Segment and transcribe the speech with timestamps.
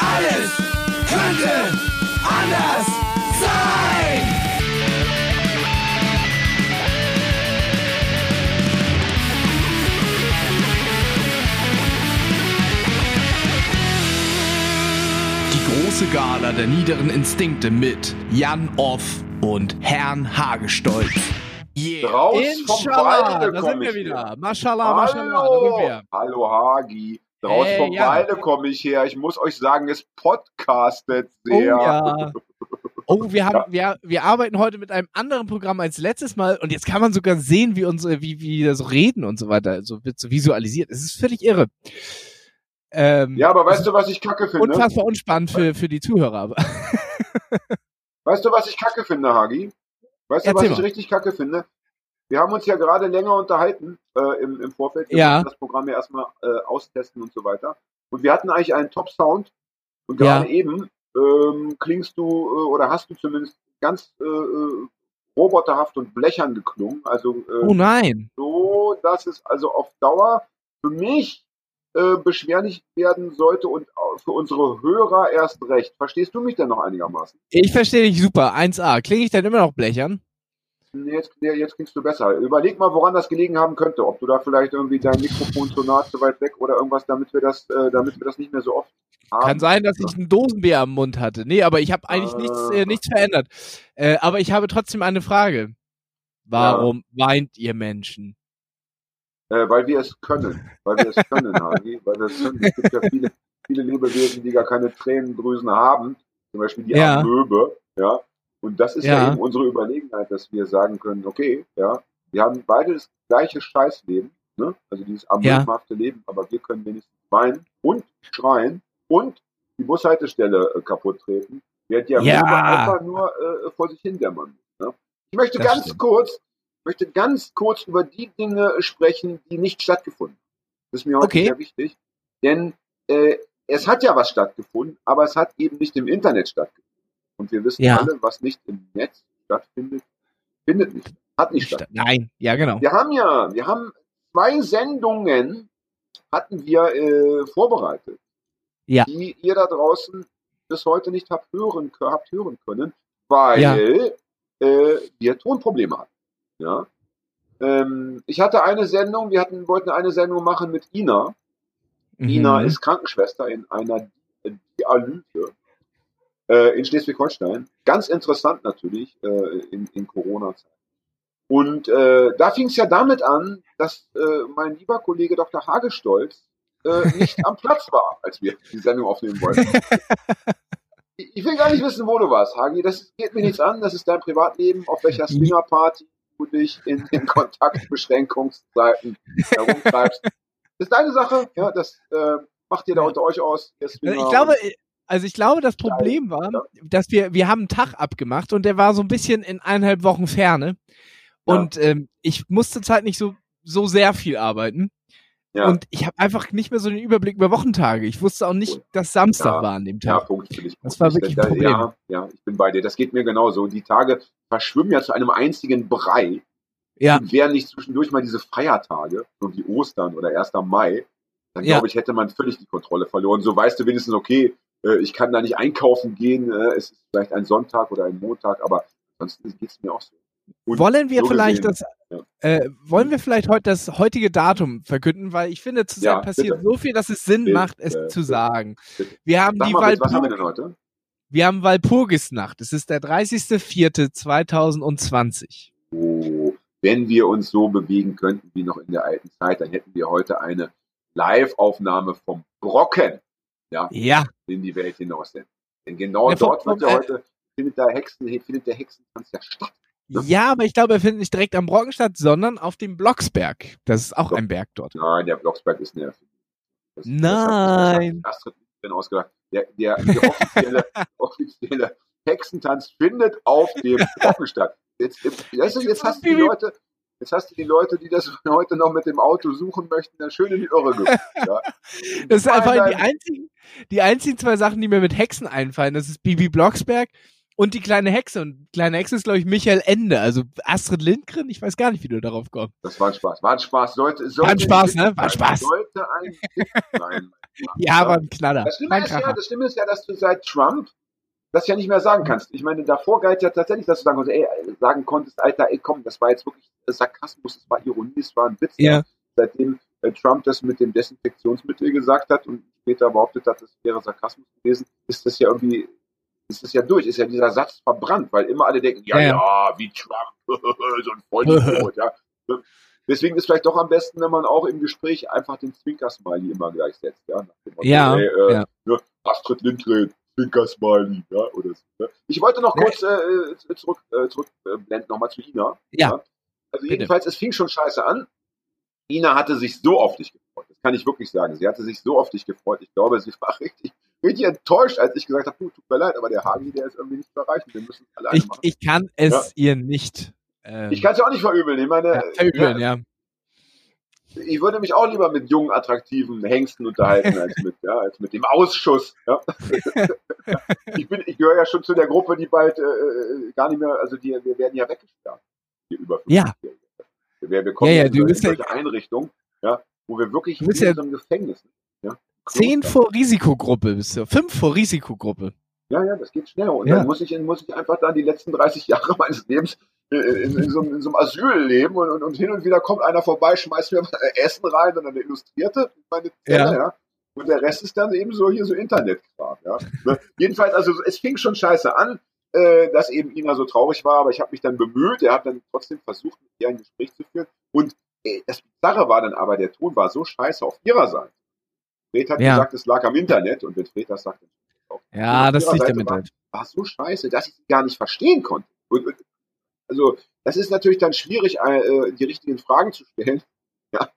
[0.00, 0.56] Alles
[1.08, 1.78] könnte
[2.24, 2.86] anders
[3.40, 4.22] sein.
[15.52, 19.02] Die große Gala der niederen Instinkte mit Jan Off
[19.42, 21.12] und Herrn Hagestolz.
[21.76, 22.10] Yeah.
[22.10, 22.36] Raus
[22.66, 24.34] vom Inshallah, Walde da sind wir wieder.
[24.38, 26.02] Mashallah, Mashallah, da sind wir.
[26.12, 27.20] Hallo Hagi.
[27.42, 28.08] Raus Hey, vom ja.
[28.08, 29.04] Walde komme ich her.
[29.06, 31.64] Ich muss euch sagen, es podcastet Oh sehr.
[31.66, 32.32] ja.
[33.12, 36.70] Oh, wir haben, wir, wir arbeiten heute mit einem anderen Programm als letztes Mal und
[36.70, 39.82] jetzt kann man sogar sehen, wie unsere, wie, wie wir so reden und so weiter.
[39.82, 40.92] So wird so visualisiert.
[40.92, 41.66] Es ist völlig irre.
[42.92, 44.62] Ähm, Ja, aber weißt du, was ich kacke finde?
[44.68, 46.38] unfassbar unspannend für, für die Zuhörer.
[46.38, 46.54] aber-
[48.24, 49.72] Weißt du, was ich kacke finde, Hagi?
[50.28, 50.84] Weißt du, was Erzähl ich mal.
[50.84, 51.64] richtig kacke finde?
[52.28, 55.08] Wir haben uns ja gerade länger unterhalten äh, im, im Vorfeld.
[55.10, 55.42] Wir Ja.
[55.42, 57.76] das Programm ja erstmal äh, austesten und so weiter.
[58.10, 59.52] Und wir hatten eigentlich einen Top-Sound.
[60.08, 60.50] Und gerade Ja.
[60.52, 64.86] eben ähm, klingst du äh, oder hast du zumindest ganz äh, äh,
[65.36, 67.00] roboterhaft und blechern geklungen.
[67.04, 68.30] Also äh, Oh nein.
[68.36, 70.42] so, dass es also auf Dauer
[70.84, 71.44] für mich
[72.24, 73.88] beschwerlich werden sollte und
[74.22, 75.92] für unsere Hörer erst recht.
[75.96, 77.36] Verstehst du mich denn noch einigermaßen?
[77.50, 78.54] Ich verstehe dich super.
[78.54, 79.02] 1A.
[79.02, 80.20] Klinge ich dann immer noch blechern?
[80.92, 82.32] Jetzt, jetzt klingst du besser.
[82.36, 84.04] Überleg mal, woran das gelegen haben könnte.
[84.06, 87.32] Ob du da vielleicht irgendwie dein Mikrofon zu nah, zu weit weg oder irgendwas, damit
[87.32, 88.90] wir das, äh, damit wir das nicht mehr so oft
[89.30, 89.40] haben.
[89.42, 91.46] Kann sein, dass ich ein Dosenbier am Mund hatte.
[91.46, 92.38] Nee, aber ich habe eigentlich Ah.
[92.38, 93.46] nichts, äh, nichts verändert.
[93.94, 95.74] Äh, aber ich habe trotzdem eine Frage.
[96.44, 98.34] Warum weint ihr Menschen?
[99.50, 100.60] Äh, weil wir es können.
[100.82, 102.00] Weil wir es können, Hagi.
[102.04, 102.58] Weil wir es können.
[102.64, 103.30] Es gibt ja viele,
[103.64, 106.16] viele Lebewesen, die gar keine Tränendrüsen haben.
[106.50, 107.20] Zum Beispiel die Ja.
[107.20, 107.76] Amöbe.
[107.96, 108.18] Ja.
[108.62, 109.14] Und das ist ja.
[109.14, 109.32] Ja.
[109.32, 114.30] eben unsere Überlegenheit, dass wir sagen können, okay, ja, wir haben beide das gleiche Scheißleben,
[114.56, 114.74] ne?
[114.90, 119.40] Also dieses amöbenhafte Leben, aber wir können wenigstens weinen und schreien und
[119.78, 122.62] die Bushaltestelle äh, kaputt treten, während die Amöbe Ja.
[122.64, 124.56] einfach nur äh, vor sich hin dämmern.
[124.78, 124.92] Ne?
[125.32, 125.98] Ich möchte Das ganz stimmt.
[125.98, 126.40] kurz,
[126.84, 130.90] möchte ganz kurz über die Dinge sprechen, die nicht stattgefunden haben.
[130.92, 131.44] Das ist mir heute Okay.
[131.46, 131.96] sehr wichtig,
[132.42, 132.74] denn
[133.08, 133.38] äh,
[133.68, 136.89] es hat ja was stattgefunden, aber es hat eben nicht im Internet stattgefunden.
[137.40, 137.96] Und wir wissen Ja.
[137.96, 140.02] alle, was nicht im Netz stattfindet,
[140.66, 141.88] findet nicht, hat nicht statt.
[141.90, 142.78] Nein, ja genau.
[142.82, 143.92] Wir haben ja, wir haben
[144.30, 145.68] zwei Sendungen
[146.30, 148.18] hatten wir äh, vorbereitet,
[148.86, 149.04] Ja.
[149.04, 150.26] die ihr da draußen
[150.68, 152.92] bis heute nicht habt hören, habt hören können,
[153.28, 154.12] weil
[154.60, 156.10] äh, wir Tonprobleme hatten.
[156.58, 156.86] Ja.
[157.60, 161.34] Ähm, ich hatte eine Sendung, wir hatten, wollten eine Sendung machen mit Ina.
[162.18, 162.66] Ina Mhm.
[162.66, 164.06] ist Krankenschwester in einer
[164.78, 165.52] Dialyse
[166.50, 167.68] äh, in Schleswig-Holstein.
[167.84, 170.70] Ganz interessant natürlich äh, in, in Corona-Zeit.
[171.48, 175.66] Und äh, da fing es ja damit an, dass äh, mein lieber Kollege Dr.
[175.66, 176.44] Hagestolz
[176.84, 179.66] äh, nicht am Platz war, als wir die Sendung aufnehmen wollten.
[181.16, 182.82] Ich ich will gar nicht wissen, wo du warst, Hagi.
[182.82, 183.80] Das geht mir nichts an.
[183.80, 189.16] Das ist dein Privatleben, auf welcher Swingerparty du dich in, in Kontaktbeschränkungszeiten
[189.50, 190.20] herumtreibst.
[190.22, 190.32] Das
[190.78, 191.50] ist deine Sache.
[191.56, 192.36] Ja, das äh,
[192.68, 193.74] macht ihr da unter euch aus.
[193.80, 194.54] Ich glaube,
[195.10, 196.62] also ich glaube, das Problem war, Ja.
[196.82, 200.02] dass wir, wir haben einen Tag abgemacht und der war so ein bisschen in eineinhalb
[200.02, 200.76] Wochen Ferne.
[201.46, 201.54] Ja.
[201.56, 204.90] Und ähm, ich musste Zeit nicht so, so sehr viel arbeiten.
[205.52, 205.66] Ja.
[205.68, 208.06] Und ich habe einfach nicht mehr so den Überblick über Wochentage.
[208.06, 209.62] Ich wusste auch nicht, dass Samstag Ja.
[209.62, 210.28] war an dem Ja, Tag.
[210.28, 210.74] Punkt für dich.
[210.80, 211.00] Das Punkt.
[211.00, 211.70] war Ich- wirklich ein Problem.
[211.70, 212.82] Ja, ja, ich bin bei dir.
[212.82, 213.66] Das geht mir genauso.
[213.66, 216.40] Die Tage verschwimmen ja zu einem einzigen Brei.
[217.00, 217.16] Ja.
[217.16, 220.62] Und wären nicht zwischendurch mal diese Feiertage, so wie Ostern oder 1.
[220.62, 221.04] Mai,
[221.54, 221.74] dann Ja.
[221.76, 223.40] glaube ich, hätte man völlig die Kontrolle verloren.
[223.40, 224.54] So weißt du wenigstens, okay,
[225.00, 228.62] ich kann da nicht einkaufen gehen, äh, es ist vielleicht ein Sonntag oder ein Montag,
[228.64, 228.84] aber
[229.18, 230.14] ansonsten geht es mir auch so.
[230.64, 234.82] Und wollen wir so vielleicht gesehen, das, äh, wollen wir vielleicht heute das heutige Datum
[234.84, 236.62] verkünden, weil ich finde, zurzeit Ja, passiert bitte.
[236.64, 238.22] so viel, dass es Sinn Bitte, macht, es zu bitte.
[238.24, 238.74] sagen.
[238.98, 239.16] Bitte.
[239.24, 240.76] Wir haben Sag die bitte, was haben wir Walpurg denn heute?
[241.28, 242.60] wir haben Walpurgisnacht.
[242.60, 245.70] Es ist der 30.04.2020.
[245.92, 246.52] Oh,
[246.82, 250.08] wenn wir uns so bewegen könnten wie noch in der alten Zeit, dann hätten wir
[250.08, 250.72] heute eine
[251.14, 253.20] Live-Aufnahme vom Brocken
[253.70, 253.88] Ja,
[254.46, 255.32] in die Welt hinaus.
[255.32, 255.44] Denn,
[255.86, 257.24] denn genau Ja, dort vom, ja äh, heute,
[257.54, 259.72] findet der Hexen, findet der Hexentanz ja statt.
[260.08, 260.20] Ja.
[260.22, 263.76] ja, aber ich glaube, er findet nicht direkt am Brocken statt, sondern auf dem Blocksberg.
[263.84, 264.38] Das ist auch Doch.
[264.38, 264.94] ein Berg dort.
[264.96, 266.36] Nein, der Blocksberg ist eine Erfindung.
[266.96, 268.20] Das, Nein.
[268.22, 269.30] Das hat, Astrid ausgedacht.
[269.52, 270.84] Der, der, der offizielle,
[271.18, 271.96] offizielle
[272.26, 274.76] Hexentanz findet auf dem Brocken statt.
[274.98, 276.72] Jetzt, jetzt, jetzt, jetzt hast du die Leute,
[277.20, 280.30] jetzt hast du die Leute, die das heute noch mit dem Auto suchen möchten, dann
[280.30, 281.20] schön in die Irre geführt.
[281.46, 281.60] Ja.
[282.28, 283.50] Das sind einfach die einzigen,
[283.90, 285.94] die einzigen zwei Sachen, die mir mit Hexen einfallen.
[285.94, 287.08] Das ist Bibi Blocksberg
[287.56, 288.42] und die kleine Hexe.
[288.42, 290.20] Und kleine Hexe ist, glaube ich, Michael Ende.
[290.20, 291.48] Also Astrid Lindgren.
[291.48, 292.74] Ich weiß gar nicht, wie du darauf kommst.
[292.82, 293.42] Das war ein Spaß.
[293.42, 293.94] War ein Spaß.
[293.94, 295.12] Sollte, sollte War ein Spaß, ne?
[295.16, 295.30] War ein.
[295.30, 295.60] Spaß.
[295.60, 296.36] Sollte ein
[296.98, 297.32] sein,
[297.76, 298.64] ja, aber ein Knaller.
[298.64, 300.88] Das Schlimme, ist ja, das Schlimme ist ja, dass du seit Trump
[301.52, 302.52] das ja nicht mehr sagen kannst.
[302.52, 305.78] Ich meine, davor galt ja tatsächlich, dass du sagen konntest, ey, sagen konntest, Alter, ey,
[305.78, 308.74] komm, das war jetzt wirklich Sarkasmus, das war Ironie, das war ein Witz.
[308.78, 309.02] Ja.
[309.36, 314.00] Seitdem äh, Trump das mit dem Desinfektionsmittel gesagt hat und später behauptet hat, das wäre
[314.02, 315.88] Sarkasmus gewesen, ist das ja irgendwie,
[316.48, 319.28] ist das ja durch, ist ja dieser Satz verbrannt, weil immer alle denken, ja, ja,
[319.28, 322.12] ja wie Trump, so ein Vollidiot, ja.
[323.08, 326.70] Deswegen ist vielleicht doch am besten, wenn man auch im Gespräch einfach den Zwinker-Smiley immer
[326.70, 327.26] gleich setzt.
[327.26, 327.44] Ja,
[327.82, 328.64] ja, hey, äh, ja.
[328.84, 331.82] Ne, Astrid Lindgren, Zwinker-Smiley, ja, oder so.
[331.98, 332.08] Ne?
[332.28, 335.78] Ich wollte noch kurz äh, zurück, äh, zurückblenden, nochmal zu Ina.
[335.90, 336.10] Ja.
[336.10, 336.12] ja.
[336.72, 336.94] Also Bitte.
[336.94, 338.26] jedenfalls, es fing schon scheiße an.
[339.10, 340.66] Ina hatte sich so auf dich gefreut.
[340.68, 341.56] Das kann ich wirklich sagen.
[341.56, 342.80] Sie hatte sich so auf dich gefreut.
[342.82, 343.92] Ich glaube, sie war richtig,
[344.24, 347.16] richtig enttäuscht, als ich gesagt habe, tut mir leid, aber der Hagi, der ist irgendwie
[347.16, 347.72] nicht zu erreichen.
[347.72, 348.60] Wir müssen alleine ich, machen.
[348.62, 349.68] Ich kann es ja.
[349.70, 350.32] ihr nicht
[350.64, 351.78] ähm, ich kann es ja auch nicht verübeln.
[351.78, 352.96] Ich meine, ja, verübeln, ja.
[354.36, 358.32] Ich würde mich auch lieber mit jungen, attraktiven Hengsten unterhalten, als mit, ja, als mit
[358.32, 359.14] dem Ausschuss.
[359.26, 359.40] Ja.
[360.96, 363.80] ich, bin, ich gehöre ja schon zu der Gruppe, die bald äh, äh gar nicht
[363.80, 365.40] mehr, also die, wir werden ja weggesperrt.
[365.88, 366.44] Hier über ja.
[367.40, 369.30] Wir, wir kommen ja, ja, in, in solche ja, Einrichtungen,
[369.62, 371.64] ja, wo wir wirklich du bist in ja unserem Gefängnis
[372.02, 372.16] ja,
[372.46, 374.26] Zehn vor Risikogruppe bist du.
[374.26, 375.52] Fünf vor Risikogruppe.
[375.88, 376.68] Ja, ja, das geht schnell.
[376.68, 376.96] Und ja.
[376.96, 379.76] dann muss ich, muss ich einfach dann die letzten 30 Jahre meines Lebens
[380.10, 383.02] in, in, so, in so, einem Asyl leben und, und, und, hin und wieder kommt
[383.02, 384.02] einer vorbei, schmeißt mir
[384.34, 386.72] Essen rein und eine Illustrierte, meine Zelle, ja.
[386.72, 386.94] ja.
[387.34, 389.78] Und der Rest ist dann eben so hier so Internetkram, ja.
[390.04, 390.18] Ne?
[390.38, 392.18] Jedenfalls, also es fing schon scheiße an,
[392.52, 395.46] äh, dass eben Ina so traurig war, aber ich habe mich dann bemüht, er hat
[395.46, 397.46] dann trotzdem versucht, mit ihr ein Gespräch zu führen.
[397.72, 401.32] Und äh, das Bizarre war dann aber, der Ton war so scheiße auf ihrer Seite.
[402.10, 402.54] Fred hat ja.
[402.54, 404.42] gesagt, es lag am Internet und wenn Fred das sagt,
[404.88, 405.00] auch.
[405.12, 406.30] Ja, das liegt damit war, halt.
[406.50, 408.68] War so scheiße, dass ich sie gar nicht verstehen konnte.
[408.88, 409.06] Und,
[409.90, 413.42] also, das ist natürlich dann schwierig, äh, die richtigen Fragen zu stellen.
[413.92, 414.08] Ja.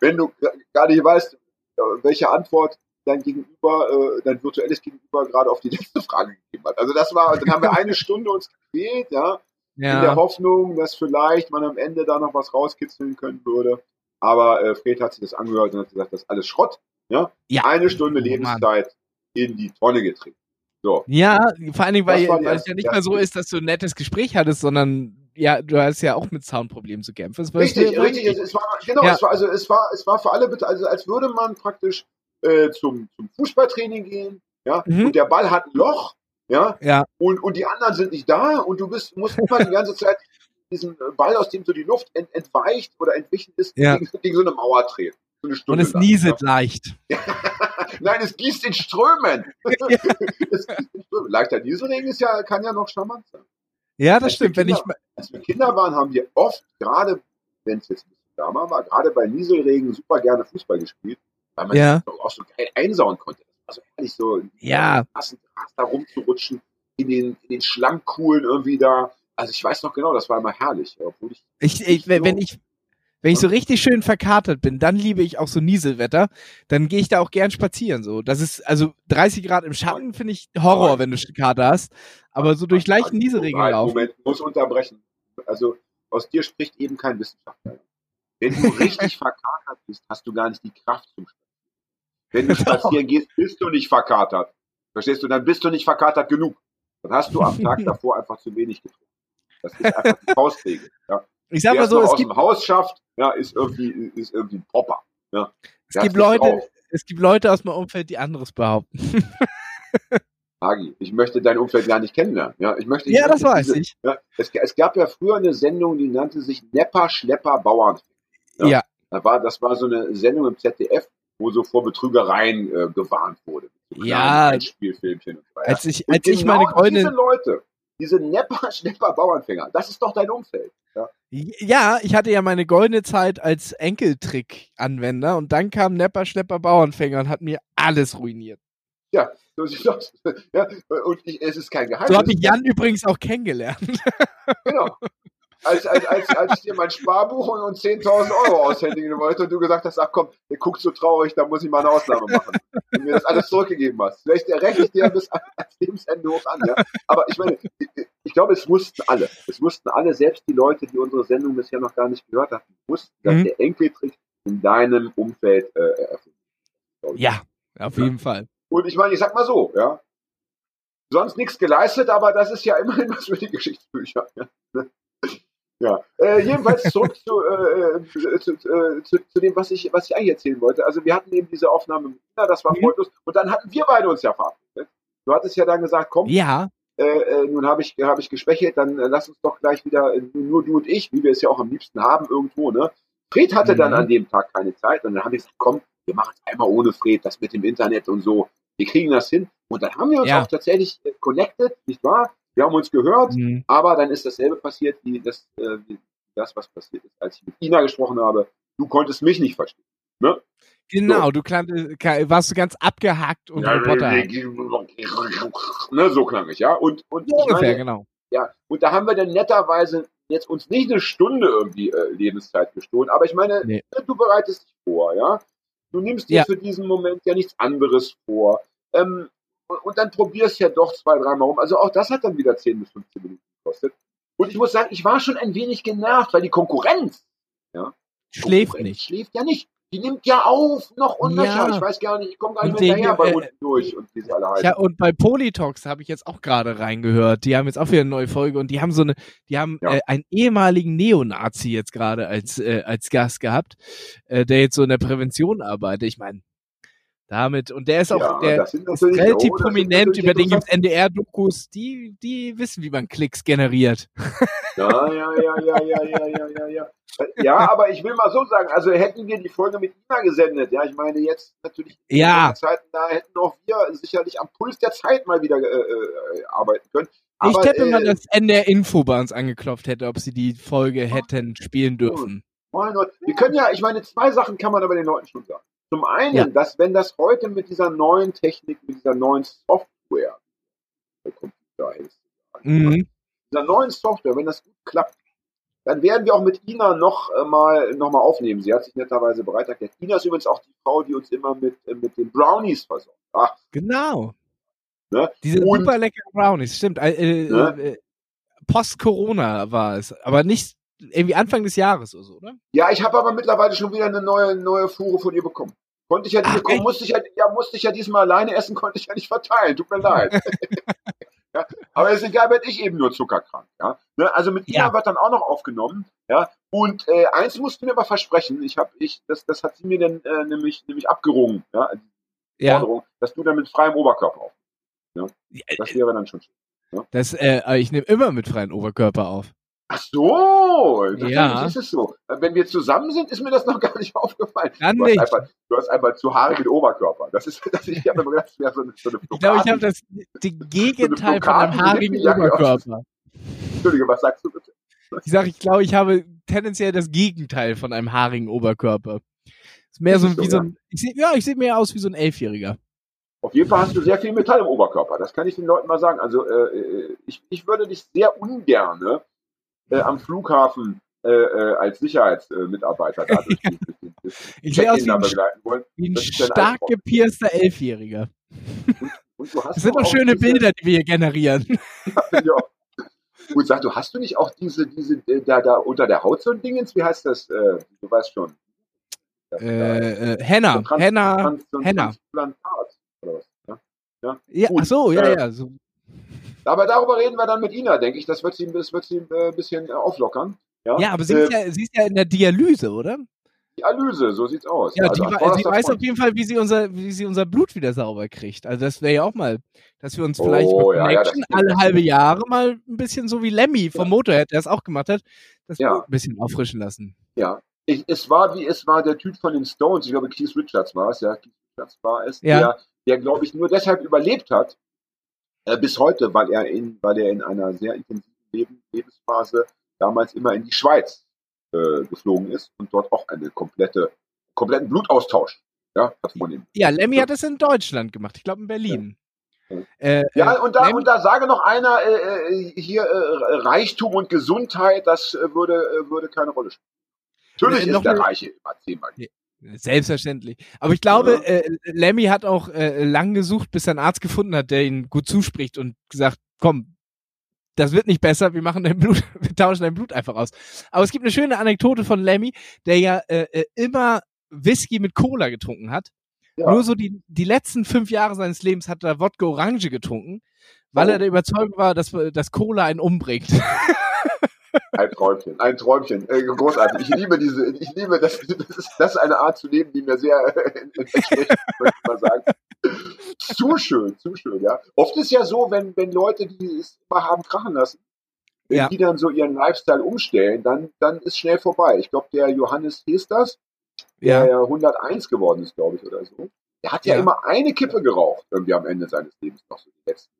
[0.00, 0.32] Wenn du
[0.72, 5.68] gar nicht weißt, äh, welche Antwort dein Gegenüber, äh, dein virtuelles Gegenüber gerade auf die
[5.70, 6.78] letzte Frage gegeben hat.
[6.78, 9.40] Also das war, dann haben wir eine Stunde uns gequält, ja,
[9.76, 13.82] ja, in der Hoffnung, dass vielleicht man am Ende da noch was rauskitzeln können würde.
[14.20, 16.80] Aber äh, Fred hat sich das angehört und hat gesagt, das ist alles Schrott.
[17.08, 17.64] Ja, ja.
[17.64, 18.94] eine Stunde oh, Lebenszeit Mann.
[19.34, 20.36] in die Tonne getreten.
[20.82, 21.04] So.
[21.06, 23.64] Ja, vor allen Dingen, weil, weil es ja nicht mehr so ist, dass du ein
[23.64, 27.46] nettes Gespräch hattest, sondern ja, du hast ja auch mit Soundproblemen zu kämpfen.
[27.56, 28.26] richtig, richtig.
[28.26, 29.14] Es, es, war, genau, ja.
[29.14, 32.04] es war, also es war, es war für alle, also als würde man praktisch
[32.42, 35.06] äh, zum, zum Fußballtraining gehen, ja, mhm.
[35.06, 36.14] und der Ball hat ein Loch,
[36.48, 37.04] ja, ja.
[37.18, 40.16] Und, und die anderen sind nicht da und du bist, musst immer die ganze Zeit
[40.70, 43.96] diesen Ball, aus dem so die Luft ent, entweicht oder entwichen ist, ja.
[43.96, 45.16] gegen, gegen, so eine Mauer treten.
[45.42, 46.46] So eine und es lang, nieset ja.
[46.46, 46.96] leicht.
[48.00, 49.52] Nein, es gießt in Strömen.
[49.64, 51.30] es gießt in Strömen.
[51.30, 53.42] Leichter Nieselregen ist ja, kann ja noch charmant sein.
[53.98, 54.56] Ja, das als stimmt.
[54.56, 57.20] Kinder, wenn ich als wir Kinder waren, haben wir oft, gerade
[57.64, 61.18] wenn es jetzt ein bisschen wärmer war, gerade bei Nieselregen super gerne Fußball gespielt,
[61.54, 62.02] weil man ja.
[62.06, 63.42] auch so geil einsauen konnte.
[63.66, 65.04] Also ehrlich so ja.
[65.76, 66.60] da rumzurutschen,
[66.96, 69.12] in den, in den Schlammkuhlen irgendwie da.
[69.36, 70.96] Also ich weiß noch genau, das war immer herrlich.
[71.00, 72.58] Obwohl ich, ich, ich wenn ich
[73.22, 76.28] wenn ich so richtig schön verkatert bin, dann liebe ich auch so Nieselwetter.
[76.68, 78.02] Dann gehe ich da auch gern spazieren.
[78.02, 81.92] So, das ist also 30 Grad im Schatten finde ich Horror, wenn du Kater hast.
[82.32, 83.94] Aber so durch leichten Nieselregen laufen.
[83.94, 85.02] Moment, muss unterbrechen.
[85.46, 85.76] Also
[86.10, 87.78] aus dir spricht eben kein Wissenschaftler.
[88.40, 91.42] Wenn du richtig verkatert bist, hast du gar nicht die Kraft zum Spazieren.
[92.32, 94.52] Wenn du spazieren gehst, bist du nicht verkatert.
[94.92, 95.28] Verstehst du?
[95.28, 96.60] Dann bist du nicht verkatert genug.
[97.02, 99.06] Dann hast du am Tag davor einfach zu wenig getrunken.
[99.62, 100.90] Das ist einfach die Faustregel.
[101.08, 101.24] Ja.
[101.52, 104.56] Ich sag mal so, es aus gibt, dem Haus schafft, ja, ist irgendwie, ist irgendwie
[104.56, 105.00] ein Popper.
[105.32, 105.52] Ja.
[105.88, 108.98] Es gibt Leute, es gibt Leute aus meinem Umfeld, die anderes behaupten.
[110.60, 112.54] Agi, ich möchte dein Umfeld gar nicht kennenlernen.
[112.58, 113.96] Ja, ich möchte, ja das weiß diese, ich.
[114.02, 117.98] Ja, es, es, gab ja früher eine Sendung, die nannte sich Nepper, Schlepper, Bauern.
[118.58, 118.66] Ja.
[118.66, 118.82] ja.
[119.10, 123.38] Da war, das war so eine Sendung im ZDF, wo so vor Betrügereien äh, gewarnt
[123.44, 123.68] wurde.
[123.90, 124.58] So ja.
[124.58, 125.68] Spielfilmchen und so weiter.
[125.68, 126.98] Als ich, als ich genau meine goldene...
[127.00, 127.62] diese Leute,
[128.02, 130.72] diese Nepper, Schnepper, Bauernfänger, das ist doch dein Umfeld.
[130.94, 131.08] Ja?
[131.30, 137.20] ja, ich hatte ja meine goldene Zeit als Enkeltrick-Anwender und dann kam Nepper, Schlepper, Bauernfänger
[137.20, 138.60] und hat mir alles ruiniert.
[139.12, 140.12] Ja, so sieht das.
[140.52, 140.66] Ja,
[141.04, 142.08] und ich, es ist kein Geheimnis.
[142.08, 143.78] So habe ich Jan übrigens auch kennengelernt.
[144.64, 144.96] Genau
[145.64, 149.52] als, als, als, als ich dir mein Sparbuch und, und 10.000 Euro aushändigen wollte und
[149.52, 152.26] du gesagt hast, ach komm, der guckt so traurig, da muss ich mal eine Ausnahme
[152.30, 152.56] machen.
[152.92, 154.22] Und mir das alles zurückgegeben hast.
[154.22, 156.60] Vielleicht rechne ich dir bis ans Lebensende hoch an.
[156.66, 156.74] Ja?
[157.06, 157.58] Aber ich meine,
[158.24, 159.28] ich, glaube, es wussten alle.
[159.46, 162.74] Es wussten alle, selbst die Leute, die unsere Sendung bisher noch gar nicht gehört hatten,
[162.86, 163.44] wussten, dass mhm.
[163.44, 166.36] der Enkeltrick in deinem Umfeld äh, erfüllt.
[167.14, 167.42] Ja,
[167.78, 168.46] auf jeden Fall.
[168.68, 170.00] Und ich meine, ich sag mal so, ja,
[171.12, 174.26] sonst nichts geleistet, aber das ist ja immerhin was für die Geschichtsbücher.
[174.34, 174.48] Ja?
[175.82, 180.08] Ja, äh, jedenfalls zurück zu, äh, äh zu, äh, zu, zu, dem, was ich, was
[180.08, 180.86] ich eigentlich erzählen wollte.
[180.86, 182.92] Also wir hatten eben diese Aufnahme mit Ina, das war mhm.
[183.24, 184.88] Und dann hatten wir beide uns ja verabredet.
[185.26, 186.68] Du hattest ja dann gesagt, komm, ja.
[186.96, 190.62] Äh, äh, nun habe ich, hab ich geschwächelt, dann lass uns doch gleich wieder, nur
[190.62, 192.92] du und ich, wie wir es ja auch am liebsten haben, irgendwo, ne?
[193.32, 193.78] Fred hatte mhm.
[193.78, 196.52] dann an dem Tag keine Zeit und dann habe ich gesagt, komm, wir machen es
[196.52, 198.48] einmal ohne Fred, das mit dem Internet und so.
[198.76, 199.48] Wir kriegen das hin.
[199.68, 200.42] Und dann haben wir uns ja.
[200.42, 202.32] auch tatsächlich connected, nicht wahr?
[202.54, 203.64] Wir haben uns gehört, mhm.
[203.66, 205.98] aber dann ist dasselbe passiert wie das, äh, wie
[206.34, 208.48] das, was passiert ist, als ich mit Ina gesprochen habe.
[208.78, 209.84] Du konntest mich nicht verstehen.
[210.20, 210.40] Ne?
[210.88, 211.30] Genau, so.
[211.32, 213.76] du klang, warst du ganz abgehackt und ja,
[215.90, 216.74] ne, so klang ich, ja.
[216.74, 218.06] Und, und so ungefähr, meine, genau.
[218.30, 222.74] Ja, und da haben wir dann netterweise jetzt uns nicht eine Stunde irgendwie äh, Lebenszeit
[222.74, 223.82] gestohlen, aber ich meine, nee.
[223.94, 225.40] Ne, du bereitest dich vor, ja.
[225.92, 226.44] Du nimmst dir ja.
[226.44, 228.60] für diesen Moment ja nichts anderes vor.
[228.94, 229.28] Ähm,
[229.82, 231.58] und, dann probierst ja doch zwei, dreimal rum.
[231.58, 233.92] Also auch das hat dann wieder 10 bis 15 Minuten gekostet.
[234.36, 237.24] Und ich muss sagen, ich war schon ein wenig genervt, weil die Konkurrenz,
[237.74, 237.94] ja,
[238.30, 239.02] schläft Konkurrenz nicht.
[239.02, 239.68] Schläft ja nicht.
[239.92, 241.68] Die nimmt ja auf, noch und ja.
[241.68, 244.08] Ich weiß gar nicht, ich komme gar nicht mehr hinterher bei äh, unten durch und
[244.14, 247.44] diese alle Ja, und bei Politox habe ich jetzt auch gerade reingehört.
[247.44, 249.12] Die haben jetzt auch wieder eine neue Folge und die haben so eine,
[249.50, 249.96] die haben ja.
[249.96, 253.74] äh, einen ehemaligen Neonazi jetzt gerade als, äh, als Gast gehabt,
[254.24, 256.08] äh, der jetzt so in der Prävention arbeitet.
[256.08, 256.40] Ich meine,
[257.32, 257.70] damit.
[257.70, 261.70] Und der ist auch ja, der ist relativ oh, prominent, über den gibt es NDR-Dokus,
[261.70, 264.08] die, die wissen, wie man Klicks generiert.
[264.74, 266.88] Ja, ja, ja, ja, ja, ja, ja, ja, ja.
[267.42, 270.72] Ja, aber ich will mal so sagen, also hätten wir die Folge mit Ina gesendet,
[270.72, 272.54] ja, ich meine jetzt natürlich ja.
[272.54, 276.88] Zeiten, da hätten auch wir sicherlich am Puls der Zeit mal wieder äh, äh, arbeiten
[276.90, 277.06] können.
[277.38, 280.54] Aber, ich hätte äh, mal das NDR Info bei uns angeklopft hätte, ob sie die
[280.54, 282.42] Folge hätten spielen dürfen.
[282.72, 283.12] Gott.
[283.20, 285.62] Wir können ja, ich meine, zwei Sachen kann man aber den Leuten schon sagen.
[285.92, 286.46] Zum einen, ja.
[286.46, 290.38] dass wenn das heute mit dieser neuen Technik, mit dieser neuen Software,
[291.22, 292.18] der Computer ist,
[292.62, 293.06] mhm.
[293.52, 295.14] dieser neuen Software, wenn das gut klappt,
[295.84, 298.62] dann werden wir auch mit Ina noch äh, mal, noch mal aufnehmen.
[298.62, 299.92] Sie hat sich netterweise bereit erklärt.
[300.00, 303.18] Ina ist übrigens auch die Frau, die uns immer mit, äh, mit den Brownies versorgt.
[303.34, 303.54] Ach.
[303.70, 304.32] Genau.
[305.10, 305.30] Ne?
[305.44, 306.96] Diese Und, super leckeren Brownies, stimmt.
[306.96, 307.76] Äh, äh ne?
[307.78, 307.96] Äh,
[308.66, 310.74] Post-Corona war es, aber nicht
[311.10, 312.54] irgendwie Anfang des Jahres oder so, oder?
[312.72, 315.74] Ja, ich habe aber mittlerweile schon wieder eine neue, neue Fuhre von ihr bekommen.
[316.12, 318.98] Konnte ich ja, Ach, musste ich ja, ja, musste ich ja diesmal alleine essen, konnte
[318.98, 319.74] ich ja nicht verteilen.
[319.74, 320.30] Tut mir leid.
[321.54, 323.66] ja, aber ist egal, werde ich eben nur zuckerkrank.
[323.80, 323.98] Ja?
[324.18, 324.34] Ne?
[324.34, 324.88] Also mit ja.
[324.88, 326.04] ihr wird dann auch noch aufgenommen.
[326.28, 326.50] Ja?
[326.68, 329.86] Und äh, eins musst du mir aber versprechen, ich habe, ich, das, das hat sie
[329.86, 331.88] mir dann äh, nämlich, nämlich abgerungen, ja?
[332.58, 332.78] ja.
[332.78, 334.52] Forderung, dass du dann mit freiem Oberkörper auf.
[335.14, 335.24] Ja?
[335.78, 336.54] Das wäre dann schon schön.
[336.92, 337.06] Ja?
[337.10, 339.54] Das, äh, ich nehme immer mit freiem Oberkörper auf.
[339.94, 341.66] Ach so, ja.
[341.66, 342.14] ist es so.
[342.26, 344.72] Wenn wir zusammen sind, ist mir das noch gar nicht aufgefallen.
[344.80, 345.20] Dann du, nicht.
[345.20, 347.28] Hast einfach, du hast einfach zu haarigen Oberkörper.
[347.30, 349.80] Das ist, das ich habe gedacht, das so eine, so eine Ich glaube, ich habe
[349.80, 350.00] das
[350.42, 353.02] die Gegenteil so von einem haarigen Oberkörper.
[353.74, 354.72] Entschuldige, was sagst du bitte?
[355.24, 359.20] Ich sage, ich glaube, ich habe tendenziell das Gegenteil von einem haarigen Oberkörper.
[359.90, 362.08] Ist mehr so, wie so ein, ich seh, ja, ich sehe mehr aus wie so
[362.08, 362.78] ein Elfjähriger.
[363.42, 365.18] Auf jeden Fall hast du sehr viel Metall im Oberkörper.
[365.18, 366.18] Das kann ich den Leuten mal sagen.
[366.18, 369.22] Also äh, äh ich, ich würde dich sehr ungerne
[369.90, 373.58] äh, am Flughafen äh, äh, als Sicherheitsmitarbeiter da durch
[374.62, 378.28] Ich sehe aus wie ein, wie ein stark gepierster Elfjähriger.
[379.36, 381.66] Und, und das sind doch schöne diese, Bilder, die wir hier generieren.
[382.32, 382.56] ja,
[383.52, 386.42] Gut, sag du, hast du nicht auch diese, diese, äh, da, da unter der Haut
[386.42, 386.94] so ein Dingens?
[386.94, 387.48] Wie heißt das?
[387.50, 388.54] Äh, du weißt schon.
[389.60, 392.14] Äh, äh, Henna, so Henna, Henna.
[392.32, 392.96] Was?
[393.68, 393.80] Ja,
[394.22, 394.40] ja?
[394.48, 395.50] ja so, ja, ja.
[395.50, 395.72] So.
[396.64, 398.26] Aber darüber reden wir dann mit Ina, denke ich.
[398.26, 400.56] Das wird sie, das wird sie äh, ein bisschen äh, auflockern.
[400.84, 403.18] Ja, ja aber sie, äh, ist ja, sie ist ja in der Dialyse, oder?
[403.78, 404.94] Dialyse, so sieht's aus.
[404.96, 407.74] Ja, also, die, sie weiß auf jeden Fall, wie sie unser, wie sie unser Blut
[407.74, 408.66] wieder sauber kriegt.
[408.66, 409.58] Also das wäre ja auch mal,
[410.00, 413.50] dass wir uns oh, vielleicht ja, ja, alle halbe Jahre mal ein bisschen so wie
[413.50, 415.22] Lemmy vom Motorhead, der es auch gemacht hat,
[415.68, 416.00] das ja.
[416.00, 417.16] ein bisschen auffrischen lassen.
[417.36, 420.54] Ja, ich, es war wie es war der Typ von den Stones, ich glaube Keith
[420.54, 422.76] Richards war es, ja, Keith Richards war es, der,
[423.06, 424.76] der glaube ich nur deshalb überlebt hat,
[425.64, 429.66] äh, bis heute, weil er in, weil er in einer sehr intensiven Leben, Lebensphase
[429.98, 431.24] damals immer in die Schweiz
[431.72, 434.10] äh, geflogen ist und dort auch eine komplette,
[434.54, 435.62] kompletten Blutaustausch
[435.96, 436.66] ja, hat von ihm.
[436.74, 439.16] Ja, Lemmy hat es in Deutschland gemacht, ich glaube in Berlin.
[439.68, 439.78] Ja.
[439.98, 444.28] Äh, ja, und da, und da sage noch einer, äh, äh hier äh, Reichtum und
[444.28, 446.88] Gesundheit, das äh, würde, äh, würde keine Rolle spielen.
[447.60, 449.12] Natürlich ist der Reiche immer zehnmal.
[449.74, 450.56] Selbstverständlich.
[450.80, 451.54] Aber ich glaube, ja.
[451.54, 455.08] äh, Lemmy hat auch äh, lang gesucht, bis er einen Arzt gefunden hat, der ihn
[455.08, 456.96] gut zuspricht und gesagt, komm,
[457.76, 460.50] das wird nicht besser, wir machen dein Blut, wir tauschen dein Blut einfach aus.
[460.90, 462.52] Aber es gibt eine schöne Anekdote von Lemmy,
[462.86, 466.08] der ja äh, äh immer Whisky mit Cola getrunken hat.
[466.56, 466.70] Ja.
[466.70, 470.42] Nur so die, die letzten fünf Jahre seines Lebens hat er Wodka Orange getrunken,
[470.92, 471.12] weil oh.
[471.12, 473.48] er der Überzeugung war, dass, dass Cola einen umbringt.
[474.92, 476.28] Ein Träumchen, ein Träumchen.
[476.28, 477.08] Äh, großartig.
[477.08, 480.02] Ich liebe diese, ich liebe das, das ist, das ist eine Art zu leben, die
[480.02, 480.36] mir sehr
[480.76, 481.30] entspricht,
[481.78, 482.42] möchte ich mal sagen.
[483.38, 484.80] Zu schön, zu schön, ja.
[484.96, 487.98] Oft ist ja so, wenn, wenn Leute, die es immer haben krachen lassen,
[488.68, 488.88] wenn Ja.
[488.88, 491.98] die dann so ihren Lifestyle umstellen, dann, dann ist schnell vorbei.
[491.98, 493.58] Ich glaube, der Johannes Hesters,
[494.20, 494.46] der Ja.
[494.46, 496.48] ja 101 geworden ist, glaube ich, oder so,
[496.82, 497.20] der hat ja, Ja.
[497.20, 500.32] immer eine Kippe geraucht, irgendwie am Ende seines Lebens, noch so die letzten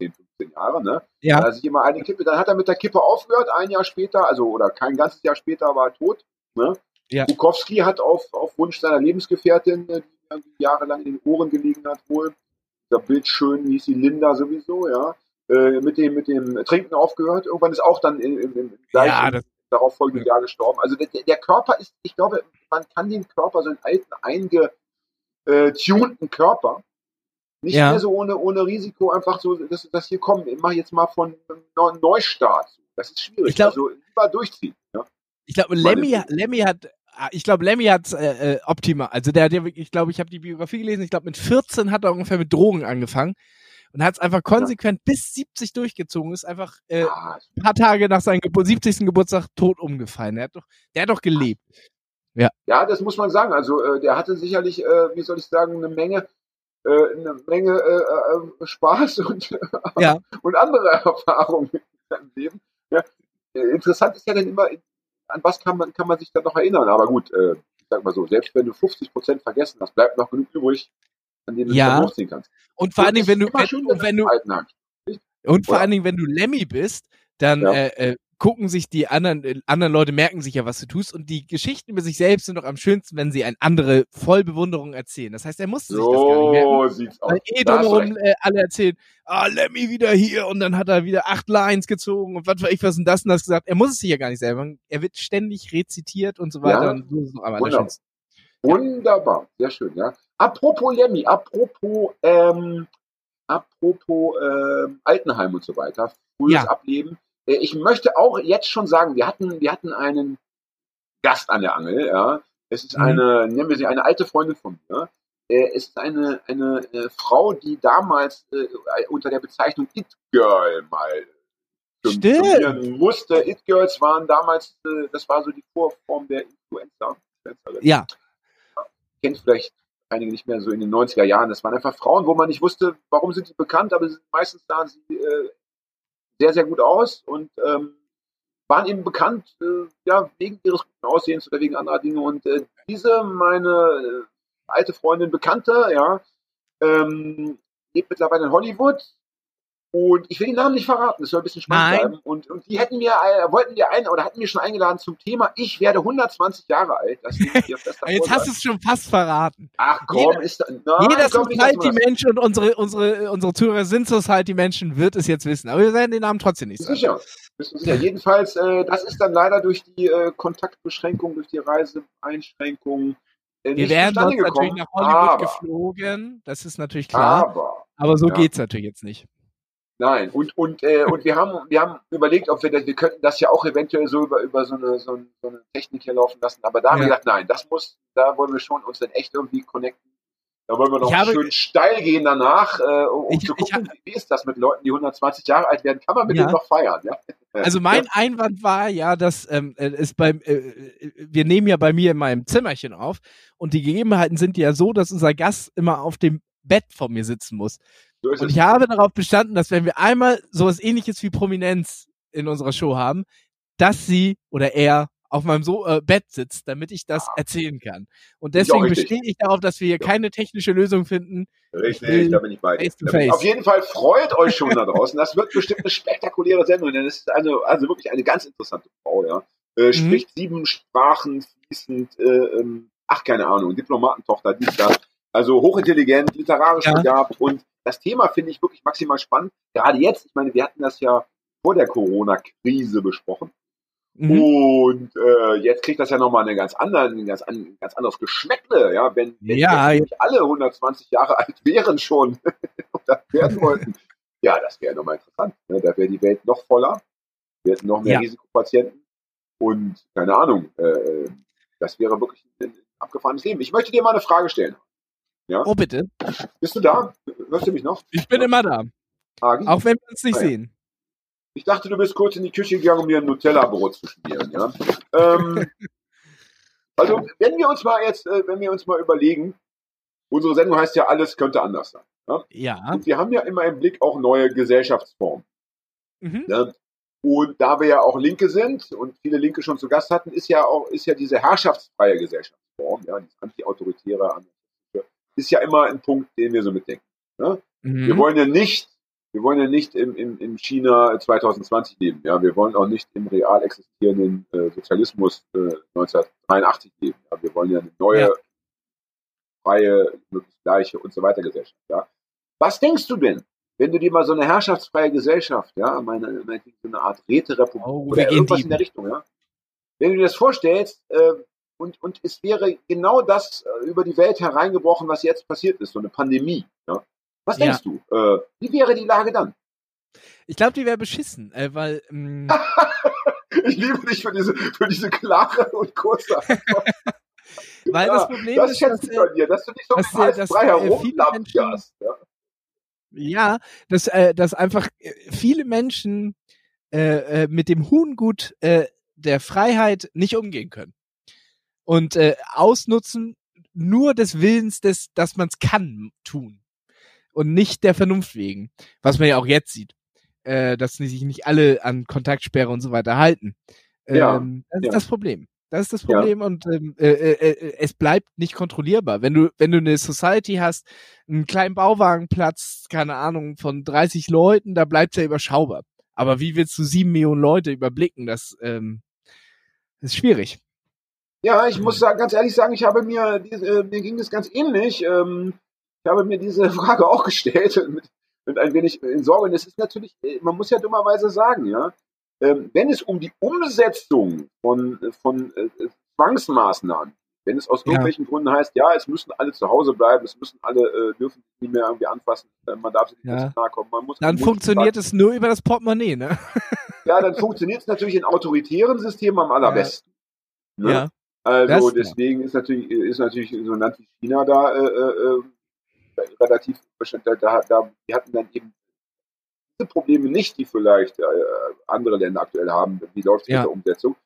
[0.00, 1.02] 10, 15 Jahre, ne?
[1.20, 1.40] Ja.
[1.40, 3.84] Da hat sich immer eine Kippe, dann hat er mit der Kippe aufgehört, ein Jahr
[3.84, 6.24] später, also oder kein ganzes Jahr später war er tot.
[6.54, 6.72] Ne?
[7.10, 7.26] Ja.
[7.26, 11.86] Bukowski hat auf, auf Wunsch seiner Lebensgefährtin, äh, die irgendwie jahrelang in den Ohren gelegen
[11.86, 12.34] hat, wohl,
[12.90, 15.14] der bildschön hieß sie Linda sowieso, ja,
[15.48, 17.46] äh, mit dem, mit dem Trinken aufgehört.
[17.46, 20.80] Irgendwann ist auch dann im, im, im gleichen Ja, das, darauffolgenden Jahr gestorben.
[20.80, 24.12] Also der, der Körper ist, ich glaube, man kann den Körper, so einen alten,
[25.46, 26.82] eingetunten Körper,
[27.62, 27.90] nicht Ja.
[27.90, 31.06] mehr so ohne, ohne Risiko einfach so, dass, dass hier kommen, ich mache jetzt mal
[31.06, 32.68] von einem Neustart.
[32.96, 33.50] Das ist schwierig.
[33.50, 34.74] Ich glaub- also lieber durchziehen.
[34.94, 35.04] Ja?
[35.46, 39.08] ich glaube, Lemmy, Lemmy hat, ah, ich glaube, Lemmy hat äh, äh, optimal.
[39.10, 41.02] Also der, der, ich glaube, ich habe die Biografie gelesen.
[41.02, 43.34] Ich glaube, mit 14 hat er ungefähr mit Drogen angefangen
[43.92, 46.32] und hat es einfach konsequent bis 70 durchgezogen.
[46.32, 48.98] Ist einfach äh, Ah, ein paar Tage nach seinem Gebur 70.
[49.00, 50.36] Geburtstag tot umgefallen.
[50.36, 50.64] Der hat doch,
[50.94, 51.60] der hat doch gelebt.
[52.34, 53.52] ja, das muss man sagen.
[53.52, 56.26] Also äh, der hatte sicherlich, äh, wie soll ich sagen, eine Menge,
[56.84, 59.50] äh, eine Menge äh, äh, Spaß und,
[59.98, 60.18] Ja.
[60.42, 62.60] und andere Erfahrungen in seinem Leben.
[62.90, 63.04] Ja.
[63.54, 64.68] Äh, Interessant ist ja dann immer,
[65.28, 66.88] an was kann man, kann man sich dann noch erinnern.
[66.88, 70.16] Aber gut, äh, ich sag mal so, selbst wenn du 50 Prozent vergessen hast, bleibt
[70.18, 70.90] noch genug übrig,
[71.46, 72.00] an denen du Ja.
[72.02, 72.50] hochziehen kannst.
[72.76, 74.26] Und vor allen Dingen, wenn du, wenn, schön, und wenn du.
[75.44, 77.06] Und vor allen Dingen, wenn du Lemmy bist,
[77.38, 77.72] dann Ja.
[77.72, 81.14] äh, äh, gucken sich die anderen, äh, anderen Leute merken sich ja, was du tust.
[81.14, 84.42] Und die Geschichten über sich selbst sind doch am schönsten, wenn sie ein andere voll
[84.42, 85.32] Bewunderung erzählen.
[85.32, 86.88] Das heißt, er musste sich das gar nicht merken.
[86.88, 87.30] So sieht's aus.
[87.30, 90.88] Weil eh hast du drumherum äh, alle erzählen, ah, Lemmy wieder hier und dann hat
[90.88, 93.68] er wieder acht Lines gezogen und was weiß ich was und das und das gesagt.
[93.68, 94.66] Er muss es sich ja gar nicht selber.
[94.88, 96.90] Er wird ständig rezitiert und so weiter Ja.
[96.92, 97.88] und so ist es noch am Wunderbar.
[98.62, 100.14] Wunderbar, sehr schön, ja.
[100.38, 102.86] Apropos Lemmy, apropos, ähm,
[103.46, 106.64] apropos ähm, Altenheim und so weiter, frühes Ja.
[106.64, 107.18] Ableben.
[107.46, 110.38] Äh, ich möchte auch jetzt schon sagen, wir hatten, wir hatten einen
[111.22, 112.40] Gast an der Angel, ja.
[112.70, 113.04] Es ist Mhm.
[113.04, 115.08] eine, nennen wir sie eine alte Freundin von mir.
[115.48, 116.82] Äh, es ist eine, eine
[117.16, 118.66] Frau, die damals äh,
[119.08, 121.26] unter der Bezeichnung It Girl mal
[122.06, 122.98] Stimmt.
[122.98, 123.42] musste.
[123.46, 127.16] It Girls waren damals, äh, das war so die Vorform der Influencer.
[127.82, 128.06] Ja,
[129.22, 129.74] kennt vielleicht
[130.08, 131.48] einige nicht mehr so in den 90er Jahren.
[131.50, 134.24] Das waren einfach Frauen, wo man nicht wusste, warum sind sie bekannt, aber sie sind
[134.32, 135.50] meistens sahen sie äh,
[136.40, 137.94] sehr, sehr gut aus und ähm,
[138.68, 142.20] waren eben bekannt, äh, ja, wegen ihres guten Aussehens oder wegen anderer Dinge.
[142.20, 144.24] Und äh, diese, meine äh,
[144.68, 146.20] alte Freundin, Bekannte, ja,
[146.80, 147.58] ähm,
[147.94, 149.02] lebt mittlerweile in Hollywood.
[149.92, 152.00] Und ich will den Namen nicht verraten, das soll ein bisschen spannend Nein.
[152.10, 152.20] bleiben.
[152.22, 155.18] Und, und die hätten mir, äh, wollten wir ein oder hatten mir schon eingeladen zum
[155.18, 157.18] Thema, ich werde 120 Jahre alt.
[157.24, 159.68] Das jetzt hast du es schon fast verraten.
[159.76, 164.96] Ach komm, Jeder- ist da, nein, Jeder Society-Mensch und unsere, unsere, unsere Zuhörer sind Society-Menschen,
[164.96, 165.68] wird es jetzt wissen.
[165.68, 166.94] Aber wir werden den Namen trotzdem nicht sagen.
[166.94, 167.20] Sicher,
[167.56, 167.96] bist du sicher.
[167.96, 173.16] Jedenfalls, äh, das ist dann leider durch die äh, Kontaktbeschränkung, durch die Reiseeinschränkung
[173.64, 176.42] äh, Wir werden natürlich nach Hollywood aber, geflogen.
[176.44, 177.48] Das ist natürlich klar.
[177.48, 178.34] aber, aber so ja.
[178.34, 179.26] geht's natürlich jetzt nicht.
[180.00, 180.30] Nein.
[180.30, 183.38] Und, und, äh, und wir haben, wir haben überlegt, ob wir das, wir könnten das
[183.40, 186.60] ja auch eventuell so über, über so eine, so, so eine Technik hier laufen lassen.
[186.64, 187.14] Aber da haben wir Ja.
[187.16, 190.10] gedacht, nein, das muss, da wollen wir schon uns dann echt irgendwie connecten.
[190.66, 194.12] Da wollen wir noch habe- schön steil gehen danach, äh, um, Ich- zu gucken, wie
[194.12, 196.00] ist das mit Leuten, die 120 Jahre alt werden.
[196.06, 196.44] Kann man mit Ja.
[196.44, 197.12] denen noch feiern, ja?
[197.52, 201.76] Also mein Einwand war ja, dass ähm, äh, es beim äh, äh, wir nehmen ja
[201.76, 203.18] bei mir in meinem Zimmerchen auf
[203.56, 207.24] und die Gegebenheiten sind ja so, dass unser Gast immer auf dem Bett vor mir
[207.24, 207.78] sitzen muss.
[208.22, 208.50] So Und es.
[208.52, 212.96] ich habe darauf bestanden, dass wenn wir einmal sowas ähnliches wie Prominenz in unserer Show
[212.96, 213.24] haben,
[213.78, 217.34] dass sie oder er auf meinem so äh, Bett sitzt, damit ich das Ah.
[217.36, 218.06] erzählen kann.
[218.40, 220.06] Und deswegen bestehe ich darauf, dass wir hier Ja.
[220.06, 221.46] keine technische Lösung finden.
[221.72, 223.32] Richtig, will da bin ich bei dir.
[223.32, 225.16] Auf jeden Fall freut euch schon da draußen.
[225.16, 228.88] Das wird bestimmt eine spektakuläre Sendung, denn es ist eine, also wirklich eine ganz interessante
[229.04, 229.36] Frau, ja.
[229.76, 229.82] Mhm.
[229.84, 234.98] Äh, spricht sieben Sprachen fließend, äh, ähm, ach, keine Ahnung, Diplomatentochter, dies, das.
[235.32, 236.94] Also hochintelligent, literarisch Ja.
[236.94, 239.52] begabt und das Thema finde ich wirklich maximal spannend.
[239.74, 241.24] Gerade jetzt, ich meine, wir hatten das ja
[241.64, 243.52] vor der Corona-Krise besprochen.
[244.14, 244.42] Mhm.
[244.42, 248.18] Und äh, jetzt kriegt das ja nochmal eine ganz anderen, ein ganz, ein ganz anderes
[248.18, 252.38] Geschmäckle, ja, wenn, wenn Ja, jetzt nicht alle 120 Jahre alt wären schon
[253.32, 253.94] werden wollten.
[254.42, 255.54] Ja, das wäre nochmal interessant.
[255.68, 255.80] Ne?
[255.80, 257.00] Da wäre die Welt noch voller.
[257.64, 258.18] Wir hätten noch mehr Ja.
[258.20, 259.04] Risikopatienten.
[259.58, 261.28] Und keine Ahnung, äh,
[261.78, 263.60] das wäre wirklich ein abgefahrenes Leben.
[263.60, 264.76] Ich möchte dir mal eine Frage stellen.
[265.64, 266.08] Oh bitte.
[266.60, 267.12] Bist du da?
[267.48, 268.02] Hörst du mich noch?
[268.10, 268.84] Ich bin immer da.
[269.40, 269.66] Agi?
[269.66, 270.48] Auch wenn wir uns nicht Ah, ja.
[270.48, 270.70] sehen.
[271.54, 274.50] Ich dachte, du bist kurz in die Küche gegangen, um mir ein Nutella-Brot zu schmieren.
[274.52, 274.72] Ja?
[275.12, 275.66] Ähm,
[276.96, 279.54] also, wenn wir uns mal jetzt, äh, wenn wir uns mal überlegen,
[280.30, 282.02] unsere Sendung heißt ja, alles könnte anders sein.
[282.28, 282.44] Ja.
[282.50, 282.92] Ja.
[282.92, 285.44] Und wir haben ja immer im Blick auch neue Gesellschaftsformen.
[286.20, 286.44] Mhm.
[286.46, 286.74] Ne?
[287.22, 290.48] Und da wir ja auch Linke sind und viele Linke schon zu Gast hatten, ist
[290.48, 294.42] ja auch ist ja diese herrschaftsfreie Gesellschaftsform, ja, diese antiautoritäre,
[295.40, 297.04] ist ja immer ein Punkt, den wir so mitdenken.
[297.38, 297.60] Ne?
[297.82, 298.06] Mhm.
[298.06, 298.88] Wir wollen ja nicht,
[299.32, 303.08] wir wollen ja nicht im, im, im China 2020 leben, ja, wir wollen auch nicht
[303.14, 305.58] im real existierenden äh, Sozialismus äh,
[305.94, 307.18] 1983 leben.
[307.30, 307.42] Ja?
[307.42, 308.30] Wir wollen ja eine neue, Ja.
[309.64, 311.80] freie, möglichst gleiche und so weiter Gesellschaft.
[311.88, 312.08] Ja?
[312.58, 313.42] Was denkst du denn,
[313.78, 317.86] wenn du dir mal so eine herrschaftsfreie Gesellschaft, ja, meine, meine so eine Art Räterepublik
[317.86, 319.24] Oh, oder irgendwas in der Richtung, ja?
[319.98, 321.32] Wenn du dir das vorstellst, äh,
[321.80, 325.92] und, und es wäre genau das äh, über die Welt hereingebrochen, was jetzt passiert ist,
[325.92, 326.66] so eine Pandemie.
[326.86, 327.02] Ja?
[327.46, 327.66] Was Ja.
[327.66, 327.96] denkst du?
[328.14, 329.54] Äh, wie wäre die Lage dann?
[330.46, 332.48] Ich glaube, die wäre beschissen, äh, weil ähm,
[333.64, 336.88] Ich liebe dich für diese, für diese klare und kurze Antwort.
[337.86, 339.86] Weil Ja, das Problem das ist, schätze dass, ich äh, bei dir, dass du nicht
[339.88, 341.94] so dass, äh, dass, frei äh, viele herumlappst.
[342.00, 342.16] Ja.
[343.10, 346.36] ja, dass, äh, dass einfach äh, viele Menschen
[346.92, 350.94] äh, mit dem Huhngut der Freiheit nicht umgehen können.
[351.90, 353.34] Und äh, ausnutzen
[353.74, 356.60] nur des Willens, des, dass man es kann, tun.
[357.32, 358.70] Und nicht der Vernunft wegen.
[359.02, 359.96] Was man ja auch jetzt sieht.
[360.44, 363.56] Äh, dass sich nicht alle an Kontaktsperre und so weiter halten.
[364.06, 364.92] Ja, Ähm, das ist ja.
[364.92, 365.48] das Problem.
[365.70, 366.20] Das ist das Ja.
[366.20, 369.20] Problem und ähm, äh, äh, äh, es bleibt nicht kontrollierbar.
[369.20, 370.86] Wenn du, wenn du eine Society hast,
[371.28, 375.82] einen kleinen Bauwagenplatz, keine Ahnung, von 30 Leuten, da bleibt ja überschaubar.
[376.14, 378.26] Aber wie willst du sieben Millionen Leute überblicken?
[378.26, 379.02] Das ähm,
[380.00, 380.60] ist schwierig.
[381.42, 384.30] Ja, ich muss sagen, ganz ehrlich sagen, ich habe mir, diese, äh, mir ging das
[384.30, 385.02] ganz ähnlich.
[385.04, 385.54] Ähm,
[386.04, 388.04] ich habe mir diese Frage auch gestellt mit,
[388.46, 389.44] mit ein wenig in Sorge.
[389.48, 391.92] Und es ist natürlich, äh, man muss ja dummerweise sagen, ja,
[392.42, 395.68] ähm, wenn es um die Umsetzung von, von äh,
[396.16, 397.14] Zwangsmaßnahmen,
[397.46, 397.92] wenn es aus Ja.
[397.92, 401.42] irgendwelchen Gründen heißt, ja, es müssen alle zu Hause bleiben, es müssen alle, äh, dürfen
[401.42, 403.52] sich nicht mehr irgendwie anfassen, äh, man darf sich nicht Ja.
[403.56, 406.38] nahe kommen, man muss Dann funktioniert es nur über das Portemonnaie, ne?
[407.06, 410.12] Ja, dann funktioniert es natürlich in autoritären Systemen am allerbesten.
[410.76, 410.90] Ne?
[410.92, 411.08] Ja.
[411.42, 415.38] Also Das- deswegen ist natürlich ist natürlich so ein Land wie China da äh, äh,
[415.38, 416.76] äh, relativ
[417.24, 418.72] da, da, da die hatten dann eben
[419.78, 421.24] diese Probleme nicht, die vielleicht äh,
[421.86, 423.00] andere Länder aktuell haben.
[423.14, 423.60] Wie läuft es Ja.
[423.60, 424.16] mit der Umsetzung?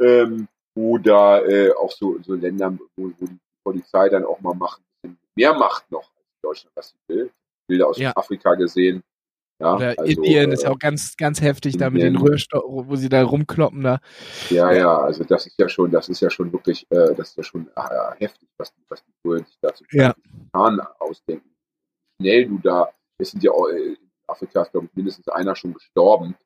[0.00, 4.80] Ähm, oder äh, auch so, so Länder, wo, wo die Polizei dann auch mal macht,
[5.36, 7.30] mehr macht noch als Deutschland, was sie will.
[7.68, 8.12] Bilder aus Ja.
[8.16, 9.02] Afrika gesehen.
[9.64, 12.86] Ja, Oder also, Indien äh, ist ja auch ganz, ganz heftig da mit den Rührstoffen,
[12.86, 13.98] wo sie da rumkloppen da.
[14.50, 17.36] Ja, ja, also das ist ja schon, das ist ja schon wirklich, äh, das ist
[17.38, 20.14] ja schon äh, heftig, was die, was die Bullen sich dazu Ja.
[20.52, 21.48] ausdenken.
[22.18, 25.28] Wie Schnell du da, es sind ja auch, äh, in Afrika ist, glaube ich, mindestens
[25.28, 26.36] einer schon gestorben,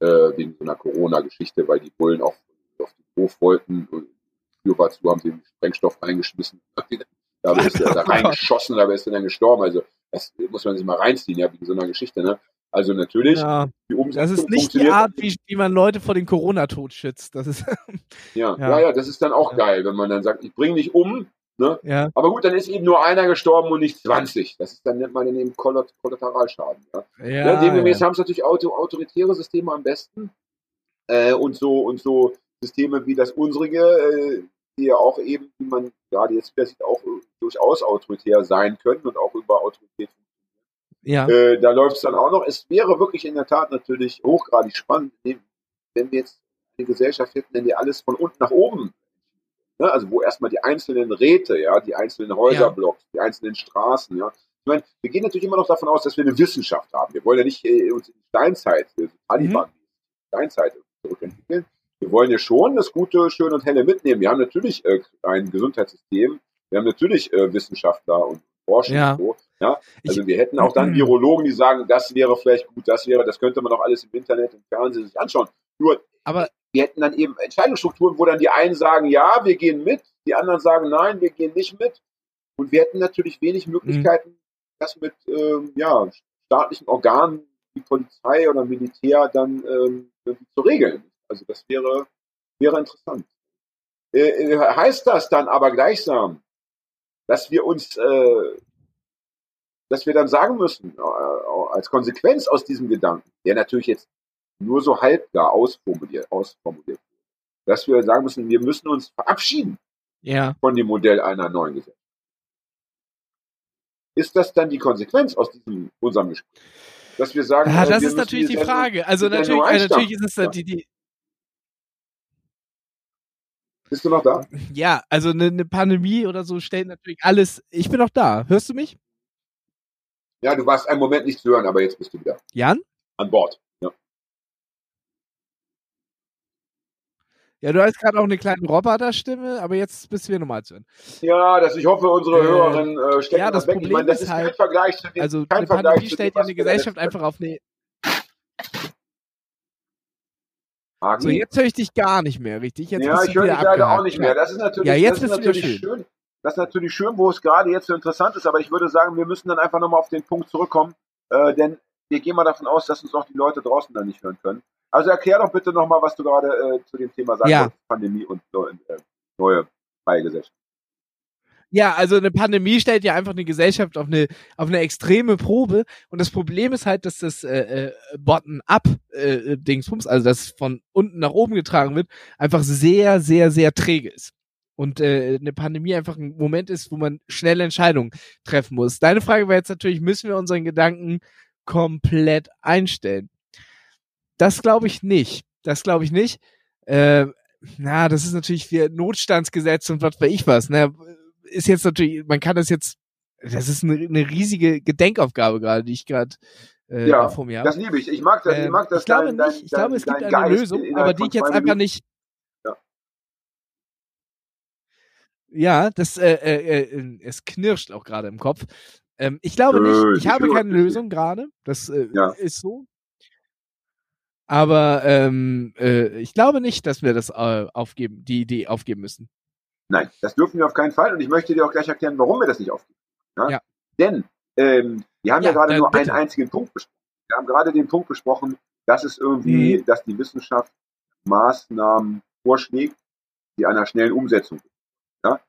[0.00, 2.34] äh, wegen so einer Corona-Geschichte, weil die Bullen auf,
[2.78, 6.60] auf den Hof wollten und die Tür war zu, haben sie den Sprengstoff reingeschmissen.
[7.42, 9.62] Da ist er da reingeschossen, da ist er dann gestorben.
[9.62, 12.40] Also das muss man sich mal reinziehen, ja, wegen so einer Geschichte, ne?
[12.72, 13.68] Also natürlich, Ja,
[14.12, 17.34] das ist nicht die Art, wie, wie man Leute vor dem Corona-Tod schützt.
[17.34, 17.64] Das ist,
[18.34, 18.80] Ja, Ja.
[18.80, 21.26] ja, das ist dann auch geil, wenn man dann sagt, ich bringe dich um,
[21.58, 21.78] ne?
[21.82, 24.56] ja, Aber gut, dann ist eben nur einer gestorben und nicht 20.
[24.58, 26.84] Das ist dann nennt man dann eben Kollat- Kollateralschaden.
[26.94, 27.04] Ja?
[27.20, 27.26] ja.
[27.28, 30.30] Ja, demgemäß haben es natürlich auto autoritäre Systeme am besten.
[31.08, 34.42] Äh, und so und so Systeme wie das unsrige, äh,
[34.78, 37.00] die ja auch eben, wie man gerade jetzt wieder sieht, auch
[37.40, 40.10] durchaus autoritär sein können und auch über Autorität
[41.06, 41.28] ja.
[41.28, 42.44] äh, da läuft es dann auch noch.
[42.46, 45.40] Es wäre wirklich in der Tat natürlich hochgradig spannend, wenn
[45.94, 46.40] wir jetzt
[46.78, 48.92] eine Gesellschaft hätten, in der alles von unten nach oben,
[49.78, 49.90] ne?
[49.90, 54.28] also wo erstmal die einzelnen Räte, ja, die einzelnen Häuserblocks, die einzelnen Straßen, ja.
[54.28, 57.14] Ich meine, wir gehen natürlich immer noch davon aus, dass wir eine Wissenschaft haben.
[57.14, 59.70] Wir wollen ja nicht äh, uns in die Steinzeit, äh, Taliban,
[60.28, 61.64] Steinzeit zurückentwickeln.
[62.00, 64.20] Wir wollen ja schon das Gute, Schöne und Helle mitnehmen.
[64.20, 66.40] Wir haben natürlich äh, ein Gesundheitssystem,
[66.70, 69.12] wir haben natürlich äh, Wissenschaftler und Forscher Ja.
[69.12, 69.36] und so.
[69.60, 73.06] Ja, also Ich- wir hätten auch dann Virologen, die sagen, das wäre vielleicht gut, das
[73.06, 75.48] wäre, das könnte man auch alles im Internet, im Fernsehen sich anschauen.
[75.78, 79.82] Nur Aber wir hätten dann eben Entscheidungsstrukturen, wo dann die einen sagen, ja, wir gehen
[79.84, 82.02] mit, die anderen sagen, nein, wir gehen nicht mit.
[82.58, 84.38] Und wir hätten natürlich wenig Möglichkeiten,
[84.78, 86.06] das mit ähm, ja,
[86.46, 90.10] staatlichen Organen wie Polizei oder Militär dann ähm,
[90.54, 91.02] zu regeln.
[91.28, 92.06] Also das wäre,
[92.58, 93.24] wäre interessant.
[94.12, 96.42] Äh, äh, heißt das dann aber gleichsam,
[97.26, 98.56] dass wir uns, äh,
[99.88, 104.08] dass wir dann sagen müssen, äh, als Konsequenz aus diesem Gedanken, der natürlich jetzt
[104.58, 107.00] nur so halbgar ausformuliert, ausformuliert wird,
[107.66, 109.78] dass wir sagen müssen, wir müssen uns verabschieden
[110.22, 111.96] ja, von dem Modell einer neuen Gesellschaft.
[114.16, 116.62] Ist das dann die Konsequenz aus diesem unserem Gespräch?
[117.18, 119.06] dass wir sagen, ja, äh, das wir ist natürlich die Frage.
[119.06, 120.86] Also natürlich, äh, natürlich ist es äh, die, die,
[123.88, 124.44] Bist du noch da?
[124.72, 127.62] ja, also eine, eine Pandemie oder so stellt natürlich alles.
[127.70, 128.44] Ich bin noch da.
[128.46, 128.98] Hörst du mich?
[130.42, 132.80] Ja, du warst einen Moment nicht zu hören, aber jetzt bist du wieder Jan?
[133.16, 133.58] an Bord.
[133.80, 133.90] Ja.
[137.62, 140.74] Ja, du hast gerade auch eine kleine Roboterstimme, aber jetzt bist du wieder normal zu
[140.74, 140.86] hören.
[141.22, 143.76] Ja, dass ich hoffe, unsere Äh, Hörerinnen äh, stecken ja, das weg.
[143.76, 145.92] ich Problem meine, das ist ist kein halt- Vergleich zu dem, Also kein eine Vergleich
[145.94, 147.58] Pandemie stellt ja eine Gesellschaft einfach auf eine.
[151.02, 151.22] Hagen?
[151.22, 152.90] So, jetzt höre ich dich gar nicht mehr, richtig?
[152.90, 154.34] Jetzt ja, ich höre dich leider auch nicht mehr.
[154.34, 156.04] Das ist natürlich, Ja, jetzt das ist natürlich schön.
[156.46, 159.16] Das ist natürlich schön, wo es gerade jetzt so interessant ist, aber ich würde sagen,
[159.16, 160.94] wir müssen dann einfach nochmal auf den Punkt zurückkommen,
[161.28, 161.76] äh, denn
[162.08, 164.62] wir gehen mal davon aus, dass uns auch die Leute draußen dann nicht hören können.
[164.92, 167.72] Also erklär doch bitte nochmal, was du gerade äh, zu dem Thema sagst, Ja.
[167.88, 168.96] Pandemie und äh,
[169.40, 169.66] neue
[170.04, 170.52] freie Gesellschaft.
[171.70, 175.82] Ja, also eine Pandemie stellt ja einfach eine Gesellschaft auf eine auf eine extreme Probe
[176.10, 180.80] und das Problem ist halt, dass das äh, äh, Bottom-up äh, Dingsbums, also das von
[180.92, 182.06] unten nach oben getragen wird,
[182.38, 184.35] einfach sehr sehr sehr träge ist.
[184.76, 188.10] Und äh, eine Pandemie einfach ein Moment ist, wo man schnelle Entscheidungen
[188.44, 188.98] treffen muss.
[188.98, 191.20] Deine Frage wäre jetzt natürlich, müssen wir unseren Gedanken
[191.64, 193.30] komplett einstellen?
[194.36, 195.46] Das glaube ich nicht.
[195.62, 196.40] Das glaube ich nicht.
[196.86, 197.26] Äh,
[197.78, 200.68] na, das ist natürlich für Notstandsgesetz und was weiß ich was.
[200.68, 200.92] Ne?
[201.44, 202.98] Ist jetzt natürlich, man kann das jetzt,
[203.40, 206.36] das ist eine, eine riesige Gedenkaufgabe gerade, die ich gerade
[206.88, 207.68] äh, Ja, vor mir habe.
[207.68, 208.08] Das liebe ich.
[208.08, 208.52] Ich mag das.
[208.58, 209.00] ich Ähm, mag das.
[209.00, 209.56] ich glaube dein- nicht.
[209.58, 212.04] dein- ich glaube, es gibt eine Geist Lösung, aber die ich jetzt einfach nicht.
[212.64, 212.76] Ja.
[215.56, 218.64] Ja, das äh, äh, äh, es knirscht auch gerade im Kopf.
[219.18, 220.18] Ähm, ich glaube nicht.
[220.24, 221.48] Ich habe keine Lösung gerade.
[221.64, 222.30] Das äh, Ja.
[222.32, 222.86] ist so.
[224.48, 229.28] Aber ähm, äh, ich glaube nicht, dass wir das äh, aufgeben, die Idee aufgeben müssen.
[229.88, 231.12] Nein, das dürfen wir auf keinen Fall.
[231.14, 232.98] Und ich möchte dir auch gleich erklären, warum wir das nicht aufgeben.
[233.38, 233.48] Ja?
[233.50, 233.60] Ja.
[233.98, 234.24] Denn
[234.56, 236.12] ähm, wir haben ja, Ja, gerade äh, nur bitte.
[236.12, 236.92] einen einzigen Punkt besprochen.
[237.28, 239.84] Wir haben gerade den Punkt besprochen, dass es irgendwie, Mhm.
[239.84, 240.72] dass die Wissenschaft
[241.24, 242.96] Maßnahmen vorschlägt,
[243.58, 244.70] die einer schnellen Umsetzung sind.
[245.26, 245.40] Ja?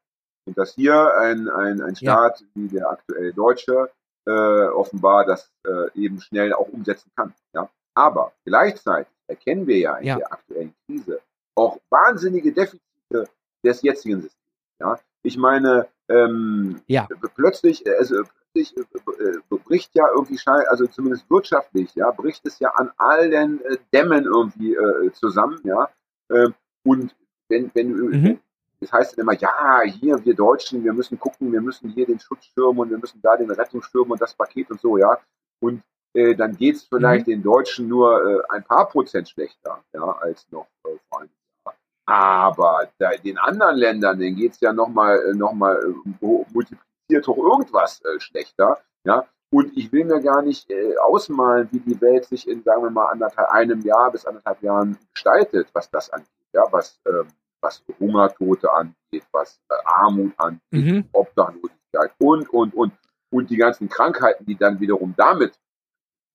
[0.45, 3.89] Und dass hier ein, ein, ein Staat wie der aktuelle Deutsche
[4.25, 4.31] äh,
[4.67, 7.33] offenbar das äh, eben schnell auch umsetzen kann.
[7.53, 7.69] Ja?
[7.93, 10.15] Aber gleichzeitig erkennen wir ja in Ja.
[10.17, 11.19] der aktuellen Krise
[11.55, 13.27] auch wahnsinnige Defizite
[13.63, 14.45] des jetzigen Systems.
[14.79, 14.99] Ja?
[15.23, 17.07] Ich meine, ähm, Ja.
[17.35, 18.15] plötzlich, äh, also
[18.53, 23.63] plötzlich äh, äh, bricht ja irgendwie, also zumindest wirtschaftlich, ja, bricht es ja an allen
[23.65, 25.89] äh, Dämmen irgendwie äh, zusammen, ja.
[26.29, 26.53] Ähm,
[26.85, 27.15] und
[27.49, 28.39] wenn, wenn, Mhm.
[28.79, 32.19] Das heißt dann immer, ja, hier, wir Deutschen, wir müssen gucken, wir müssen hier den
[32.19, 35.17] Schutzschirm und wir müssen da den Rettungsschirm und das Paket und so, ja.
[35.59, 35.81] Und
[36.13, 40.67] äh, dann geht's vielleicht den Deutschen nur äh, ein paar Prozent schlechter, ja, als noch
[40.85, 41.29] äh, vor einem
[41.65, 41.75] Jahr.
[42.05, 47.37] Aber da, den anderen Ländern, denen geht's ja nochmal noch mal, äh, ho- multipliziert hoch
[47.37, 49.25] irgendwas äh, schlechter, ja.
[49.49, 52.89] Und ich will mir gar nicht äh, ausmalen, wie die Welt sich in, sagen wir
[52.89, 57.27] mal, anderthalb, einem Jahr bis anderthalb Jahren gestaltet, was das angeht, ja, was, ähm,
[57.61, 61.09] was Hungertote angeht, was äh, Armut angeht, Mhm.
[61.11, 62.93] Obdachlosigkeit und, und, und.
[63.29, 65.59] Und die ganzen Krankheiten, die dann wiederum damit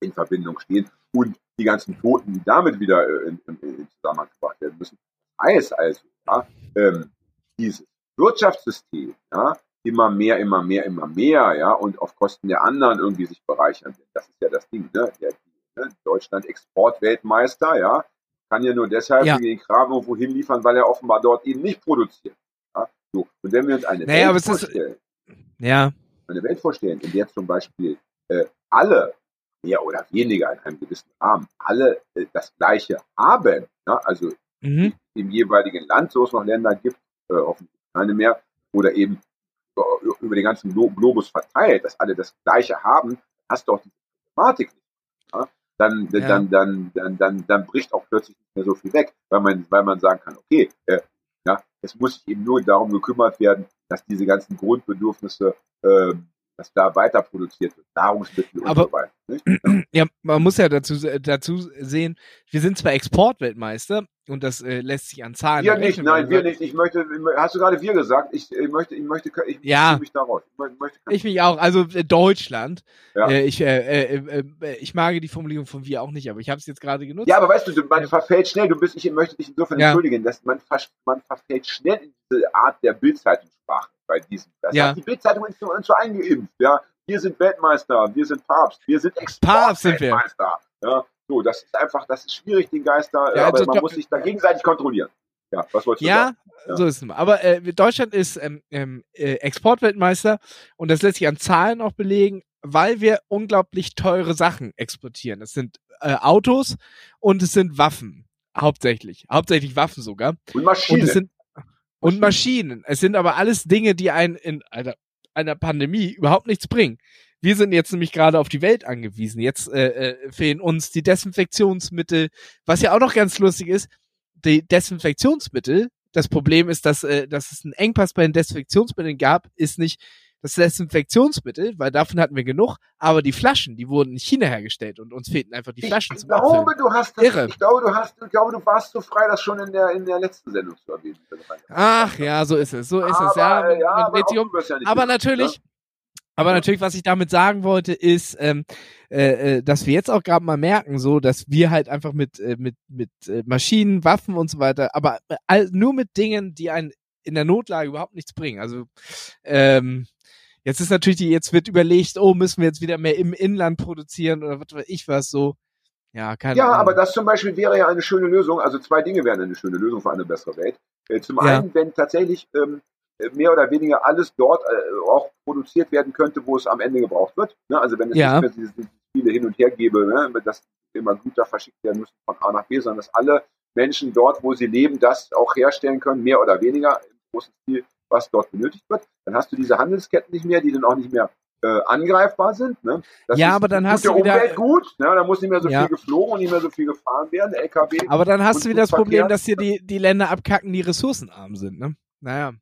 [0.00, 4.28] in Verbindung stehen und die ganzen Toten, die damit wieder äh, in, in, in Zusammenhang
[4.30, 4.98] gebracht werden müssen.
[5.40, 7.10] Heißt also, ja, ähm,
[7.58, 12.98] dieses Wirtschaftssystem, ja, immer mehr, immer mehr, immer mehr, ja, und auf Kosten der anderen
[12.98, 13.94] irgendwie sich bereichern.
[14.14, 15.12] Das ist ja das Ding, ne?
[15.20, 15.32] Der,
[15.76, 15.88] ne?
[16.04, 18.04] Deutschland Exportweltmeister, ja,
[18.52, 19.38] kann ja nur deshalb Ja.
[19.38, 22.36] den Kram irgendwo hinliefern, weil er offenbar dort eben nicht produziert.
[22.76, 22.86] Ja?
[23.14, 23.26] So.
[23.42, 24.96] Und wenn wir uns eine Naja, Welt es ist- vorstellen,
[25.58, 25.90] Ja.
[26.28, 27.96] eine Welt vorstellen, in der zum Beispiel
[28.28, 29.14] äh, alle,
[29.64, 34.92] mehr oder weniger in einem gewissen Rahmen, alle äh, das Gleiche haben, ja, also Mhm.
[35.14, 36.96] im jeweiligen Land, so es noch Länder gibt,
[37.30, 38.40] äh, hoffentlich keine mehr,
[38.74, 39.18] oder eben
[40.20, 43.18] über, den ganzen Glo Globus verteilt, dass alle das Gleiche haben,
[43.50, 43.90] hast du auch die
[44.34, 44.81] Problematik nicht.
[45.82, 46.28] Dann, Ja.
[46.28, 49.66] dann, dann, dann, dann, dann bricht auch plötzlich nicht mehr so viel weg, weil man,
[49.68, 51.00] weil man sagen kann, okay, äh,
[51.44, 56.12] ja, es muss sich eben nur darum gekümmert werden, dass diese ganzen Grundbedürfnisse, äh,
[56.62, 59.10] dass da weiter produziert wird, Nahrungsmittel und Aber- so weiter.
[59.28, 59.44] Nicht?
[59.94, 62.16] Ja, man muss ja dazu, dazu sehen,
[62.50, 66.42] wir sind zwar Exportweltmeister und das äh, lässt sich an Zahlen Wir nicht, nein, wir
[66.42, 66.60] nicht.
[66.60, 67.04] Ich möchte,
[67.36, 68.28] hast du gerade wir gesagt?
[68.32, 69.98] Ich, ich möchte, ich möchte, ich Ja.
[70.00, 70.42] mich da raus.
[70.50, 72.82] Ich möchte, Ich mich auch, also äh, Deutschland.
[73.14, 73.28] Ja.
[73.30, 76.48] Äh, ich, äh, äh, äh, ich mag die Formulierung von wir auch nicht, aber ich
[76.50, 77.28] habe es jetzt gerade genutzt.
[77.28, 79.88] Ja, aber weißt du, man verfällt schnell, du bist, ich möchte dich insofern Ja.
[79.88, 80.60] entschuldigen, dass man,
[81.04, 84.52] man verfällt schnell in diese Art der Bildzeitungssprache bei diesem.
[84.60, 84.88] Das Ja.
[84.88, 86.80] hat die Bildzeitung uns so, uns so eingeimpft, ja.
[87.06, 89.16] Wir sind Weltmeister, wir sind Papst, wir sind.
[89.16, 90.58] Exportweltmeister.
[90.82, 93.92] Ja, so, das ist einfach, das ist schwierig, den Geister, Ja, aber also man muss
[93.94, 95.08] sich da gegenseitig kontrollieren.
[95.50, 96.36] Ja, was wolltest du Ja, sagen?
[96.68, 96.76] Ja.
[96.76, 97.10] so ist es.
[97.10, 100.38] Aber äh, Deutschland ist ähm, ähm, äh, Exportweltmeister
[100.76, 102.42] und das lässt sich an Zahlen auch belegen.
[102.64, 105.42] weil wir unglaublich teure Sachen exportieren.
[105.42, 106.76] Es sind äh, Autos
[107.18, 108.28] und es sind Waffen.
[108.56, 109.26] Hauptsächlich.
[109.28, 110.34] Hauptsächlich Waffen sogar.
[110.54, 111.00] Und Maschinen.
[111.00, 111.30] Und, es sind,
[112.02, 112.82] und Maschinen.
[112.86, 114.94] Es sind aber alles Dinge, die einen in einer,
[115.34, 116.98] einer Pandemie überhaupt nichts bringen.
[117.40, 119.40] Wir sind jetzt nämlich gerade auf die Welt angewiesen.
[119.40, 122.28] Jetzt äh, äh, fehlen uns die Desinfektionsmittel.
[122.66, 123.88] Was ja auch noch ganz lustig ist,
[124.44, 129.48] die Desinfektionsmittel, das Problem ist, dass, äh, dass es einen Engpass bei den Desinfektionsmitteln gab,
[129.54, 130.00] ist nicht
[130.42, 134.98] das Desinfektionsmittel, weil davon hatten wir genug, aber die Flaschen, die wurden in China hergestellt
[135.00, 136.78] und uns fehlten einfach die Flaschen ich zum glaube, Abfüllen.
[136.78, 137.46] du hast das, Irre.
[137.48, 140.04] Ich glaube, du hast, ich glaube, du warst so frei, das schon in der, in
[140.04, 141.18] der letzten Sendung zu erwähnen.
[141.68, 143.58] Ach ja, so ist es, so ist es, ja.
[143.60, 144.50] Aber, ja, man aber, um.
[144.68, 145.64] ja aber natürlich, ne?
[146.36, 146.54] aber Ja.
[146.56, 148.64] natürlich, was ich damit sagen wollte, ist, ähm,
[149.10, 152.40] äh, äh, dass wir jetzt auch gerade mal merken, so, dass wir halt einfach mit
[152.40, 156.54] äh, mit mit äh, Maschinen, Waffen und so weiter, aber äh, all, nur mit Dingen,
[156.54, 156.90] die einen
[157.24, 158.58] in der Notlage überhaupt nichts bringen.
[158.60, 158.86] Also
[159.44, 160.06] ähm,
[160.64, 163.78] jetzt ist natürlich die, jetzt wird überlegt, oh, müssen wir jetzt wieder mehr im Inland
[163.78, 165.54] produzieren oder was weiß ich was so.
[166.14, 166.80] Ja, keine Ja, Ahnung.
[166.80, 168.60] aber das zum Beispiel wäre ja eine schöne Lösung.
[168.60, 170.76] Also zwei Dinge wären eine schöne Lösung für eine bessere Welt.
[171.08, 171.58] Äh, Zum Ja.
[171.58, 172.82] einen, wenn tatsächlich ähm,
[173.18, 177.00] äh, mehr oder weniger alles dort äh, auch produziert werden könnte, wo es am Ende
[177.00, 177.56] gebraucht wird.
[177.70, 177.80] Ne?
[177.80, 178.40] Also wenn es Ja.
[178.40, 180.30] nicht mehr diese, diese Spiele hin und her gäbe, ne?
[180.44, 180.62] dass
[180.94, 183.42] immer Güter verschickt werden müssen von A nach B, sondern dass alle
[183.74, 187.84] Menschen dort, wo sie leben, das auch herstellen können, mehr oder weniger im großen Stil,
[188.12, 189.08] was dort benötigt wird.
[189.24, 191.30] Dann hast du diese Handelsketten nicht mehr, die dann auch nicht mehr
[191.64, 192.82] äh, angreifbar sind.
[192.84, 193.02] Ne?
[193.28, 195.06] Das Ja, ist aber dann hast der du wieder- Umwelt gut, ne?
[195.14, 195.80] da muss nicht mehr so Ja.
[195.80, 197.54] viel geflogen und nicht mehr so viel gefahren werden.
[197.54, 200.80] LKW aber dann hast du wieder das Problem, dass dir die die Länder abkacken, die
[200.80, 201.94] ressourcenarm sind, ne?
[202.20, 202.52] Naja.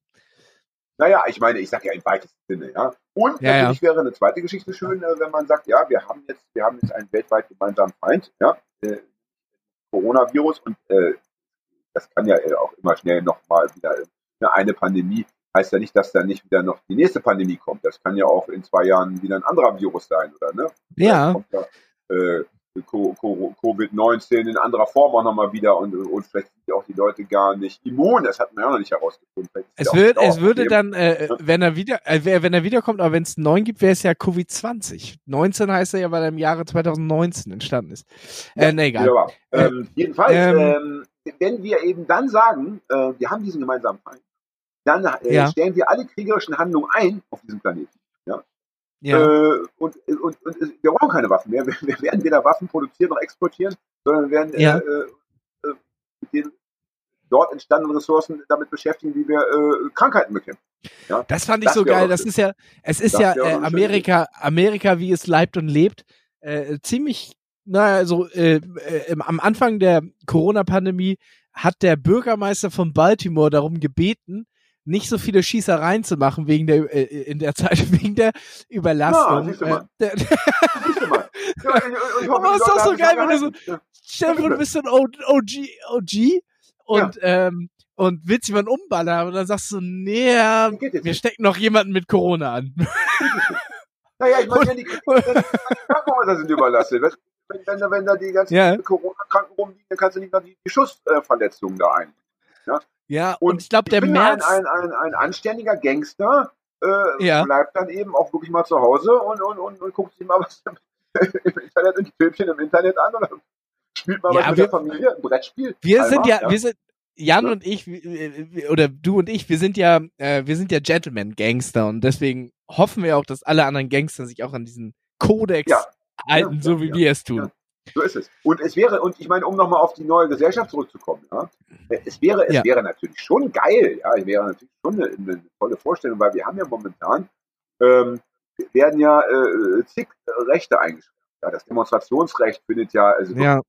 [0.99, 2.93] Naja, ich meine, ich sage ja im weitesten Sinne, ja.
[3.15, 6.23] Und Ja, natürlich wäre eine zweite Geschichte schön, äh, wenn man sagt, ja, wir haben
[6.29, 8.99] jetzt, wir haben jetzt einen weltweit gemeinsamen Feind, ja, äh,
[9.91, 11.15] Coronavirus und äh,
[11.95, 14.05] das kann ja auch immer schnell nochmal wieder äh,
[14.53, 15.25] eine Pandemie
[15.57, 17.85] heißt ja nicht, dass da nicht wieder noch die nächste Pandemie kommt.
[17.85, 20.71] Das kann ja auch in zwei Jahren wieder ein anderer Virus sein, oder ne?
[20.97, 21.35] Ja.
[21.53, 21.65] Ja,
[22.15, 22.45] äh,
[22.87, 26.85] Co- Co- Covid-19 in anderer Form auch nochmal wieder und, und vielleicht sind ja auch
[26.85, 28.23] die Leute gar nicht immun.
[28.23, 29.65] Das hat man ja auch noch nicht herausgefunden.
[29.75, 31.37] Es ja wird, es würde dann, äh, Ja.
[31.41, 34.05] wenn er wieder, äh, wenn er wiederkommt, aber wenn es einen neuen gibt, wäre es
[34.05, 35.17] ja Covid-20.
[35.27, 38.07] 19 heißt er ja, weil er im Jahre 2019 entstanden ist.
[38.55, 39.03] Äh, nee, egal.
[39.09, 39.33] Wunderbar.
[39.51, 41.05] Ähm, jedenfalls, ähm, ähm,
[41.41, 44.21] wenn wir eben dann sagen, äh, wir haben diesen gemeinsamen Feind,
[44.85, 45.49] dann äh, Ja.
[45.51, 47.88] stellen wir alle kriegerischen Handlungen ein auf diesem Planeten.
[49.03, 49.16] Ja.
[49.19, 51.64] Äh, und, und, und es- wir brauchen keine Waffen mehr.
[51.66, 54.77] Wir, wir werden weder Waffen produzieren noch exportieren, sondern wir werden Ja.
[54.77, 54.83] äh,
[55.69, 55.75] äh,
[56.21, 56.53] mit den
[57.31, 60.62] dort entstandenen Ressourcen damit beschäftigen, wie wir äh, Krankheiten bekämpfen.
[61.09, 61.25] Ja?
[61.29, 62.09] Das fand ich Das so geil.
[62.09, 66.05] Das ist ja, es ist ja äh, Amerika, Amerika, wie es leibt und lebt,
[66.40, 67.33] äh, ziemlich,
[67.64, 71.16] naja, so äh, äh, am Anfang der Corona-Pandemie
[71.55, 74.47] hat der Bürgermeister von Baltimore darum gebeten,
[74.85, 78.33] nicht so viele Schießereien zu machen wegen der äh, in der Zeit wegen der
[78.69, 79.47] Überlastung.
[79.49, 79.88] siehst du mal.
[79.99, 81.29] Äh, Siehst du mal.
[81.64, 83.51] Ja, und- und ich hoffe, die ist doch so geil, wenn du so-.
[83.66, 83.81] Ja.
[84.03, 86.43] Stell dir vor, du bist so ein OG, OG
[86.85, 90.73] und, ähm, und willst jemanden umballern und dann sagst du, nee, Das
[91.05, 92.75] wir stecken noch jemanden mit Corona an.
[94.19, 97.03] Naja, ich meine, wenn die, Krankenhäuser sind überlastet.
[97.03, 97.11] Wenn,
[97.49, 98.77] wenn, wenn, da- wenn da die ganzen Ja.
[98.79, 102.12] Corona-Kranken rumliegen, dann kannst du nicht noch die, die Schussverletzungen da ein.
[102.66, 107.44] Ja, Und und, ich glaube, der März, Ein, ein, ein, ein anständiger Gangster äh, Ja.
[107.44, 110.38] bleibt dann eben auch wirklich mal zu Hause und, und, und, und guckt sich mal
[110.40, 110.77] was im
[111.62, 113.29] Internet und die Filmchen im Internet an oder
[113.99, 115.77] spielt mal Ja, was mit wir- der Familie, ein Brettspiel.
[115.83, 116.75] wir Einmal, sind ja, wir sind,
[117.16, 117.53] Jan Ja.
[117.53, 117.87] und ich,
[118.70, 123.03] oder du und ich, wir sind ja, äh, wir sind ja Gentleman-Gangster und deswegen hoffen
[123.03, 125.85] wir auch, dass alle anderen Gangster sich auch an diesen Kodex Ja.
[126.29, 126.94] halten, Ja, so ja, wie ja.
[126.94, 127.51] wir es tun.
[127.95, 128.31] So ist es.
[128.45, 131.51] Und es wäre, und ich meine, um nochmal auf die neue Gesellschaft zurückzukommen, ja,
[131.88, 132.64] äh, es wäre, es Ja.
[132.64, 136.45] wäre natürlich schon geil, ja, es wäre natürlich schon eine, eine tolle Vorstellung, weil wir
[136.47, 137.29] haben ja momentan,
[137.81, 138.21] ähm,
[138.73, 141.16] werden ja äh, zig äh, Rechte eingeschränkt.
[141.43, 143.61] Ja, das Demonstrationsrecht findet ja, also Ja,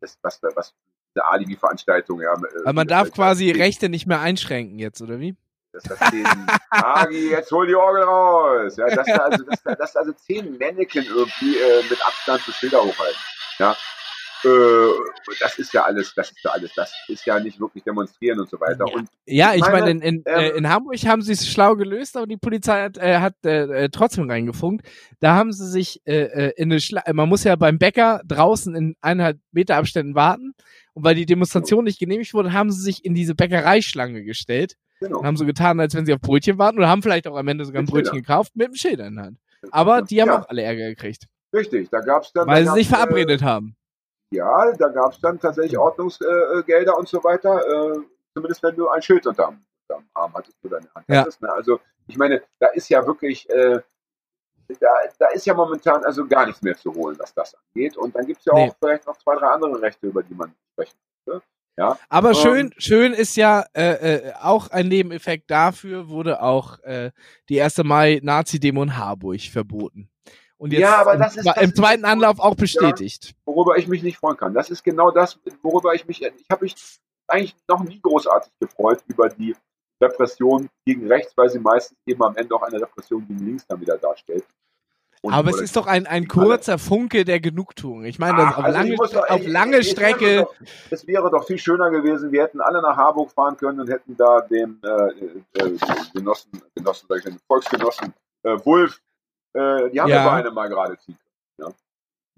[0.00, 0.74] das, was, was
[1.14, 2.32] diese Alibi-Veranstaltung, ja.
[2.34, 5.36] äh, aber man das- darf das- quasi das- Rechte nicht mehr einschränken jetzt, oder wie?
[5.72, 6.26] Dass da stehen,
[6.70, 8.76] Agi, jetzt hol die Orgel raus.
[8.76, 12.42] Ja, dass da also, dass da, dass da also zehn Mannequin irgendwie äh, mit Abstand
[12.42, 13.20] zu Schilder hochhalten.
[13.58, 13.76] Ja.
[14.44, 14.48] Äh,
[15.40, 18.48] das ist ja alles, das ist ja alles, das ist ja nicht wirklich demonstrieren und
[18.48, 18.86] so weiter.
[18.86, 18.94] Ja.
[18.94, 21.74] Und Ja, ich meine, meine, in, in, äh, ähm, in Hamburg haben sie es schlau
[21.74, 24.86] gelöst, aber die Polizei hat, äh, hat äh, äh, trotzdem reingefunkt.
[25.18, 28.96] Da haben sie sich äh, in eine Schla man muss ja beim Bäcker draußen in
[29.00, 30.54] eineinhalb Meter Abständen warten.
[30.94, 35.18] Und weil die Demonstration nicht genehmigt wurde, haben sie sich in diese Bäckereischlange gestellt genau.
[35.18, 37.48] und haben so getan, als wenn sie auf Brötchen warten oder haben vielleicht auch am
[37.48, 39.38] Ende sogar ein Mit Brötchen gekauft mit einem Schild in der Hand.
[39.70, 40.40] Aber die haben Ja.
[40.40, 42.46] auch alle Ärger gekriegt, Richtig, da gab's dann.
[42.46, 43.74] weil da sie sich verabredet haben.
[44.30, 47.94] Äh, ja, da gab's dann tatsächlich Ordnungsgelder äh, und so weiter.
[47.94, 47.98] Äh,
[48.34, 51.20] zumindest wenn du ein Schild unterm, unterm Arm hattest oder in der Hand Ja.
[51.22, 51.40] hattest.
[51.40, 51.52] Ne?
[51.52, 53.80] Also ich meine, da ist ja wirklich, äh,
[54.80, 54.88] da,
[55.18, 57.96] da ist ja momentan also gar nichts mehr zu holen, was das angeht.
[57.96, 58.72] Und dann gibt es ja auch nee.
[58.78, 61.44] vielleicht noch zwei, drei andere Rechte, über die man sprechen könnte.
[61.78, 66.80] Ja, aber ähm, schön, schön ist ja äh, äh, auch ein Nebeneffekt dafür wurde auch
[66.80, 67.12] äh,
[67.48, 67.84] die 1.
[67.84, 70.10] Mai Nazi-Demo in Harburg verboten.
[70.56, 73.26] Und jetzt ja, aber im, das ist, das im zweiten ist, Anlauf auch bestätigt.
[73.26, 74.54] Ja, worüber ich mich nicht freuen kann.
[74.54, 76.74] Das ist genau das, worüber ich mich, ich habe mich
[77.28, 79.54] eigentlich noch nie großartig gefreut über die
[80.02, 83.80] Repression gegen rechts, weil sie meistens eben am Ende auch eine Repression gegen links dann
[83.80, 84.44] wieder darstellt.
[85.20, 88.04] Und aber es ist doch ein, ein kurzer Funke der Genugtuung.
[88.04, 90.38] Ich meine, ah, auf, also lange, doch, auf lange ich, Strecke.
[90.38, 90.54] Doch,
[90.90, 94.16] es wäre doch viel schöner gewesen, wir hätten alle nach Harburg fahren können und hätten
[94.16, 94.88] da dem äh,
[95.58, 95.78] äh,
[96.14, 98.14] Genossen, Genossen, sag ich, den Volksgenossen
[98.44, 99.00] äh, Wulf,
[99.54, 101.18] äh, die haben ja, mal gerade ziehen
[101.56, 101.70] können.
[101.70, 101.87] Ja.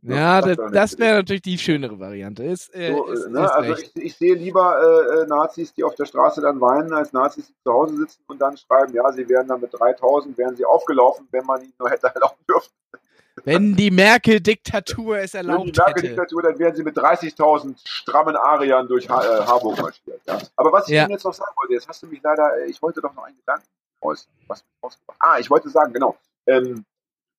[0.02, 2.44] Ja, das, das wäre natürlich die schönere Variante.
[2.44, 3.44] Ist, äh, so, ist, ne?
[3.44, 6.92] ist also ich, ich, sehe lieber äh, äh, Nazis, die auf der Straße dann weinen,
[6.92, 10.36] als Nazis, die zu Hause sitzen und dann schreiben, ja, sie wären dann mit 3000,
[10.38, 12.70] wären sie aufgelaufen, wenn man ihnen nur hätte erlauben dürfen.
[13.44, 18.86] Wenn die Merkel-Diktatur es erlaubt Wenn die Merkel-Diktatur, dann wären sie mit 30.000 strammen Ariern
[18.88, 20.20] durch ha äh, Harburg marschiert.
[20.26, 20.38] Ja?
[20.56, 21.02] Aber was ich ja.
[21.02, 23.24] Ihnen jetzt noch sagen wollte, jetzt hast du mich leider, äh, ich wollte doch noch
[23.24, 23.66] einen Gedanken
[24.00, 25.18] aus, was ausgebracht.
[25.20, 26.16] Ah, ich wollte sagen, genau.
[26.46, 26.84] Ähm,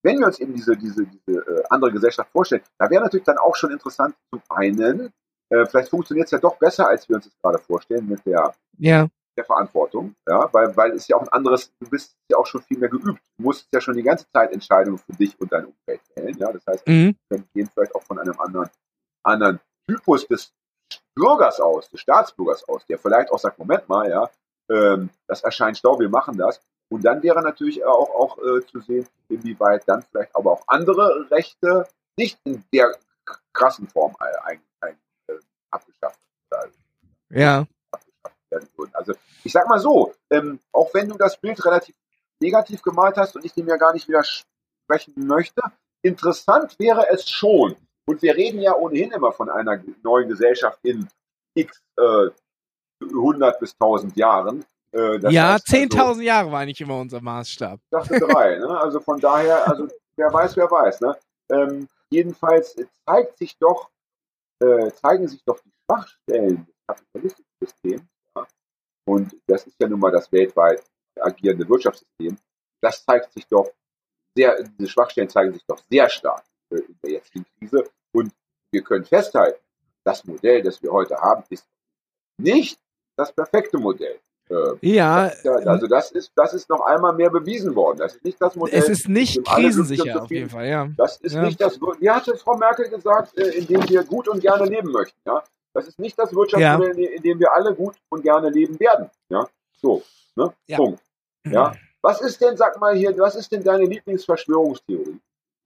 [0.04, 3.38] wenn wir uns eben diese, diese, diese äh, andere Gesellschaft vorstellen, da wäre natürlich dann
[3.38, 5.14] auch schon interessant, zum einen,
[5.50, 8.54] äh, vielleicht funktioniert es ja doch besser, als wir uns das gerade vorstellen, mit der,
[8.78, 9.08] ja.
[9.38, 12.62] der Verantwortung, ja, weil, weil es ja auch ein anderes, du bist ja auch schon
[12.62, 13.22] viel mehr geübt.
[13.38, 16.52] Du musst ja schon die ganze Zeit Entscheidungen für dich und dein Umfeld fällen, ja,
[16.52, 17.16] das heißt, mhm.
[17.30, 18.70] wir gehen vielleicht auch von einem anderen,
[19.24, 20.54] anderen Typus des
[21.16, 24.30] Bürgers aus, des Staatsbürgers aus, der vielleicht auch sagt, Moment mal, ja,
[24.72, 26.62] ähm, das erscheint schlau, wir machen das.
[26.92, 31.26] Und dann wäre natürlich auch, auch äh, zu sehen, inwieweit dann vielleicht aber auch andere
[31.32, 31.88] Rechte
[32.18, 32.94] nicht in der
[33.54, 34.98] krassen Form ein, ein,
[35.72, 36.20] abgeschafft,
[36.50, 37.66] äh, ja.
[37.92, 38.92] abgeschafft werden würden.
[38.94, 39.14] Also
[39.44, 41.96] ich sag mal so, ähm, auch wenn du das Bild relativ
[42.42, 45.62] negativ gemalt hast und ich dem ja gar nicht widersprechen möchte,
[46.02, 47.78] interessant wäre es schon.
[48.06, 51.08] Und wir reden ja ohnehin immer von einer neuen Gesellschaft in
[51.54, 52.30] x äh,
[53.02, 54.66] 100 bis 1000 Jahren.
[54.94, 57.80] Äh, ja, 10.000 also, Jahre war eigentlich immer unser Maßstab.
[57.82, 58.80] Ich dachte drei, ne?
[58.80, 59.88] Also von daher, also
[60.18, 61.18] wer weiß, wer weiß, ne?
[61.50, 62.76] Ähm, jedenfalls
[63.06, 63.90] zeigt sich doch,
[64.60, 68.04] äh, zeigen sich doch die Schwachstellen des kapitalistischen Systems,
[68.36, 68.48] ja?
[69.06, 70.84] und das ist ja nun mal das weltweit
[71.20, 72.38] agierende Wirtschaftssystem,
[72.82, 73.70] das zeigt sich doch
[74.36, 78.34] sehr, diese Schwachstellen zeigen sich doch sehr stark äh, in der jetzigen Krise und
[78.72, 79.60] wir können festhalten,
[80.04, 81.68] das Modell, das wir heute haben, ist
[82.38, 82.80] nicht
[83.18, 84.20] das perfekte Modell.
[84.52, 85.32] Äh, ja.
[85.66, 88.00] also das ist, das ist noch einmal mehr bewiesen worden.
[88.00, 88.78] Das ist nicht das Modell.
[88.78, 90.90] Es ist nicht krisensicher auf jeden Fall, ja.
[90.98, 91.44] Das ist ja.
[91.44, 94.92] nicht das, wie hatte Frau Merkel gesagt, äh, in dem wir gut und gerne leben
[94.92, 95.42] möchten, ja.
[95.74, 97.10] Das ist nicht das Wirtschaftsmodell, ja.
[97.12, 99.48] in dem wir alle gut und gerne leben werden, ja.
[99.82, 100.04] So,
[100.36, 100.54] ne?
[100.68, 100.78] Ja.
[100.78, 101.02] Punkt.
[101.48, 101.74] Ja.
[102.02, 105.20] Was ist denn, sag mal hier, was ist denn deine Lieblingsverschwörungstheorie?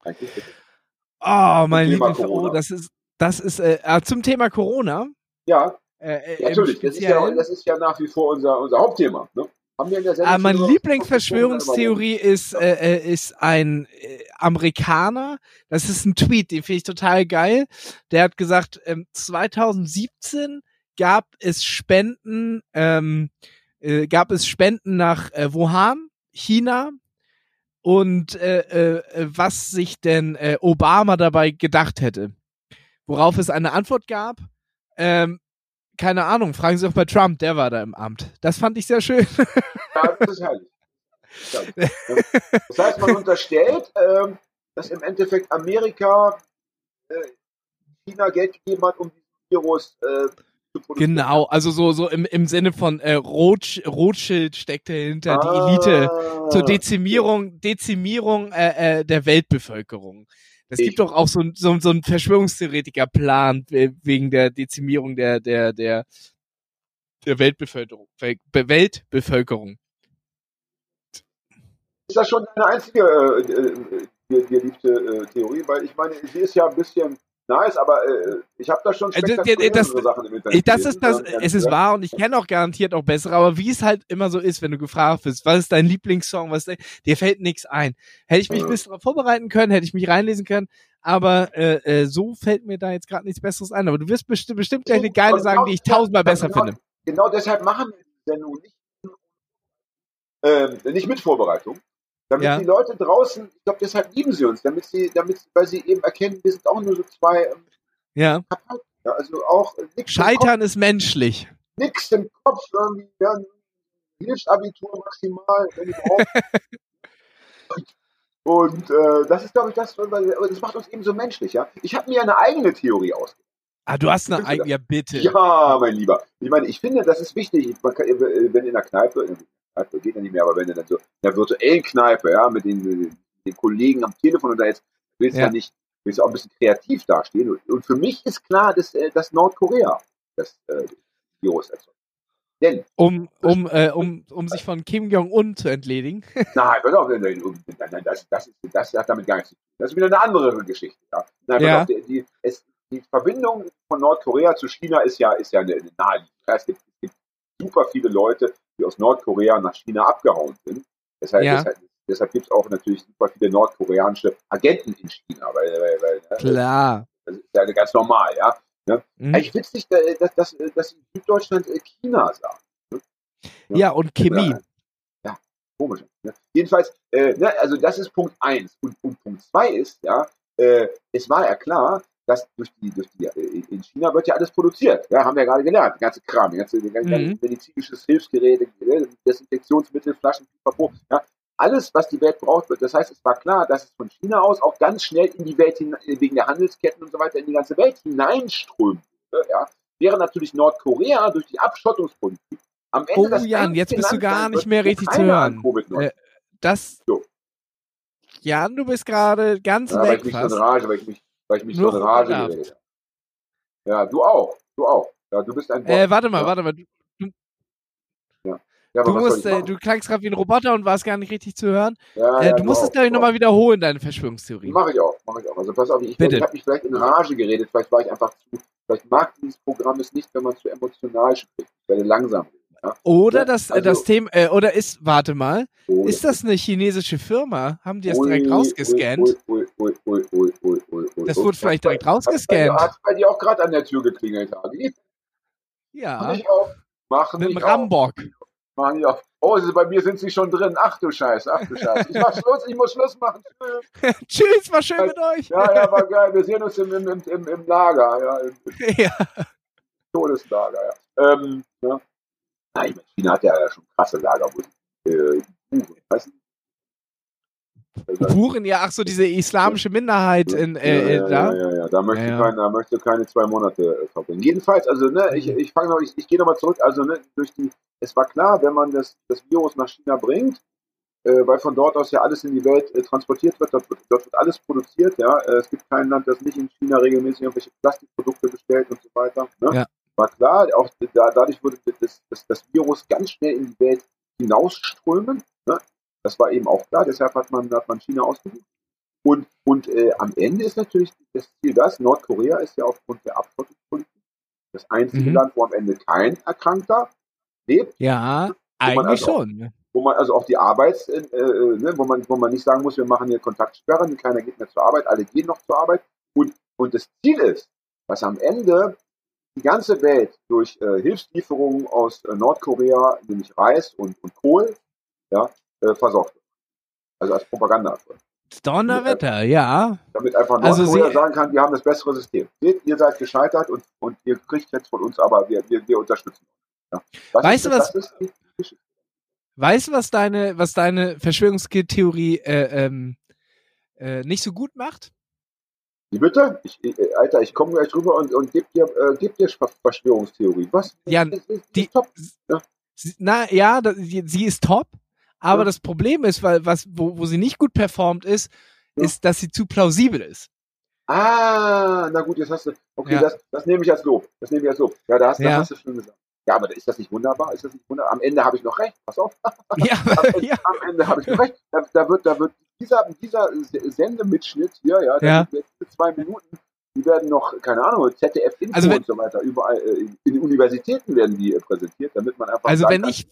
[0.04, 2.50] Oh, mein Lieblingsverschwörungstheorie.
[2.50, 5.08] Oh, das ist, das ist, äh, äh, zum Thema Corona.
[5.48, 5.76] Ja.
[6.06, 9.28] Äh, ja, natürlich, das ist ja, das ist ja nach wie vor unser, unser Hauptthema.
[9.34, 9.50] Ne?
[9.78, 15.40] Haben wir in der Sendung ah, meine Lieblingsverschwörungstheorie ist, äh, äh, ist ein äh, Amerikaner.
[15.68, 17.66] Das ist ein Tweet, den finde ich total geil.
[18.12, 20.62] Der hat gesagt, ähm, 2017
[20.96, 23.32] gab es Spenden, ähm,
[23.80, 26.92] äh, gab es Spenden nach äh, Wuhan, China,
[27.82, 32.32] und äh, äh, was sich denn äh, Obama dabei gedacht hätte.
[33.08, 34.38] Worauf es eine Antwort gab,
[34.98, 35.40] ähm,
[35.98, 38.32] keine Ahnung, fragen Sie doch bei Trump, der war da im Amt.
[38.42, 39.26] Das fand ich sehr schön.
[39.96, 40.70] Ja, das ist herrlich.
[42.70, 44.38] Das heißt, man unterstellt, ähm,
[44.76, 46.38] dass im Endeffekt Amerika
[47.10, 47.16] äh,
[48.08, 50.28] China Geld gegeben hat, um dieses Virus äh,
[50.72, 51.16] zu produzieren.
[51.16, 55.72] Genau, also so, so im, im Sinne von äh, Roth, Rothschild steckt dahinter, ah, die
[55.72, 56.10] Elite
[56.52, 60.28] zur Dezimierung, Dezimierung äh, äh, der Weltbevölkerung.
[60.70, 66.06] Es gibt doch auch so, so, so einen Verschwörungstheoretiker-Plan wegen der Dezimierung der, der, der,
[67.26, 68.08] der Weltbevölkerung.
[68.20, 69.78] Weltbevölkerung.
[72.08, 75.64] Ist das schon eine einzige äh, äh, dir, dir liebte äh, Theorie?
[75.68, 77.18] Weil ich meine, sie ist ja ein bisschen
[77.48, 79.36] nice, aber äh, ich habe da schon also,
[79.72, 82.94] das, Sachen im Internet Das ist das, es ist wahr und ich kenne auch garantiert
[82.94, 85.72] auch bessere, aber wie es halt immer so ist, wenn du gefragt bist, was ist
[85.72, 87.96] dein Lieblingssong, was dein, dir fällt nichts ein.
[88.28, 90.68] Hätte ich mich ein bisschen darauf vorbereiten können, hätte ich mich reinlesen können,
[91.06, 93.88] aber äh, äh, so fällt mir da jetzt gerade nichts Besseres ein.
[93.88, 96.80] Aber du wirst bestimmt, bestimmt gleich eine geile sagen, die ich tausendmal besser genau, finde.
[97.06, 98.76] Genau deshalb machen wir die Sendung nicht,
[100.42, 101.80] äh, nicht mit Vorbereitung,
[102.30, 102.58] damit ja.
[102.58, 106.04] die Leute draußen, ich glaube, deshalb lieben sie uns, damit sie, damit, weil sie eben
[106.04, 107.46] erkennen, wir sind auch nur so zwei.
[107.46, 107.66] Ähm,
[108.16, 108.42] ja.
[109.04, 109.12] ja.
[109.12, 109.78] Also auch.
[109.78, 111.48] Äh, Scheitern ist menschlich.
[111.78, 113.36] Nix im Kopf, irgendwie, ja,
[114.20, 116.26] Hilfsabitur maximal, wenn überhaupt.
[118.44, 121.68] Und äh, das ist, glaube ich, das, das macht uns eben so menschlich, ja.
[121.82, 123.44] Ich habe mir eine eigene Theorie ausgedacht.
[123.86, 125.20] Ah, du hast eine eigene, ja bitte.
[125.20, 126.24] Ja, mein Lieber.
[126.40, 127.76] Ich meine, ich finde, das ist wichtig.
[127.84, 129.38] Man kann, wenn in der Kneipe,
[129.74, 132.50] Kneipe geht ja nicht mehr, aber wenn du dann so in der virtuellen Kneipe, ja,
[132.50, 133.16] mit den,
[133.46, 134.84] den Kollegen am Telefon und da jetzt
[135.20, 135.48] willst du ja.
[135.48, 135.72] ja nicht,
[136.04, 137.52] willst du auch ein bisschen kreativ dastehen.
[137.52, 140.00] Und, und für mich ist klar, dass, äh, dass Nordkorea
[140.36, 140.86] das äh,
[141.42, 141.96] Virus erzeugt.
[142.62, 146.24] Denn, um, um, äh, um, um sich von Kim Jong-un zu entledigen.
[146.56, 147.42] Nein, pass auf, nein,
[148.04, 149.64] das, das, ist, das hat damit gar nichts zu tun.
[149.78, 150.98] Das ist wieder eine andere Geschichte.
[151.12, 151.26] Ja.
[151.48, 151.82] Nein, ja.
[151.82, 155.74] Auf, die, die, es, die Verbindung von Nordkorea zu China ist ja, ist ja eine,
[155.74, 156.32] eine naheliegende.
[156.48, 157.16] Es gibt, es gibt
[157.62, 160.86] super viele Leute, die aus Nordkorea nach China abgehauen sind.
[161.22, 161.58] Deshalb, ja.
[161.58, 161.78] deshalb,
[162.08, 165.48] deshalb gibt es auch natürlich super viele nordkoreanische Agenten in China.
[165.54, 167.08] Weil, weil, weil, ne, Klar.
[167.26, 168.56] Das ist ja ganz normal, ja.
[168.88, 169.04] Ne?
[169.18, 169.36] Mhm.
[169.36, 172.64] Ich witzig, dass, dass, dass in Süddeutschland äh, China sagt.
[172.92, 173.02] Ne?
[173.70, 174.56] Ja, und Chemie.
[175.26, 175.40] Ja,
[175.80, 176.04] komisch.
[176.22, 176.34] Ne?
[176.54, 178.78] Jedenfalls, äh, ne, also das ist Punkt eins.
[178.82, 180.28] Und, und Punkt zwei ist, ja,
[180.58, 184.36] äh, es war ja klar, dass durch die, durch die, äh, in China wird ja
[184.36, 185.06] alles produziert.
[185.10, 185.96] Ja, haben wir ja gerade gelernt.
[185.96, 187.40] Die ganze Kram, die ganze, die ganze mhm.
[187.42, 188.68] medizinisches Hilfsgerät,
[189.26, 191.22] Desinfektionsmittel, Flaschen, Papo, ja,
[191.58, 192.82] alles, was die Welt braucht, wird.
[192.82, 195.58] Das heißt, es war klar, dass es von China aus auch ganz schnell in die
[195.58, 199.02] Welt hinein, wegen der Handelsketten und so weiter, in die ganze Welt hineinströmen
[199.32, 199.50] würde.
[199.50, 199.68] Ja.
[200.00, 202.60] Wäre natürlich Nordkorea durch die Abschottungspolitik
[202.92, 203.38] am Ende.
[203.42, 205.64] Oh, Jan, jetzt bist du gar nicht mehr richtig zu hören.
[206.00, 206.12] Äh,
[206.60, 207.00] das.
[207.08, 207.24] So.
[208.42, 210.10] Jan, du bist gerade ganz ja, weg.
[210.10, 210.50] Weil ich mich fast.
[210.50, 212.76] so Rage, weil ich mich, weil ich mich so Rage geredet
[213.86, 214.58] Ja, du auch.
[214.76, 215.10] Du auch.
[215.32, 215.86] Ja, du bist ein.
[215.86, 216.48] Äh, warte mal, ja.
[216.48, 216.74] warte mal.
[218.96, 221.54] Ja, du musst, äh, du klangst gerade wie ein Roboter und warst gar nicht richtig
[221.56, 221.98] zu hören.
[222.16, 224.72] Ja, äh, du musst es, glaube ich, nochmal wiederholen, deine Verschwörungstheorie.
[224.72, 225.58] Mache ich auch, mache ich auch.
[225.58, 228.34] Also pass auf, ich, ich habe mich vielleicht in Rage geredet, vielleicht war ich einfach
[228.36, 231.70] zu, vielleicht mag dieses Programm es nicht, wenn man zu emotional spricht.
[231.70, 232.48] Ich werde langsam.
[232.86, 232.96] Ja?
[233.04, 236.44] Oder ja, das, äh, also, das Thema, äh, oder ist, warte mal, oh, ist das
[236.44, 237.80] eine chinesische Firma?
[237.84, 239.36] Haben die das ui, direkt rausgescannt?
[239.48, 239.96] Ui, ui,
[241.26, 242.80] das wurde vielleicht direkt rausgescannt.
[242.80, 244.94] Hat bei dir auch gerade an der Tür geklingelt, Adi?
[245.94, 246.20] Ja.
[246.22, 246.70] Mach ich auch.
[247.10, 248.14] Machen Mit dem Rambock.
[248.76, 249.22] Machen die auch.
[249.40, 250.76] Oh, bei mir sind sie schon drin.
[250.78, 252.10] Ach du Scheiße, ach du Scheiße.
[252.10, 253.44] Ich mach Schluss, ich muss Schluss machen.
[254.28, 255.50] Tschüss, war schön mit euch.
[255.50, 256.34] Ja, ja, war geil.
[256.34, 258.20] Wir sehen uns im, im, im, im Lager.
[258.24, 258.56] Ja, im,
[258.98, 259.12] ja.
[260.12, 261.34] Todeslager, ja.
[261.34, 262.02] Ähm, ja.
[262.76, 264.62] Nein, China hat ja schon krasse Lager, wo
[265.10, 265.42] äh,
[266.10, 266.32] weißt du?
[268.36, 271.54] Huren, ja, ach so, diese islamische Minderheit in, äh, ja, ja, da.
[271.54, 274.44] Ja, ja, ja, da möchte, ja, Keine, da möchte keine zwei Monate äh, verbringen.
[274.44, 277.54] Jedenfalls, also, ne, ich, ich fange noch, ich, ich gehe nochmal zurück, also, ne, durch
[277.54, 277.70] die,
[278.02, 280.60] es war klar, wenn man das, das Virus nach China bringt,
[281.24, 284.02] äh, weil von dort aus ja alles in die Welt äh, transportiert wird, dort, wird,
[284.10, 287.44] dort wird alles produziert, ja, äh, es gibt kein Land, das nicht in China regelmäßig
[287.44, 289.70] irgendwelche Plastikprodukte bestellt und so weiter, ne?
[289.74, 289.86] Ja.
[290.18, 294.06] War klar, auch da, dadurch würde das, das, das Virus ganz schnell in die Welt
[294.40, 295.78] hinausströmen, ne?
[296.24, 298.66] Das war eben auch klar, deshalb hat man, hat man China ausgesucht.
[299.26, 303.38] Und, und äh, am Ende ist natürlich das Ziel das, Nordkorea ist ja aufgrund der
[303.38, 304.22] Abschottungspolitik
[304.74, 305.36] das einzige mhm.
[305.36, 307.10] Land, wo am Ende kein Erkrankter
[307.68, 307.96] lebt.
[308.00, 309.64] Ja, eigentlich also schon.
[309.64, 312.64] Auch, wo man also auch die Arbeits, äh, äh, ne, wo, man, wo man nicht
[312.64, 315.80] sagen muss, wir machen hier Kontaktsperren, keiner geht mehr zur Arbeit, alle gehen noch zur
[315.80, 316.04] Arbeit.
[316.36, 317.70] Und, und das Ziel ist,
[318.08, 318.98] dass am Ende
[319.56, 324.76] die ganze Welt durch äh, Hilfslieferungen aus äh, Nordkorea, nämlich Reis und, und Kohl,
[325.32, 325.50] ja,
[325.82, 326.44] äh, versorgt wird.
[327.20, 327.98] Also als Propaganda.
[328.64, 329.98] Donnerwetter, ja.
[330.14, 332.48] Damit einfach also Nordkorea sagen kann, wir haben das bessere System.
[332.62, 336.00] Seht, ihr seid gescheitert und, und ihr kriegt jetzt von uns, aber wir, wir, wir
[336.00, 337.02] unterstützen euch.
[337.34, 337.42] Ja.
[337.42, 337.94] weißt du, was,
[339.56, 343.18] weißt du, was deine, was deine Verschwörungstheorie äh, ähm,
[343.98, 345.12] äh, nicht so gut macht?
[346.16, 346.62] Wie bitte?
[346.64, 349.50] Ich, äh, Alter, ich komme gleich rüber und, und gebe dir, äh, geb dir
[349.82, 350.70] Verschwörungstheorie.
[350.72, 350.96] Was?
[351.06, 351.42] Ja, die,
[351.76, 352.08] die, top.
[352.48, 352.62] Ja.
[353.18, 354.88] Na ja, sie ist top,
[355.40, 355.66] aber ja.
[355.66, 358.50] das Problem ist, weil was, wo, wo sie nicht gut performt ist,
[358.96, 359.04] ja.
[359.04, 360.48] ist, dass sie zu plausibel ist.
[361.08, 362.72] Ah, na gut, jetzt hast du.
[362.96, 364.26] Okay, das, das nehme ich als Lob.
[364.40, 364.96] Das nehme ich als Lob.
[365.10, 366.18] Ja, da hast, hast du schon gesagt.
[366.48, 367.52] Ja, aber ist das nicht wunderbar?
[367.54, 368.14] Ist das nicht wunderbar?
[368.14, 368.96] Am Ende habe ich noch recht.
[369.06, 369.36] Pass auf.
[369.76, 370.56] Ja, am, Ende, ja.
[370.88, 371.62] Ende habe ich noch recht.
[371.72, 373.50] Da, da, wird, da wird dieser, dieser
[373.92, 375.48] Sendemitschnitt hier, ja, ja.
[375.90, 376.58] zwei Minuten,
[376.96, 380.40] die werden noch, keine Ahnung, ZDF Info also wenn, und so weiter, überall äh, in
[380.40, 382.70] Universitäten werden die äh, präsentiert, damit man einfach.
[382.70, 383.28] Also wenn ich,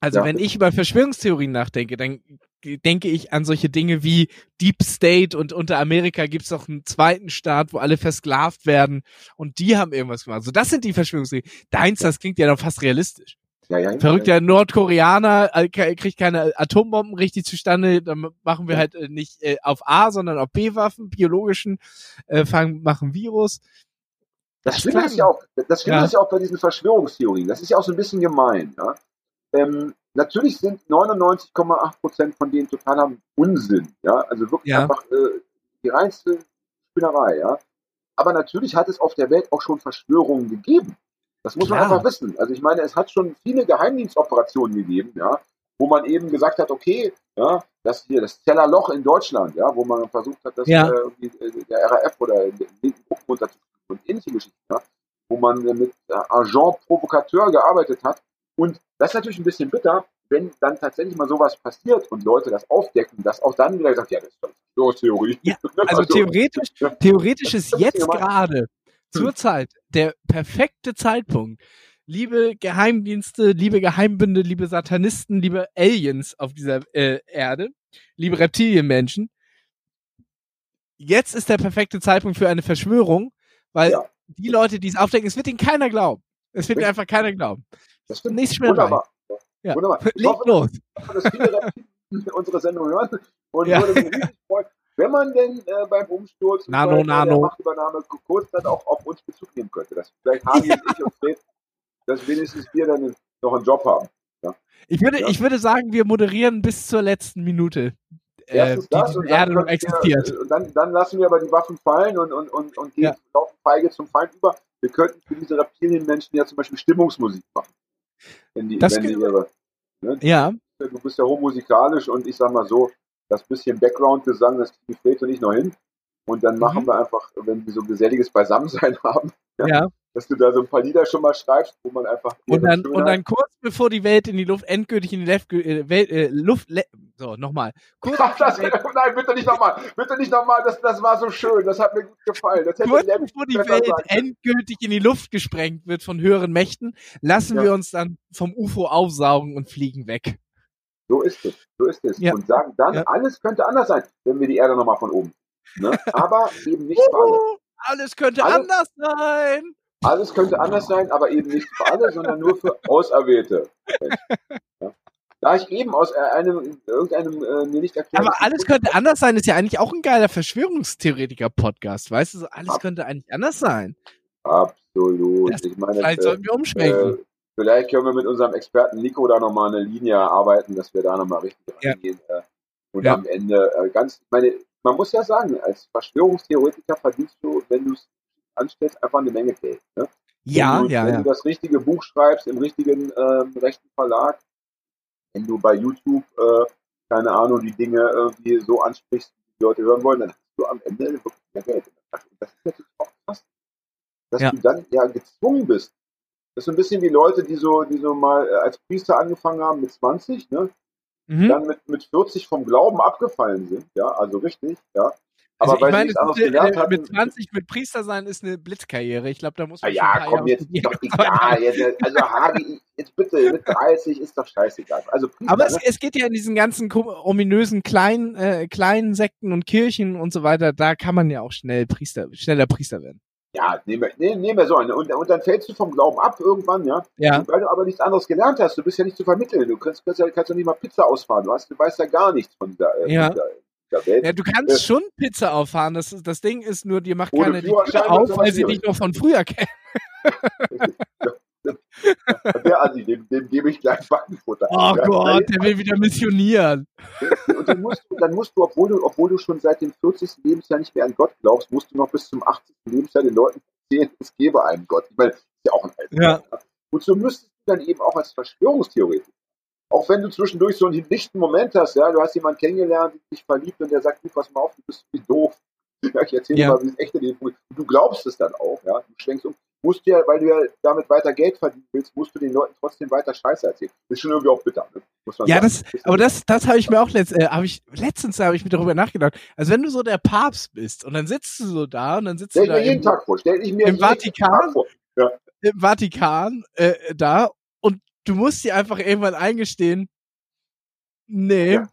[0.00, 0.24] also ja.
[0.24, 2.20] wenn ich über Verschwörungstheorien nachdenke, dann
[2.64, 4.28] denke ich an solche Dinge wie
[4.60, 9.02] Deep State und unter Amerika gibt's noch einen zweiten Staat, wo alle versklavt werden
[9.36, 10.42] und die haben irgendwas gemacht.
[10.42, 11.50] So, das sind die Verschwörungstheorien.
[11.70, 13.36] Deins, das klingt ja doch fast realistisch.
[13.70, 14.40] Ja, ja, Verrückter ja.
[14.40, 19.86] Nordkoreaner äh, kriegt keine Atombomben richtig zustande, dann machen wir halt äh, nicht äh, auf
[19.86, 21.78] A, sondern auf B-Waffen, biologischen,
[22.28, 23.60] äh, fangen, machen Virus.
[24.62, 27.46] Das, Schlimme ist ja auch, das Schlimme ist ja auch bei diesen Verschwörungstheorien.
[27.46, 28.74] Das ist ja auch so ein bisschen gemein.
[29.52, 33.94] Ähm, natürlich sind 99,8 Prozent von denen totaler Unsinn.
[34.02, 35.40] Ja, also wirklich einfach äh,
[35.82, 36.38] die reinste
[36.90, 37.38] Spinnerei.
[37.38, 37.58] Ja,
[38.16, 40.96] aber natürlich hat es auf der Welt auch schon Verschwörungen gegeben.
[41.42, 41.92] Das muss man Klar.
[41.92, 42.34] einfach wissen.
[42.38, 45.38] Also ich meine, es hat schon viele Geheimdienstoperationen gegeben, ja,
[45.78, 49.84] wo man eben gesagt hat, okay, ja, das hier, das Zellerloch in Deutschland, ja, wo
[49.84, 50.88] man versucht hat, das Ja.
[50.88, 54.82] äh, äh, der RAF oder den linken Gruppen runterzukriegen und ähnliche Geschichten, ja,
[55.28, 58.20] wo man äh, mit äh, Agent Provocateur gearbeitet hat.
[58.56, 62.50] Und das ist natürlich ein bisschen bitter, wenn dann tatsächlich mal sowas passiert und Leute
[62.50, 65.38] das aufdecken, dass auch dann wieder gesagt, ja, das ist doch Verschwörungstheorie.
[65.42, 66.90] Ja, Also theoretisch, Ja.
[66.90, 68.66] theoretisch ist jetzt gerade
[69.10, 71.62] zur Zeit der perfekte Zeitpunkt.
[72.06, 77.68] Liebe Geheimdienste, liebe Geheimbünde, liebe Satanisten, liebe Aliens auf dieser äh, Erde,
[78.16, 79.30] liebe Reptilienmenschen.
[80.96, 83.32] Jetzt ist der perfekte Zeitpunkt für eine Verschwörung,
[83.72, 84.08] weil Ja.
[84.26, 86.22] die Leute, die es aufdecken, es wird ihnen keiner glauben.
[86.52, 87.64] Es wird ihnen einfach keiner glauben.
[88.08, 88.36] Das stimmt.
[88.36, 88.70] Nichts mehr.
[88.70, 89.08] Wunderbar.
[89.62, 89.74] Ja.
[89.74, 90.00] Wunderbar.
[90.14, 90.70] Leg los.
[90.94, 91.60] dass viele
[92.34, 93.18] unsere Sendung hören
[93.52, 93.80] und Ja.
[93.86, 94.66] würde mich riesig freuen,
[94.98, 97.40] wenn man denn äh, beim Umsturz und Nano, bei der Nano.
[97.40, 99.94] Machtübernahme kurz dann auch auf uns Bezug nehmen könnte.
[99.94, 101.38] Dass vielleicht Hagi und ich und Fred,
[102.06, 104.08] dass wenigstens wir dann noch einen Job haben.
[104.90, 105.28] Ich würde, Ja.
[105.28, 107.92] ich würde sagen, wir moderieren bis zur letzten Minute,
[108.46, 110.28] äh, Erstens die das diese und dann, Erde noch können existiert.
[110.30, 113.04] wir, äh, dann, dann lassen wir aber die Waffen fallen und, und, und, und gehen
[113.04, 113.16] Ja.
[113.34, 114.56] laufen feige zum Feind über.
[114.80, 117.72] Wir könnten für diese Reptilienmenschen ja zum Beispiel Stimmungsmusik machen.
[118.54, 119.48] Wenn die, Das wenn die ihre,
[120.00, 122.90] ne, Ja, du bist ja hochmusikalisch und ich sag mal so,
[123.28, 125.72] das bisschen Background-Gesang, das kriegen Fred und ich noch hin.
[126.26, 126.88] Und dann machen Mhm.
[126.88, 129.88] wir einfach, wenn wir so geselliges Beisammensein haben, ja, ja.
[130.12, 132.34] dass du da so ein paar Lieder schon mal schreibst, wo man einfach.
[132.46, 135.46] Und dann, und dann kurz bevor die Welt in die Luft, endgültig in die Lef
[135.52, 136.82] äh, Welt, äh, Luft, le
[137.16, 137.72] so, nochmal.
[138.00, 138.58] Kurz, Ach, das,
[138.94, 139.80] nein, bitte nicht nochmal.
[139.96, 140.60] Bitte nicht nochmal.
[140.64, 141.64] Das, das war so schön.
[141.64, 142.64] Das hat mir gut gefallen.
[142.64, 143.92] Kurz bevor die Welt können.
[144.06, 147.62] endgültig in die Luft gesprengt wird von höheren Mächten, lassen Ja.
[147.64, 150.38] wir uns dann vom UFO aufsaugen und fliegen weg.
[151.08, 151.54] So ist es.
[151.78, 152.18] So ist es.
[152.18, 152.34] Ja.
[152.34, 153.02] Und sagen dann, Ja.
[153.06, 155.32] alles könnte anders sein, wenn wir die Erde nochmal von oben.
[155.76, 155.98] Ne?
[156.12, 157.38] Aber eben nicht für alle.
[157.80, 159.62] Alles könnte Alles- anders sein.
[160.04, 163.68] Alles könnte anders sein, aber eben nicht für alle, sondern nur für Auserwählte.
[164.80, 164.92] Ja?
[165.40, 169.20] Da ich eben aus äh, einem, irgendeinem äh, mir nicht erklärten Aber alles könnte anders
[169.20, 172.10] sein ist ja eigentlich auch ein geiler Verschwörungstheoretiker-Podcast.
[172.10, 173.94] Weißt du, so alles Ab- könnte eigentlich anders sein.
[174.42, 175.52] Absolut.
[175.52, 177.14] Das- ich meine, Vielleicht äh, sollten wir umschwenken.
[177.14, 177.24] äh,
[177.58, 181.16] vielleicht können wir mit unserem Experten Nico da nochmal eine Linie erarbeiten, dass wir da
[181.16, 181.90] nochmal richtig Ja.
[181.90, 182.20] reingehen.
[182.28, 182.42] Äh,
[182.92, 183.14] und Ja.
[183.14, 184.54] am Ende äh, ganz, ich meine,
[184.84, 188.08] man muss ja sagen, als Verschwörungstheoretiker verdienst du, wenn du es
[188.54, 189.80] anstellst, einfach eine Menge Geld.
[189.96, 190.08] Ne?
[190.44, 191.18] ja, du, ja, wenn ja.
[191.22, 194.38] du das richtige Buch schreibst, im richtigen ähm, rechten Verlag,
[195.34, 196.64] wenn du bei YouTube, äh,
[197.10, 200.66] keine Ahnung, die Dinge irgendwie so ansprichst, die die Leute hören wollen, dann hast du
[200.66, 203.44] am Ende wirklich mehr Geld das ist natürlich auch krass,
[204.30, 204.50] dass Ja.
[204.50, 205.92] du dann ja gezwungen bist.
[206.58, 209.16] Das ist so ein bisschen wie Leute, die so, die so mal äh, als Priester
[209.16, 210.68] angefangen haben mit 20, ne?
[211.28, 211.48] Mhm.
[211.48, 215.12] dann mit, mit 40 vom Glauben abgefallen sind, ja, also richtig, ja.
[215.60, 216.90] Aber Also weil ich meine, ist, äh, hatten.
[216.90, 219.30] mit 20 mit Priester sein ist eine Blitzkarriere.
[219.30, 221.62] Ich glaube, da muss man ja, paar komm, Jahre jetzt ist doch egal.
[221.62, 225.04] Jetzt, also Hagi, jetzt bitte, mit 30 ist doch scheißegal.
[225.12, 225.80] Also Priester, Aber es, ne?
[225.84, 230.42] es geht ja in diesen ganzen ominösen kleinen, äh, kleinen Sekten und Kirchen und so
[230.42, 233.20] weiter, da kann man ja auch schnell Priester, schneller Priester werden.
[233.54, 234.94] Ja, nehmen wir, nehmen, nehmen wir so eine.
[234.94, 237.02] Und, und dann fällst du vom Glauben ab irgendwann, ja.
[237.16, 237.42] Ja.
[237.48, 238.76] Weil du aber nichts anderes gelernt hast.
[238.76, 239.66] Du bist ja nicht zu vermitteln.
[239.66, 241.44] Du kannst, kannst, ja, kannst ja nicht mal Pizza ausfahren.
[241.44, 243.26] Du, hast, du weißt ja gar nichts von der, äh, Ja.
[243.28, 243.44] von der,
[243.90, 244.24] der Welt.
[244.26, 245.94] Ja, du kannst schon Pizza auffahren.
[245.94, 248.94] Das, das Ding ist nur, dir macht keiner die Tür auf, weil sie dich noch
[248.96, 249.68] von früher kennen.
[252.64, 254.66] Der Andi, dem, dem gebe ich gleich Backenfutter.
[254.70, 256.86] Oh Ja, Gott, der will wieder missionieren.
[257.56, 260.38] Und dann musst du, dann musst du, obwohl du, obwohl du schon seit dem 40.
[260.44, 262.74] Lebensjahr nicht mehr an Gott glaubst, musst du noch bis zum 80.
[262.86, 263.60] Lebensjahr den Leuten
[263.90, 265.04] erzählen, es gebe einen Gott.
[265.10, 266.42] Ich meine, das ist ja auch ein alter Ja.
[266.90, 269.32] Und so müsstest du dann eben auch als Verschwörungstheoretiker,
[269.90, 273.42] auch wenn du zwischendurch so einen lichten Moment hast, ja, du hast jemanden kennengelernt, dich
[273.44, 275.56] verliebt und der sagt, du, pass mal auf, du bist wie doof.
[276.14, 276.68] Ja, ich erzähle Ja.
[276.68, 279.14] dir mal, wie es echt in dem Und du glaubst es dann auch, ja, du
[279.16, 279.54] schwenkst um.
[279.82, 282.74] Musst du ja, weil du ja damit weiter Geld verdienen willst, musst du den Leuten
[282.80, 283.90] trotzdem weiter Scheiße erzählen.
[284.08, 285.00] Das ist schon irgendwie auch bitter, ne?
[285.24, 285.66] Muss man Ja, sagen.
[285.92, 288.64] das, aber das, das habe ich mir auch letzt, äh, hab ich, letztens habe ich
[288.64, 289.38] mir darüber nachgedacht.
[289.56, 292.38] Also wenn du so der Papst bist und dann sitzt du so da und dann
[292.38, 293.38] sitzt Stell du da jeden im, Tag vor.
[293.38, 294.50] Stell ich mir im jeden Vatikan?
[294.50, 294.86] Tag vor.
[295.62, 297.50] im Vatikan äh, da
[297.80, 300.08] und du musst dir einfach irgendwann eingestehen,
[301.28, 301.88] nee, Ja.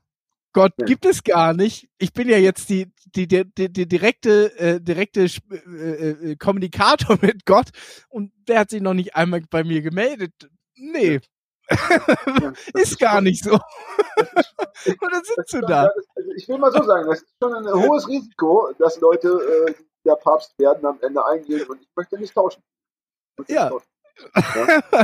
[0.56, 1.90] Gott gibt es gar nicht.
[1.98, 7.46] Ich bin ja jetzt die, die, die, die, direkte, äh, direkte äh, äh, Kommunikator mit
[7.46, 7.68] Gott
[8.08, 10.32] und der hat sich noch nicht einmal bei mir gemeldet.
[10.78, 11.20] Nee,
[11.70, 13.52] Ja, ist gar schon- nicht so.
[13.56, 13.60] und
[15.12, 15.88] dann sitzt du da.
[15.88, 19.28] ist- also Ich will mal so sagen, das ist schon ein hohes Risiko, dass Leute
[19.68, 19.74] äh,
[20.06, 22.64] der Papst werden am Ende eingehen und ich möchte nicht tauschen.
[23.38, 23.70] Möchte Ja.
[23.70, 23.86] nicht
[24.34, 24.72] tauschen.
[24.94, 25.04] Ja.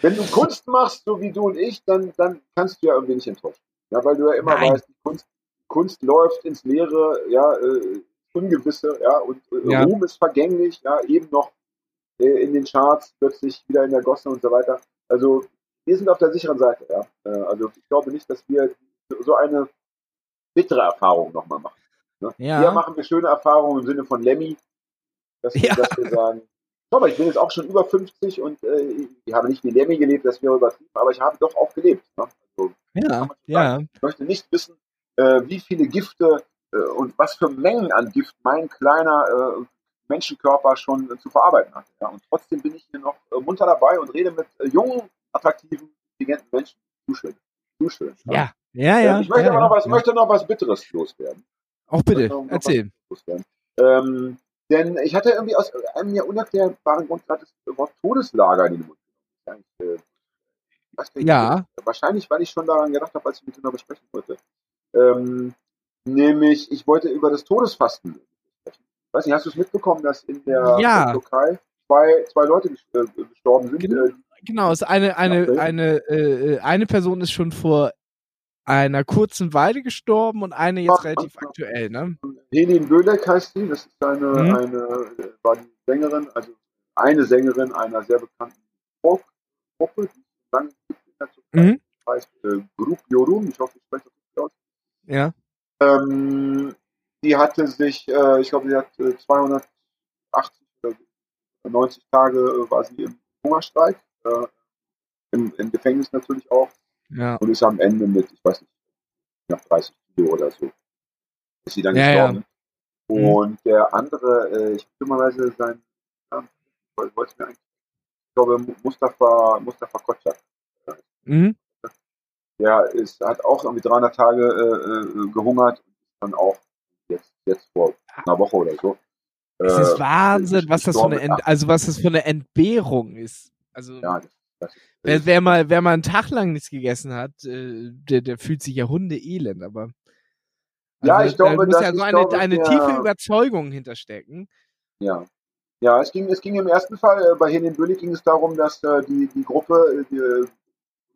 [0.00, 3.16] Wenn du Kunst machst, so wie du und ich, dann, dann kannst du ja irgendwie
[3.16, 3.60] nicht enttäuschen.
[3.90, 4.72] Ja, weil du ja immer Nein.
[4.72, 5.26] weißt, die Kunst,
[5.66, 9.84] Kunst läuft ins Leere, ja, äh, Ungewisse, ja, und äh, ja.
[9.84, 11.50] Ruhm ist vergänglich, ja, eben noch
[12.18, 14.80] äh, in den Charts, plötzlich wieder in der Gosse und so weiter.
[15.08, 15.44] Also
[15.84, 17.06] wir sind auf der sicheren Seite, ja.
[17.24, 18.74] Äh, also ich glaube nicht, dass wir
[19.20, 19.68] so eine
[20.54, 21.80] bittere Erfahrung nochmal machen.
[22.20, 22.34] Ne?
[22.38, 22.60] Ja.
[22.60, 24.56] Hier machen wir schöne Erfahrungen im Sinne von Lemmy,
[25.42, 25.74] dass, ja.
[25.74, 26.42] dass wir sagen,
[26.90, 29.70] schau mal, ich bin jetzt auch schon über 50 und äh, ich habe nicht wie
[29.70, 32.04] Lemmy gelebt, das wäre übertrieben, aber ich habe doch auch gelebt.
[32.16, 32.26] Ne?
[32.58, 33.80] Also, ja, ja.
[33.92, 34.76] Ich möchte nicht wissen,
[35.16, 39.24] äh, wie viele Gifte äh, und was für Mengen an Gift mein kleiner
[39.60, 39.64] äh,
[40.08, 41.86] Menschenkörper schon zu verarbeiten hat.
[42.00, 42.08] Ja?
[42.08, 45.02] Und trotzdem bin ich hier noch äh, munter dabei und rede mit äh, jungen,
[45.32, 46.78] attraktiven, intelligenten Menschen.
[47.06, 47.36] Zu schön.
[47.80, 48.16] Zu schön.
[48.24, 49.20] Ja, ja, ja.
[49.20, 49.90] ich möchte ja, aber noch was, ja.
[49.90, 51.44] möchte noch was Bitteres loswerden.
[51.86, 52.90] Auch bitte, erzähl.
[53.78, 54.36] Ähm,
[54.70, 58.86] denn ich hatte irgendwie aus einem mir unerklärbaren Grund gerade das Wort Todeslager in den
[58.86, 58.98] Mund
[59.46, 59.64] genommen.
[61.14, 61.64] Äh, ja.
[61.84, 64.36] Wahrscheinlich, weil ich schon daran gedacht habe, als ich mit dir besprechen wollte.
[64.94, 65.54] Ähm,
[66.04, 68.20] nämlich, ich wollte über das Todesfasten
[68.60, 68.84] sprechen.
[69.12, 71.12] Weiß nicht, hast du es mitbekommen, dass in der ja.
[71.12, 73.80] Türkei zwei, zwei Leute äh, gestorben sind?
[73.80, 74.06] Genau,
[74.42, 77.92] genau ist eine, eine, eine, äh, eine Person ist schon vor
[78.64, 82.18] einer kurzen Weile gestorben und eine jetzt relativ ja, aktuell, ne?
[82.52, 84.54] Helin Bölek heißt sie, das ist eine, mhm.
[84.54, 84.88] eine,
[85.42, 86.52] war die Sängerin, also
[86.94, 88.60] eine Sängerin einer sehr bekannten
[89.00, 90.22] Folk-Gruppe, die
[90.52, 90.70] lang
[91.26, 91.80] Türkei, mhm.
[92.08, 94.50] heißt äh, Grup Yorum, ich hoffe, ich spreche das nicht aus.
[95.04, 95.32] Ja.
[95.80, 96.74] Ähm,
[97.22, 99.68] die hatte sich, äh, ich glaube, sie hat äh, 280
[100.82, 100.96] oder
[101.64, 104.46] 90 Tage äh, war sie im Hungerstreik, äh,
[105.32, 106.68] im, im Gefängnis natürlich auch
[107.10, 107.36] ja.
[107.36, 108.72] Und ist am Ende mit, ich weiß nicht,
[109.48, 110.70] nach 30 Kilo oder so,
[111.64, 112.44] ist sie dann ja, gestorben.
[113.10, 113.16] Ja.
[113.16, 113.24] Mhm.
[113.28, 115.82] Und der andere, äh, ich habe dummerweise sein,
[116.30, 116.44] ja,
[117.06, 120.36] ich wollte mir eigentlich, ich glaube, Mustafa, Mustafa Kotschak.
[121.28, 121.56] Mhm.
[122.60, 126.56] Der ist, hat auch irgendwie 300 Tage äh, äh, gehungert und ist dann auch
[127.08, 128.98] jetzt, jetzt vor einer Woche oder so.
[129.58, 133.16] Es ist äh, Wahnsinn, was das für eine, Ent also was das für eine Entbehrung
[133.16, 133.52] ist.
[133.72, 137.90] Also, ja, das Wer, wer, mal, wer mal einen Tag lang nichts gegessen hat, äh,
[137.92, 139.90] der, der fühlt sich ja hundeelend, aber.
[141.00, 144.48] Also, ja, ich glaube, da muss das, ja so eine, glaube, eine tiefe Überzeugung hinterstecken.
[145.00, 145.24] Ja.
[145.80, 148.56] Ja, es ging, es ging im ersten Fall, äh, bei Helene Böllig ging es darum,
[148.56, 150.18] dass äh, die, die Gruppe, die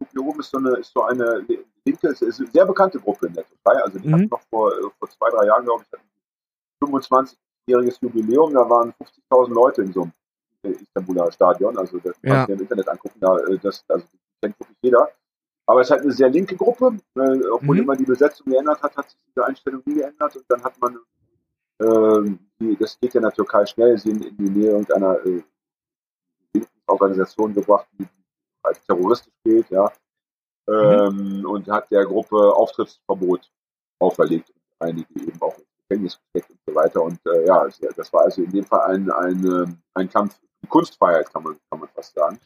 [0.04, 1.46] Gruppe oben ist so eine, ist so eine
[1.84, 3.82] linke, ist eine sehr bekannte Gruppe in der Türkei.
[3.82, 4.28] Also die mhm.
[4.30, 8.92] noch vor, äh, vor zwei, drei Jahren, glaube ich, 25-jähriges Jubiläum, da waren
[9.30, 11.76] 50.000 Leute in so einem Istanbuler Stadion.
[11.78, 12.34] Also das ja.
[12.34, 15.08] kannst du im Internet angucken, da, äh, das, also, das kennt wirklich jeder.
[15.66, 16.96] Aber es ist halt eine sehr linke Gruppe.
[17.16, 17.82] Äh, obwohl mhm.
[17.82, 20.36] immer die Besetzung geändert hat, hat sich diese Einstellung nie geändert.
[20.36, 20.98] Und dann hat man,
[21.78, 25.24] äh, die, das geht ja in der Türkei schnell, sie in, in die Nähe irgendeiner
[25.24, 25.42] äh,
[26.86, 28.06] Organisation gebracht, die
[28.62, 29.90] als terroristisch gilt, ja.
[30.68, 31.46] Ähm, mhm.
[31.46, 33.50] Und hat der Gruppe Auftrittsverbot
[33.98, 34.52] auferlegt.
[34.78, 37.02] Einige eben auch ins Gefängnis gesteckt und so weiter.
[37.02, 40.38] Und äh, ja, das war also in dem Fall ein, ein, ein Kampf
[40.68, 42.38] Kunstfreiheit, kann man, kann man fast sagen.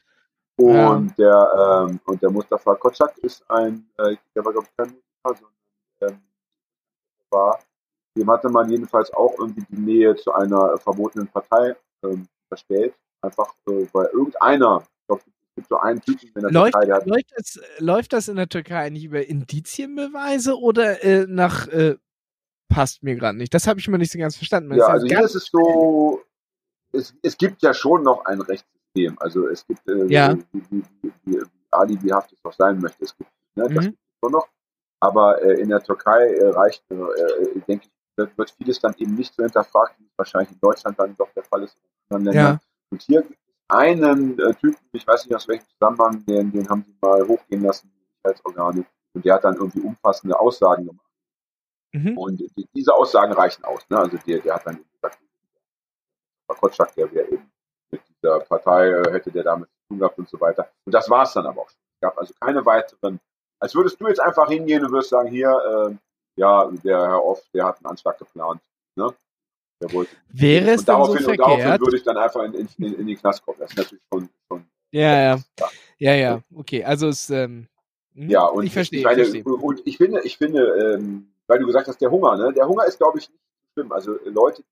[0.59, 1.47] Und ja.
[1.53, 5.45] der, ähm, und der Mustafa Kotschak ist ein, äh, der war glaube ich kein Musiker,
[6.01, 6.23] sondern ähm,
[7.31, 7.59] war,
[8.17, 12.95] dem hatte man jedenfalls auch irgendwie die Nähe zu einer verbotenen Partei ähm, verstellt.
[13.21, 15.23] Einfach, äh, weil irgendeiner, ich glaube,
[15.57, 18.37] gibt so einen Typen in der läuft, Türkei, der hat, läuft, das, läuft das in
[18.37, 21.97] der Türkei eigentlich über Indizienbeweise oder äh, nach äh,
[22.69, 23.53] passt mir gerade nicht.
[23.53, 24.75] Das habe ich mir nicht so ganz verstanden.
[24.75, 26.23] ja, also hier ist es so,
[26.93, 29.17] es, es gibt ja schon noch ein Rechtssystem.
[29.19, 30.37] Also es gibt, äh, ja.
[30.53, 33.81] wie, wie, wie, wie alibihaft es auch sein möchte, es gibt, ne, das mhm.
[33.91, 34.49] gibt es schon noch.
[35.01, 37.91] Aber äh, in der Türkei äh, reicht, äh, äh denke ich,
[38.37, 41.45] wird vieles dann eben nicht so hinterfragt, wie es wahrscheinlich in Deutschland dann doch der
[41.45, 41.77] Fall ist
[42.09, 42.55] in anderen Ländern.
[42.55, 42.61] Ja.
[42.91, 43.25] Und hier
[43.69, 47.63] einen äh, Typen, ich weiß nicht aus welchem Zusammenhang, den, den haben sie mal hochgehen
[47.63, 51.07] lassen, die Sicherheitsorgane, und der hat dann irgendwie umfassende Aussagen gemacht.
[51.93, 52.19] Mhm.
[52.19, 53.89] Und die, diese Aussagen reichen aus.
[53.89, 53.99] Ne?
[53.99, 55.19] Also der, der hat dann gesagt,
[56.49, 57.51] Kotschak, der wäre eben
[57.91, 60.69] mit dieser Partei, äh, hätte der damit zu tun gehabt und so weiter.
[60.85, 61.81] Und das war es dann aber auch schon.
[61.95, 63.21] Es gab also keine weiteren,
[63.59, 65.97] als würdest du jetzt einfach hingehen und würdest sagen, hier, äh,
[66.37, 68.61] ja, der Herr Off, der hat einen Anschlag geplant.
[68.97, 69.15] Ne?
[69.81, 71.39] Wollte, Wäre es dann so verkehrt?
[71.39, 73.59] Und daraufhin würde ich dann einfach in, in, in, in die Knast kommen.
[73.61, 75.41] Das ist natürlich schon, schon ja, ja,
[75.99, 77.69] ja, ja, okay, also es, ähm,
[78.15, 79.45] hm, ja, und ich verstehe, ich meine, verstehe.
[79.45, 82.53] Und ich finde, ich finde, ähm, weil du gesagt hast, der Hunger, ne?
[82.53, 83.41] Der Hunger ist, glaube ich, nicht
[83.75, 83.93] schlimm.
[83.93, 84.65] Also Leute,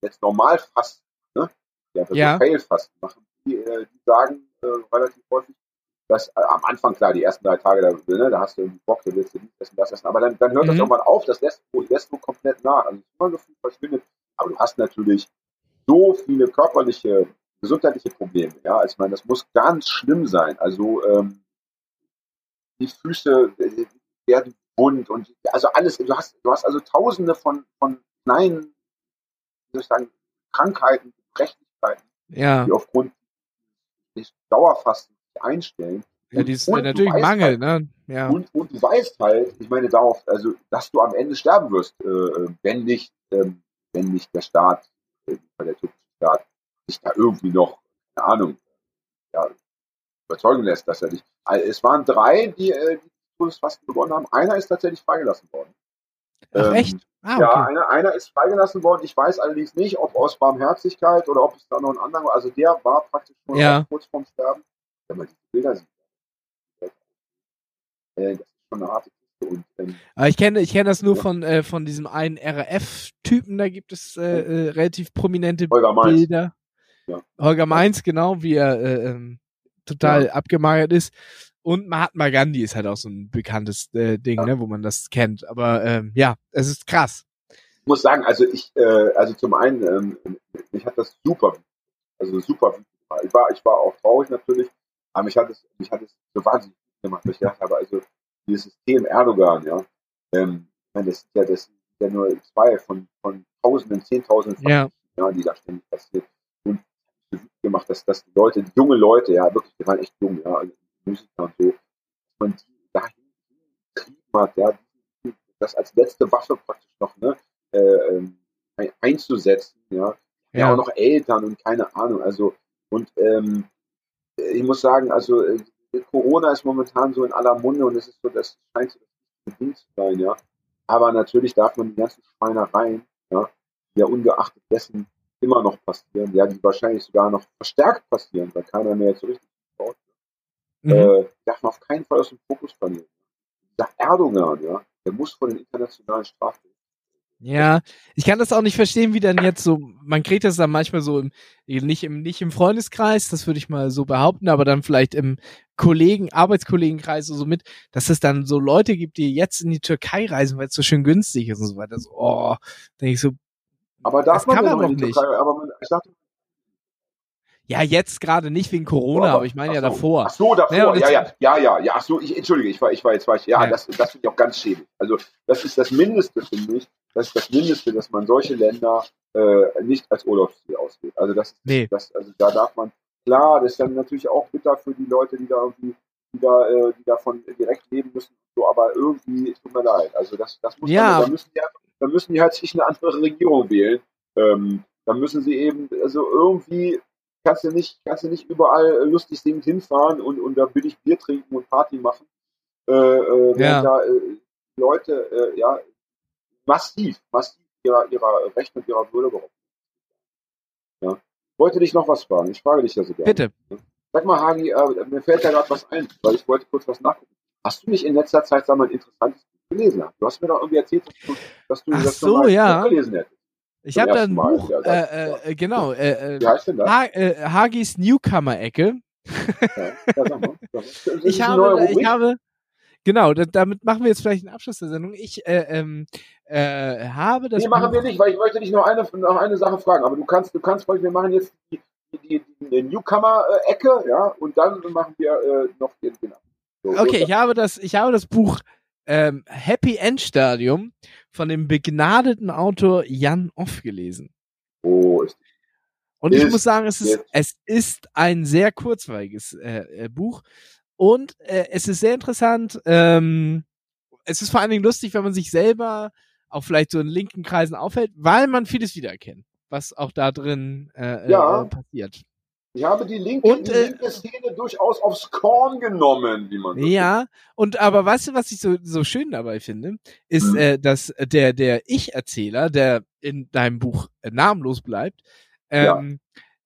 [0.00, 1.04] jetzt normal fasten,
[1.34, 1.50] ne?
[1.94, 2.34] die einfach ja.
[2.34, 5.54] so Fail-Fasten machen, die, äh, die sagen äh, relativ häufig,
[6.12, 8.80] dass äh, am Anfang klar, die ersten drei Tage, da, ne, da hast du irgendwie
[8.86, 10.68] Bock, da willst du dies essen, das essen, aber dann, dann hört mhm.
[10.68, 12.86] das irgendwann auf, das lässt, lässt du komplett nach.
[12.86, 14.02] Also das Hungergefühl verschwindet,
[14.36, 15.26] aber du hast natürlich
[15.86, 17.26] so viele körperliche
[17.60, 18.54] gesundheitliche Probleme.
[18.64, 20.58] Ja, also ich meine, das muss ganz schlimm sein.
[20.58, 21.44] Also ähm,
[22.80, 23.86] die Füße äh,
[24.26, 25.96] werden wund und also alles.
[25.98, 28.74] Du hast, du hast also Tausende von von kleinen,
[29.70, 30.10] wie soll ich sagen,
[30.52, 32.64] Krankheiten, Prächtigkeiten, ja.
[32.64, 33.12] die aufgrund
[34.16, 36.04] des Dauerfastens einstellen.
[36.30, 37.88] Ja, die ist und natürlich Mangel, halt, ne?
[38.06, 38.28] Ja.
[38.28, 41.94] Und, und du weißt halt, ich meine darauf, also dass du am Ende sterben wirst,
[42.00, 43.62] äh, wenn nicht, ähm,
[43.92, 44.88] wenn nicht der Staat,
[45.26, 46.46] äh, der türkische Staat,
[46.88, 47.80] sich da irgendwie noch,
[48.14, 48.56] keine Ahnung,
[49.34, 49.46] ja,
[50.28, 51.24] überzeugen lässt, dass er nicht.
[51.44, 54.26] Also es waren drei, die, äh, die Todesfasten begonnen haben.
[54.30, 55.74] Einer ist tatsächlich freigelassen worden.
[56.54, 56.96] Ach, ähm, echt?
[57.22, 57.40] Ah, okay.
[57.40, 59.02] Ja, einer, einer ist freigelassen worden.
[59.04, 62.34] Ich weiß allerdings nicht, ob aus Barmherzigkeit oder ob es da noch einen anderen war.
[62.34, 63.84] Also der war praktisch schon ja.
[63.88, 64.64] kurz vorm Sterben.
[65.08, 65.86] Wenn man die Bilder sieht,
[68.16, 69.54] äh, das ist schon eine harte Kiste.
[69.54, 71.22] Und, ähm, Aber ich kenne, ich kenne das nur ja.
[71.22, 76.54] von, äh, von diesem einen RAF-Typen, da gibt es äh, äh, relativ prominente Holger Bilder.
[77.06, 77.20] Ja.
[77.38, 79.40] Holger Mainz, genau, wie er äh, ähm,
[79.84, 80.32] total ja.
[80.32, 81.12] abgemagert ist.
[81.62, 85.10] Und Mahatma Gandhi ist halt auch so ein bekanntes äh, Ding, ne, wo man das
[85.10, 85.48] kennt.
[85.48, 87.24] Aber ähm, ja, es ist krass.
[87.50, 90.18] Ich muss sagen, also ich, äh, also zum einen, ähm,
[90.70, 91.54] mich hat das super,
[92.18, 92.74] also super
[93.22, 94.68] ich war, ich war auch traurig natürlich,
[95.12, 98.00] aber mich hat es, mich hat es so wahnsinnig gemacht, weil ich gedacht habe, also
[98.46, 99.78] dieses System Erdogan, ja,
[100.34, 104.68] ähm, ich meine, das ist ja, das sind ja nur zwei von, von Tausenden, Zehntausenden,
[104.68, 104.88] ja.
[105.16, 106.24] ja, die da ständig passiert.
[106.64, 106.80] Und
[107.62, 110.54] gemacht, dass, dass die Leute, die junge Leute, ja, wirklich, die waren echt jung, ja,
[110.54, 110.72] also
[111.04, 111.80] Musiker und so, dass
[112.38, 113.32] man die dahin
[113.94, 114.78] getrieben hat, ja,
[115.58, 117.36] das als letzte Waffe praktisch noch, ne,
[117.72, 118.38] äh, ähm,
[119.00, 120.08] einzusetzen, ja.
[120.08, 120.16] ja.
[120.52, 122.54] Ja, auch noch Eltern und keine Ahnung, also,
[122.90, 123.64] und ähm,
[124.52, 125.58] ich muss sagen, also äh,
[126.10, 128.98] Corona ist momentan so in aller Munde und es ist so, das scheint so
[129.44, 130.36] das Ding zu sein, ja.
[130.86, 133.48] Aber natürlich darf man die ganzen Schweinereien, ja,
[133.94, 135.06] die ja ungeachtet dessen
[135.40, 139.48] immer noch passieren, ja, die wahrscheinlich sogar noch verstärkt passieren, weil keiner mehr so richtig
[139.76, 139.96] baut.
[140.82, 140.92] Mhm.
[140.92, 143.08] Äh, darf man auf keinen Fall aus dem Fokus verlieren.
[143.70, 146.71] Dieser Erdogan, ja, der muss vor den internationalen Strafgericht
[147.44, 147.80] ja,
[148.14, 151.00] ich kann das auch nicht verstehen, wie dann jetzt so, man kriegt das dann manchmal
[151.02, 151.32] so im,
[151.66, 155.38] nicht im, nicht im Freundeskreis, das würde ich mal so behaupten, aber dann vielleicht im
[155.76, 160.26] Kollegen, Arbeitskollegenkreis so mit, dass es dann so Leute gibt, die jetzt in die Türkei
[160.26, 161.98] reisen, weil es so schön günstig ist und so weiter.
[161.98, 162.54] So, oh,
[163.00, 163.30] denke ich so.
[164.04, 165.00] Aber darf man, kann man doch nicht.
[165.00, 166.10] Türkei, aber man, ich dachte,
[167.66, 170.26] ja, jetzt gerade nicht wegen Corona, aber, aber ich meine ja davor.
[170.26, 172.92] Ach so, davor, ja, ja, ja, ja, ja, ja, ach so, ich, entschuldige, ich war,
[172.92, 173.70] ich war jetzt, war ich, ja, ja.
[173.70, 174.86] das, das finde ich auch ganz schäbig.
[174.98, 179.04] Also, das ist das Mindeste, finde ich, das ist das Mindeste, dass man solche Länder
[179.34, 181.16] äh, nicht als Urlaubsziel auswählt.
[181.16, 181.86] Also, das, nee.
[181.88, 182.90] das, also, da darf man,
[183.24, 185.94] klar, das ist dann natürlich auch bitter für die Leute, die da irgendwie,
[186.34, 190.14] die da, äh, die davon direkt leben müssen, so, aber irgendwie, tut mir leid.
[190.16, 191.12] Also, das, das muss ja.
[191.12, 191.60] man, da müssen die,
[192.00, 194.00] da müssen die halt sich eine andere Regierung wählen.
[194.36, 197.00] Ähm, dann müssen sie eben, also irgendwie,
[197.44, 201.18] kannst du nicht, kannst du nicht überall lustig singend hinfahren und, und da billig Bier
[201.18, 202.26] trinken und Party machen.
[202.88, 203.82] Äh, äh, ja.
[203.82, 204.36] da äh,
[204.76, 205.78] Leute äh, ja
[206.66, 209.56] massiv, massiv ihrer, ihrer Rechte und ihrer Würde behaupten.
[211.00, 211.18] Ja.
[211.58, 212.50] Wollte dich noch was fragen?
[212.50, 213.32] Ich frage dich ja so gerne.
[213.32, 213.52] Bitte.
[214.12, 217.00] Sag mal, Hagi, äh, mir fällt da gerade was ein, weil ich wollte kurz was
[217.00, 217.34] nachgucken.
[217.64, 220.04] Hast du nicht in letzter Zeit, sag mal, ein interessantes Buch gelesen?
[220.18, 221.34] Du hast mir doch irgendwie erzählt, dass du,
[221.68, 222.82] dass du Ach das so, ja.
[222.82, 223.41] gelesen hättest.
[223.84, 226.76] Ich habe da ein Mal, Buch, ja, äh, äh, genau, äh, äh, Wie heißt denn
[226.76, 226.88] das?
[226.88, 228.94] Ha äh, Hagis Newcomer-Ecke.
[229.76, 230.54] Ja, ja, mal,
[231.24, 232.36] ich, habe, ich habe,
[233.04, 235.14] genau, damit machen wir jetzt vielleicht einen Abschluss der Sendung.
[235.14, 236.06] Ich äh, ähm,
[236.44, 237.62] äh, habe das.
[237.62, 240.04] Nee, machen wir nicht, weil ich möchte dich noch eine, noch eine Sache fragen.
[240.04, 241.80] Aber du kannst, du kannst, wir machen jetzt die,
[242.12, 246.32] die, die Newcomer-Ecke, ja, und dann machen wir noch den, den
[246.84, 248.58] so, Okay, ich habe das, ich habe das Buch
[249.06, 250.92] ähm, Happy End Stadium
[251.30, 254.30] von dem begnadeten Autor Jan Off gelesen.
[254.82, 255.36] Oh, ist
[256.22, 260.42] und ich muss sagen, es ist, es ist ein sehr kurzweiliges äh, äh, Buch
[260.94, 262.80] und äh, es ist sehr interessant.
[262.86, 263.64] Ähm,
[264.24, 266.12] es ist vor allen Dingen lustig, wenn man sich selber
[266.48, 270.92] auch vielleicht so in linken Kreisen aufhält, weil man vieles wiedererkennt, was auch da drin
[270.94, 271.62] äh, ja.
[271.62, 272.22] äh, passiert.
[272.74, 276.78] Ich habe die linke, und, die äh, linke Szene durchaus aufs Korn genommen, wie man
[276.78, 277.30] so Ja, sagt.
[277.54, 279.96] und aber weißt du, was ich so, so schön dabei finde,
[280.28, 280.56] ist, hm.
[280.56, 285.20] äh, dass der, der Ich-Erzähler, der in deinem Buch äh, namenlos bleibt,
[285.68, 286.20] ähm,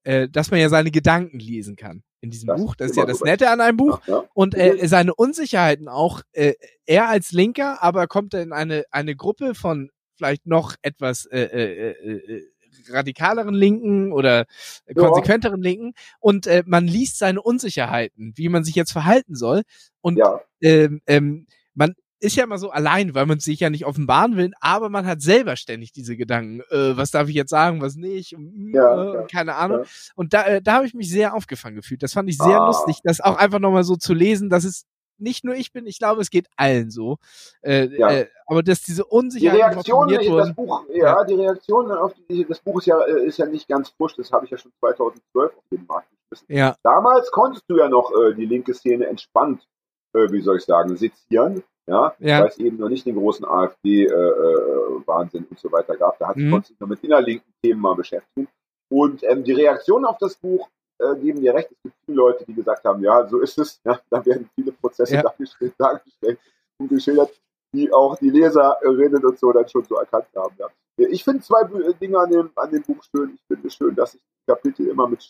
[0.05, 0.13] ja.
[0.13, 2.77] äh, dass man ja seine Gedanken lesen kann in diesem das Buch.
[2.77, 4.01] Das ist ja das Nette an einem Buch.
[4.07, 4.25] Ja, ja.
[4.33, 6.55] Und äh, seine Unsicherheiten auch, äh,
[6.85, 11.41] er als Linker, aber kommt er in eine, eine Gruppe von vielleicht noch etwas äh,
[11.41, 12.47] äh, äh, äh
[12.91, 14.47] radikaleren Linken oder
[14.95, 15.71] konsequenteren ja.
[15.71, 19.63] Linken und äh, man liest seine Unsicherheiten, wie man sich jetzt verhalten soll
[20.01, 20.41] und ja.
[20.61, 24.53] ähm, ähm, man ist ja immer so allein, weil man sich ja nicht offenbaren will,
[24.61, 28.35] aber man hat selber ständig diese Gedanken, äh, was darf ich jetzt sagen, was nicht,
[28.35, 29.81] und, Ja, äh, ja, keine Ahnung.
[29.81, 29.89] ja.
[30.15, 32.03] Und da, äh, da habe ich mich sehr aufgefangen gefühlt.
[32.03, 32.67] Das fand ich sehr Ah.
[32.69, 34.85] lustig, das auch einfach nochmal so zu lesen, dass es
[35.19, 37.19] nicht nur ich bin, ich glaube, es geht allen so.
[37.63, 38.11] Äh, Ja.
[38.11, 40.55] äh, aber dass diese Die Unsicherheit Reaktion, formuliert das.
[40.55, 43.91] Buch, ja, die Reaktion auf die, das Buch ist ja, äh, ist ja nicht ganz
[43.91, 46.55] frisch, das habe ich ja schon 2012 auf den Markt geschmissen.
[46.57, 49.67] Ja, Damals konntest du ja noch äh, die linke Szene entspannt,
[50.15, 52.41] äh, wie soll ich sagen, sezieren, ja, Ja.
[52.41, 56.19] weil es eben noch nicht den großen AfD-Wahnsinn äh, und so weiter gab.
[56.19, 56.51] Da hat Mhm.
[56.51, 58.49] konntest du sich noch mit innerlinken Themen mal beschäftigen.
[58.89, 60.69] Und ähm, die Reaktion auf das Buch
[60.99, 61.69] äh, geben dir recht.
[61.71, 63.81] Es gibt viele Leute, die gesagt haben, ja, so ist es.
[63.85, 65.23] Ja, da werden viele Prozesse Ja.
[65.23, 66.39] dargestellt, dargestellt
[66.79, 67.31] und geschildert,
[67.75, 70.55] die auch die Leserinnen und so dann schon so erkannt haben.
[70.59, 70.69] Ja.
[71.09, 73.35] Ich finde zwei Bü- Dinge an dem, an dem Buch schön.
[73.35, 75.23] Ich finde es schön, dass die Kapitel immer mit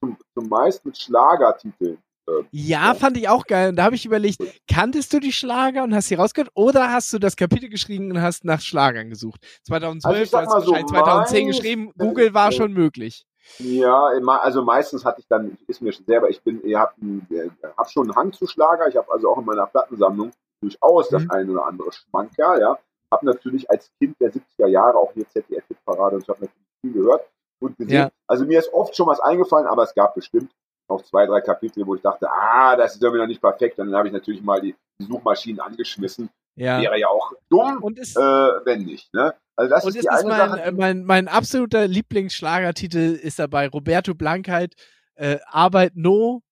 [0.00, 1.98] zum, zumeist mit Schlagertiteln.
[2.28, 3.70] Äh, Ja, fand ich auch geil.
[3.70, 4.38] Und da habe ich überlegt,
[4.70, 8.20] kanntest du die Schlager und hast sie rausgehört oder hast du das Kapitel geschrieben und
[8.20, 9.40] hast nach Schlagern gesucht?
[9.64, 13.24] 2012, Also ich so, wahrscheinlich 2010 meist- geschrieben, Google war schon möglich.
[13.58, 16.98] Ja, also meistens hatte ich dann, ist mir schon selber, ich bin, ihr habt
[17.30, 18.88] äh, hab schon einen Hang zu Schlager.
[18.88, 21.30] Ich habe also auch in meiner Plattensammlung durchaus das Mhm.
[21.30, 22.78] eine oder andere Schmankerl, ja.
[23.10, 26.92] Hab natürlich als Kind der 70er Jahre auch hier ZDF-Parade und ich habe natürlich viel
[26.92, 27.24] gehört
[27.60, 27.94] und gesehen.
[27.94, 28.10] Ja.
[28.26, 30.50] Also mir ist oft schon was eingefallen, aber es gab bestimmt
[30.88, 33.78] auch zwei, drei Kapitel, wo ich dachte, ah, das ist irgendwie noch nicht perfekt.
[33.78, 36.30] Und dann habe ich natürlich mal die, Suchmaschinen angeschmissen.
[36.54, 36.80] Ja.
[36.80, 39.12] Wäre ja auch dumm, Und ist, äh, wenn nicht.
[39.12, 39.34] Ne?
[39.56, 40.60] Also das und ist ist mein, Sache.
[40.62, 44.74] äh, mein, mein absoluter Lieblingsschlagertitel ist dabei Roberto Blankheit,
[45.14, 46.42] äh, Arbeit No,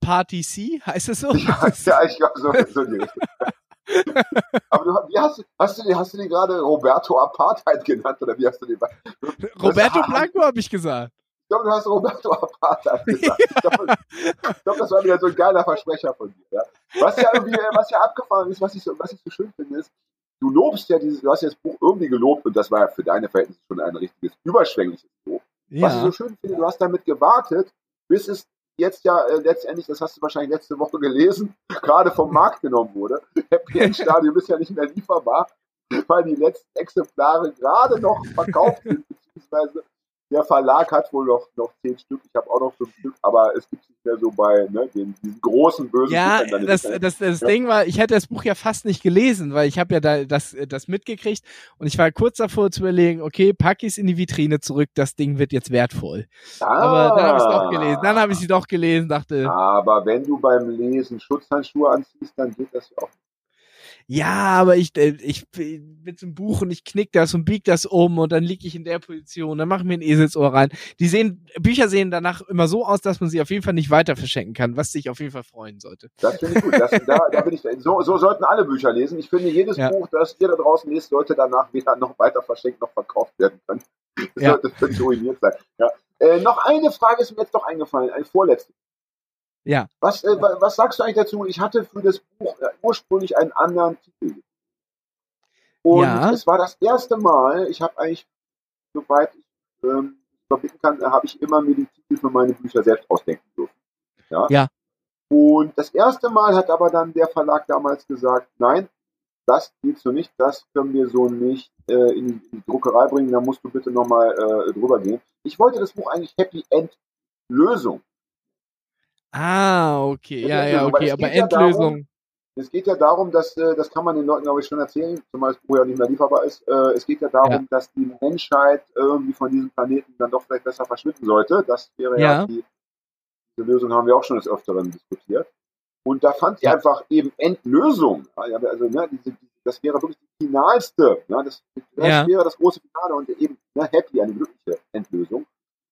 [0.00, 1.32] Party C, heißt es so?
[1.34, 1.68] ja,
[2.06, 3.04] ich glaube, so, so die.
[4.70, 8.20] Aber du, wie hast, du- hast, du, den- hast du den gerade Roberto Apartheid genannt
[8.20, 8.76] oder wie hast du den?
[8.76, 11.12] Ich Roberto Blanco habe ich gesagt.
[11.48, 13.40] glaube, du hast Roberto Apartheid gesagt.
[13.40, 16.44] Ich glaube, ich glaub, das war wieder so ein geiler Versprecher von dir.
[16.50, 16.62] Ja?
[17.00, 19.52] Was ja irgendwie, äh, was ja abgefahren ist, was ich so, was ich so schön
[19.56, 19.90] finde, ist,
[20.40, 22.88] du lobst ja dieses, du hast ja das Buch irgendwie gelobt und das war ja
[22.88, 25.42] für deine Verhältnisse schon ein richtiges überschwängliches Lob.
[25.70, 26.12] Was ich so Ja.
[26.12, 27.72] schön finde, du hast damit gewartet,
[28.08, 28.46] bis es
[28.78, 32.94] jetzt ja äh, letztendlich, das hast du wahrscheinlich letzte Woche gelesen, gerade vom Markt genommen
[32.94, 33.20] wurde.
[33.50, 35.48] Happy End Stadium ist ja nicht mehr lieferbar,
[36.06, 39.82] weil die letzten Exemplare gerade noch verkauft sind, beziehungsweise
[40.30, 43.52] der Verlag hat wohl noch, noch zehn Stück, ich habe auch noch fünf Stück, aber
[43.56, 46.84] es gibt es nicht mehr so bei ne, den, diesen großen bösen Ja, im das,
[46.84, 47.02] Internet.
[47.04, 47.46] das, das Ja.
[47.48, 50.24] Ding war, ich hätte das Buch ja fast nicht gelesen, weil ich habe ja da
[50.24, 51.42] das, das mitgekriegt
[51.78, 54.90] und ich war kurz davor zu überlegen, okay, pack ich es in die Vitrine zurück,
[54.94, 56.26] das Ding wird jetzt wertvoll.
[56.60, 57.98] Aber dann habe ich es doch gelesen.
[58.02, 62.50] Dann habe ich sie doch gelesen, dachte, Aber wenn du beim Lesen Schutzhandschuhe anziehst, dann
[62.54, 63.08] geht das ja auch.
[64.10, 64.26] Ja,
[64.58, 67.84] aber ich, äh, ich bin mit dem Buch und ich knick das und bieg das
[67.84, 70.70] um und dann liege ich in der Position, dann mache ich mir ein Eselsohr rein.
[70.98, 73.90] Die sehen, Bücher sehen danach immer so aus, dass man sie auf jeden Fall nicht
[73.90, 76.08] weiter verschenken kann, was sich auf jeden Fall freuen sollte.
[76.20, 76.72] Das finde ich gut.
[76.72, 79.18] Das, da, da bin ich, so, so sollten alle Bücher lesen.
[79.18, 79.90] Ich finde, jedes Ja.
[79.90, 83.60] Buch, das ihr da draußen lest, sollte danach weder noch weiter verschenkt noch verkauft werden
[83.66, 83.82] können.
[84.34, 84.50] Das Ja.
[84.52, 85.52] sollte völlig ruiniert sein.
[85.78, 85.88] Ja.
[86.20, 88.72] Äh, noch eine Frage ist mir jetzt doch eingefallen, eine vorletzte.
[89.68, 89.86] Ja.
[90.00, 91.44] Was, äh, wa- was sagst du eigentlich dazu?
[91.44, 94.40] Ich hatte für das Buch äh, ursprünglich einen anderen Titel.
[95.82, 96.30] Und Ja.
[96.32, 98.26] es war das erste Mal, ich habe eigentlich,
[98.94, 99.44] soweit ich
[99.84, 100.16] ähm,
[100.48, 103.74] überblicken kann, habe ich immer mir die Titel für meine Bücher selbst ausdenken dürfen.
[104.30, 104.46] Ja.
[104.48, 104.68] Ja.
[105.30, 108.88] Und das erste Mal hat aber dann der Verlag damals gesagt, nein,
[109.46, 113.06] das geht so nicht, das können wir so nicht äh, in, die- in die Druckerei
[113.08, 115.20] bringen, da musst du bitte nochmal äh, drüber gehen.
[115.42, 116.98] Ich wollte das Buch eigentlich Happy End
[117.50, 118.00] Lösung.
[119.32, 122.06] Ah, okay, ja, ja, okay, es aber ja Endlösung.
[122.56, 125.20] Es geht ja darum, dass, äh, das kann man den Leuten, glaube ich, schon erzählen,
[125.30, 126.66] zumal Buch ja nicht mehr lieferbar ist.
[126.66, 127.64] Äh, es geht ja darum, Ja.
[127.70, 131.62] dass die Menschheit irgendwie von diesem Planeten dann doch vielleicht besser verschwinden sollte.
[131.68, 132.46] Das wäre ja, Ja.
[132.46, 132.64] die,
[133.56, 135.46] diese Lösung haben wir auch schon des Öfteren diskutiert.
[136.04, 136.72] Und da fand ich Ja.
[136.74, 138.26] einfach eben Endlösung.
[138.34, 141.22] Also, ne, diese, das wäre wirklich die finalste.
[141.28, 141.62] Ne, das,
[141.94, 145.46] das wäre das große Finale und eben ne, happy, eine glückliche Endlösung.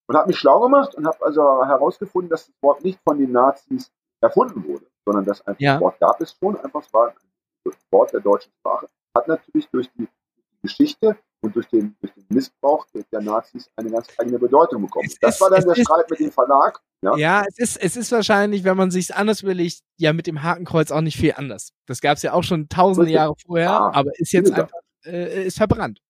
[0.09, 3.33] Und habe mich schlau gemacht und habe also herausgefunden, dass das Wort nicht von den
[3.33, 3.91] Nazis
[4.21, 5.73] erfunden wurde, sondern dass einfach Ja.
[5.75, 9.69] das Wort gab es schon, einfach es war ein Wort der deutschen Sprache, hat natürlich
[9.71, 10.07] durch die
[10.63, 15.07] Geschichte und durch den, durch den Missbrauch der, Nazis eine ganz eigene Bedeutung bekommen.
[15.07, 16.81] Es das ist- war dann es der ist- Streit mit dem Verlag.
[17.03, 20.43] Ja, Ja, es ist, es ist wahrscheinlich, wenn man sich anders überlegt, ja mit dem
[20.43, 21.73] Hakenkreuz auch nicht viel anders.
[21.87, 23.17] Das gab es ja auch schon tausende Richtig.
[23.17, 24.71] Jahre vorher, Ja, aber ist jetzt einfach,
[25.05, 26.01] äh, ist verbrannt.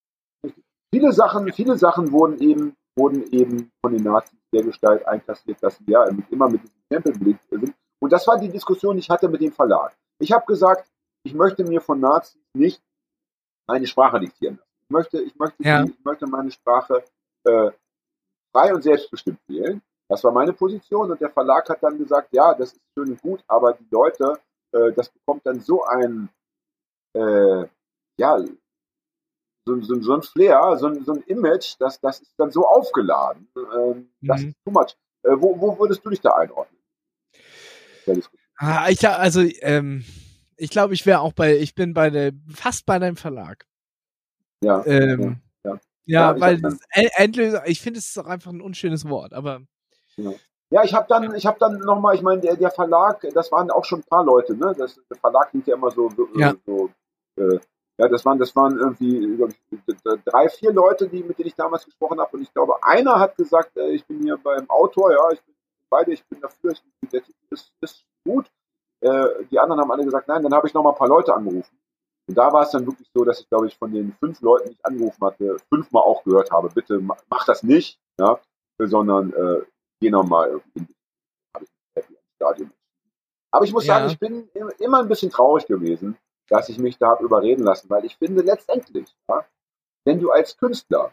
[0.94, 5.76] viele Sachen, viele Sachen wurden eben, wurden eben von den Nazis der Gestalt einkassiert, dass
[5.78, 7.74] sie ja immer mit diesem Stempel belegt sind.
[8.01, 9.97] Und das war die Diskussion, die ich hatte mit dem Verlag.
[10.18, 10.90] Ich habe gesagt,
[11.24, 12.82] ich möchte mir von Nazis nicht
[13.68, 14.70] meine Sprache diktieren lassen.
[14.88, 15.84] Ich möchte, ich möchte, Ja.
[15.84, 17.05] ich möchte meine Sprache
[17.44, 17.70] äh,
[18.55, 19.82] frei und selbstbestimmt wählen.
[20.09, 23.20] Das war meine Position und der Verlag hat dann gesagt, ja, das ist schön und
[23.20, 24.38] gut, aber die Leute,
[24.72, 26.28] äh, das bekommt dann so ein
[27.14, 27.66] äh,
[28.18, 28.38] ja,
[29.66, 33.48] so, so, so ein Flair, so, so ein Image, das, das ist dann so aufgeladen.
[33.56, 34.48] Ähm, das mhm.
[34.48, 34.96] ist too much.
[35.24, 36.78] Äh, wo, wo würdest du dich da einordnen?
[38.58, 40.04] Ah, ich also ähm,
[40.56, 43.66] ich glaube, ich wäre auch bei, ich bin bei der, fast bei deinem Verlag.
[44.62, 44.84] Ja.
[44.86, 45.80] Ähm, ja, ja.
[46.04, 46.62] ja, ja weil
[46.92, 49.62] Endlösung, ich finde es ist auch einfach ein unschönes Wort, aber.
[50.16, 50.32] Ja.
[50.82, 53.84] Ich habe dann, ich habe dann nochmal, ich meine, der, der Verlag, das waren auch
[53.84, 54.74] schon ein paar Leute, ne?
[54.76, 56.54] Das, der Verlag klingt ja immer so, ja.
[56.64, 56.90] so
[57.36, 57.58] äh,
[57.99, 59.38] ja, das waren, das waren irgendwie
[60.24, 62.36] drei, vier Leute, die, mit denen ich damals gesprochen habe.
[62.36, 65.55] Und ich glaube, einer hat gesagt, äh, ich bin hier beim Autor, ja, ich bin
[65.88, 68.51] beide, ich bin dafür, ich, der Titel ist, ist gut.
[69.01, 71.34] Äh, die anderen haben alle gesagt, nein, dann habe ich noch mal ein paar Leute
[71.34, 71.78] angerufen.
[72.28, 74.68] Und da war es dann wirklich so, dass ich, glaube ich, von den fünf Leuten,
[74.68, 78.38] die ich angerufen hatte, fünfmal auch gehört habe, bitte mach das nicht, ja,
[78.78, 79.62] sondern äh,
[80.01, 80.88] geh nochmal in
[82.34, 82.72] Stadion.
[83.51, 83.94] Aber ich muss ja.
[83.94, 84.49] sagen, ich bin
[84.80, 86.18] immer ein bisschen traurig gewesen,
[86.49, 89.44] dass ich mich da habe überreden lassen, weil ich finde letztendlich, ja,
[90.05, 91.12] wenn du als Künstler,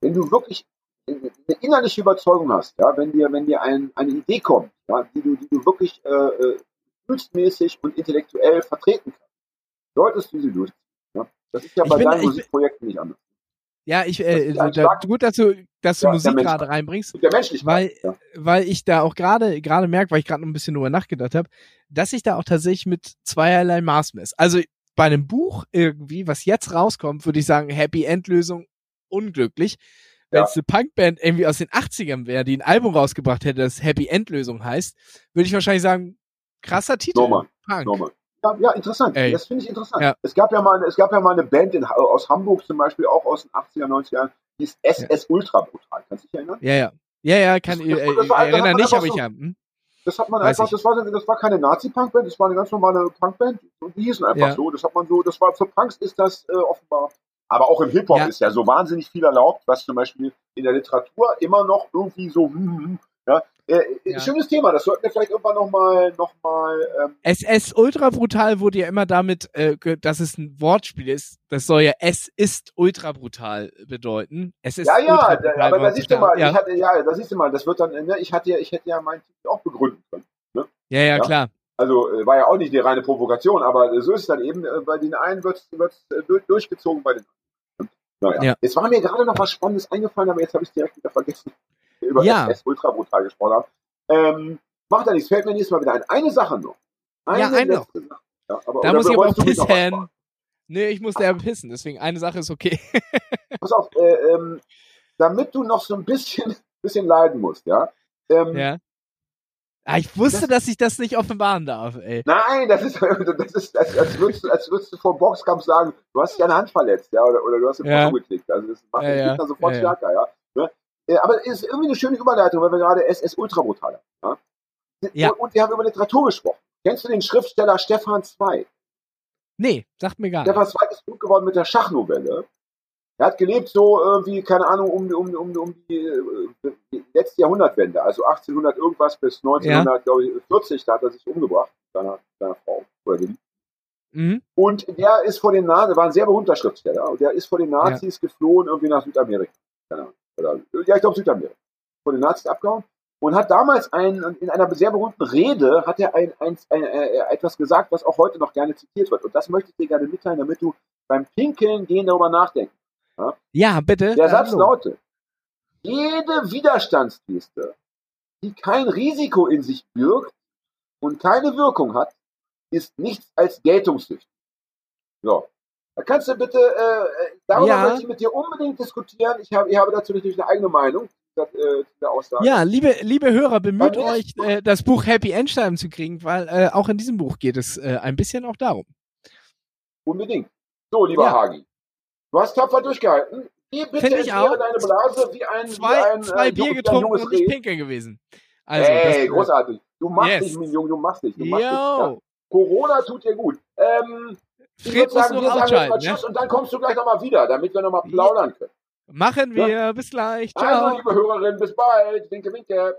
[0.00, 0.66] wenn du wirklich
[1.06, 1.30] eine
[1.60, 5.36] innerliche Überzeugung hast, ja, wenn dir, wenn dir ein, eine Idee kommt, ja, die du,
[5.36, 6.58] die du wirklich äh, äh
[7.06, 9.34] gefühlsmäßig und intellektuell vertreten kannst,
[9.94, 10.78] solltest du sie durchziehen.
[11.14, 11.26] Ja?
[11.50, 13.18] Das ist ja bei bin, deinen Musikprojekten nicht anders.
[13.84, 17.14] Ja, ich äh, da, gut, dass du, dass du ja, Musik gerade reinbringst,
[17.64, 18.16] weil ja.
[18.36, 21.34] weil ich da auch gerade gerade merke, weil ich gerade noch ein bisschen drüber nachgedacht
[21.34, 21.48] habe,
[21.88, 24.34] dass ich da auch tatsächlich mit zweierlei Maß messe.
[24.38, 24.60] Also
[24.94, 28.66] bei einem Buch irgendwie, was jetzt rauskommt, würde ich sagen Happy End Lösung
[29.08, 29.76] unglücklich.
[30.30, 33.82] Wenn es eine Punkband irgendwie aus den 80ern wäre, die ein Album rausgebracht hätte, das
[33.82, 34.96] Happy End Lösung heißt,
[35.34, 36.16] würde ich wahrscheinlich sagen,
[36.62, 37.18] krasser Titel.
[37.18, 37.48] Normal.
[37.66, 37.84] Punk.
[37.84, 38.12] Normal.
[38.42, 39.16] Ja, ja, interessant.
[39.16, 39.32] Ey.
[39.32, 40.02] Das finde ich interessant.
[40.02, 40.14] Ja.
[40.22, 43.06] Es gab ja mal, es gab ja mal eine Band in, aus Hamburg zum Beispiel,
[43.06, 45.26] auch aus den 80er, 90er Jahren, die ist SS.
[45.26, 46.04] Ultra Brutal.
[46.08, 46.58] Kannst du dich erinnern?
[46.60, 46.92] Ja, ja.
[47.24, 49.26] Ja, ja, kann ich, äh, das war, erinnere nicht, aber ich ja.
[49.26, 49.54] Hm?
[50.04, 52.72] Das hat man Weiß einfach, das war, das war keine Nazi-Punkband, das war eine ganz
[52.72, 53.60] normale Punkband.
[53.80, 54.54] Und die hießen einfach ja.
[54.54, 54.70] so.
[54.70, 57.10] Das hat man so, das war für Punks ist das äh, offenbar.
[57.48, 58.26] Aber auch im Hip-Hop ja.
[58.26, 62.28] ist ja so wahnsinnig viel erlaubt, was zum Beispiel in der Literatur immer noch irgendwie
[62.30, 62.98] so, hm, hm, hm
[63.72, 64.20] ja, äh, ja.
[64.20, 66.12] Schönes Thema, das sollten wir vielleicht irgendwann nochmal.
[66.18, 71.08] Noch mal, ähm SS Ultra Brutal wurde ja immer damit, äh, dass es ein Wortspiel
[71.08, 71.38] ist.
[71.48, 74.52] Das soll ja Es ist Ultra Brutal bedeuten.
[74.62, 76.50] Es ist ja, ja, aber da siehst du mal, ja.
[76.50, 78.72] Ich hatte, ja, da siehst du mal, das wird dann, ne, ich hatte ja, ich
[78.72, 80.24] hätte ja meinen Titel auch begründen können.
[80.52, 80.66] Ne?
[80.90, 81.48] Ja, ja, ja, klar.
[81.78, 84.66] Also äh, war ja auch nicht die reine Provokation, aber so ist es dann eben,
[84.66, 87.96] äh, bei den einen wird es äh, durchgezogen, bei den anderen.
[88.20, 88.54] Naja, ja.
[88.60, 91.10] es war mir gerade noch was Spannendes eingefallen, aber jetzt habe ich es direkt wieder
[91.10, 91.52] vergessen
[92.02, 92.48] über ja.
[92.48, 93.64] SS Ultra Brutal gesprochen haben.
[94.08, 96.04] Ähm, macht ja nichts, fällt mir nächstes Mal wieder ein.
[96.08, 96.76] Eine Sache noch.
[97.24, 97.86] Eine ja, eine noch.
[98.48, 100.08] Ja, aber, da muss ich aber auch pissen.
[100.68, 102.80] Nee, ich muss ja pissen, deswegen eine Sache ist okay.
[103.60, 104.60] Pass auf, äh, ähm,
[105.18, 107.90] damit du noch so ein bisschen, bisschen leiden musst, ja.
[108.30, 108.78] Ähm, ja.
[109.84, 112.22] Ah, ich wusste, das, dass ich das nicht offenbaren darf, ey.
[112.24, 113.02] Nein, das ist,
[113.38, 116.44] das ist als, als, würdest du, als würdest du vor Boxkampf sagen, du hast dich
[116.44, 118.08] eine Hand verletzt, ja, oder, oder du hast den ja.
[118.08, 118.48] geklickt.
[118.50, 119.46] Also das macht ja, den Gegner ja.
[119.46, 120.26] sofort ja, stärker, ja.
[121.06, 124.38] Äh, aber es ist irgendwie eine schöne Überleitung, weil wir gerade SS Ultra Brutal haben.
[125.02, 125.10] Ja?
[125.12, 125.30] ja.
[125.32, 126.58] Und wir haben über Literatur gesprochen.
[126.84, 128.66] Kennst du den Schriftsteller Stefan Zweig?
[129.58, 130.50] Nee, sagt mir gar nicht.
[130.50, 132.44] Stefan Zweig ist gut geworden mit der Schachnovelle.
[133.18, 137.42] Er hat gelebt so irgendwie, keine Ahnung, um, um, um, um die, äh, die letzte
[137.42, 140.86] Jahrhundertwende, also 1800 irgendwas bis 1940, ja.
[140.86, 143.36] da hat er sich umgebracht, seiner, seiner Frau oder dem.
[144.12, 144.42] Mhm.
[144.56, 147.58] Und der ist vor den Nazis, war ein sehr berühmter Schriftsteller, und der ist vor
[147.58, 148.28] den Nazis ja.
[148.28, 149.52] geflohen irgendwie nach Südamerika.
[149.88, 151.54] Keine Ahnung oder, ja, ich glaube Südamerika,
[152.04, 152.84] von den Nazis abgehauen
[153.22, 157.18] und hat damals ein, in einer sehr berühmten Rede hat er ein, ein, ein, äh,
[157.30, 159.24] etwas gesagt, was auch heute noch gerne zitiert wird.
[159.24, 160.74] Und das möchte ich dir gerne mitteilen, damit du
[161.08, 162.74] beim Pinkeln gehen darüber nachdenken.
[163.16, 164.16] Ja, ja bitte.
[164.16, 164.98] Der Satz lautet,
[165.82, 167.74] jede Widerstandsgeste,
[168.42, 170.32] die kein Risiko in sich birgt
[171.00, 172.12] und keine Wirkung hat,
[172.72, 174.28] ist nichts als geltungssüchtig.
[175.22, 175.48] So.
[175.94, 177.82] Da kannst du bitte, äh, darüber ja.
[177.82, 179.40] möchte ich mit dir unbedingt diskutieren.
[179.40, 181.08] Ich habe, ich habe dazu natürlich eine eigene Meinung.
[181.34, 181.84] Das, äh,
[182.42, 186.68] ja, liebe, liebe Hörer, bemüht euch, äh, das Buch Happy Endstein zu kriegen, weil äh,
[186.70, 188.84] auch in diesem Buch geht es äh, ein bisschen auch darum.
[190.04, 190.50] Unbedingt.
[190.90, 191.32] So, lieber ja.
[191.32, 191.64] Hagi,
[192.32, 193.48] du hast tapfer durchgehalten.
[193.70, 194.54] Wie bitte ich auch.
[194.58, 198.20] deine Blase wie ein, zwei, wie ein, zwei äh, Bier getrunken und nicht pinkel gewesen.
[198.66, 199.80] Also, hey, großartig.
[199.98, 200.44] Du machst yes.
[200.44, 201.34] dich, mein Junge, du machst dich.
[201.34, 202.16] Du machst dich ja.
[202.50, 203.58] Corona tut dir gut.
[203.78, 204.36] Ähm,
[204.78, 207.46] ich würde sagen, wir sagen jetzt mal Tschüss und dann kommst du gleich nochmal wieder,
[207.46, 208.70] damit wir nochmal plaudern können.
[209.12, 209.68] Machen wir.
[209.68, 209.92] Ja?
[209.92, 210.52] Bis gleich.
[210.54, 210.86] Ciao.
[210.86, 212.30] Also, liebe Hörerinnen, bis bald.
[212.30, 212.96] Winke, winke.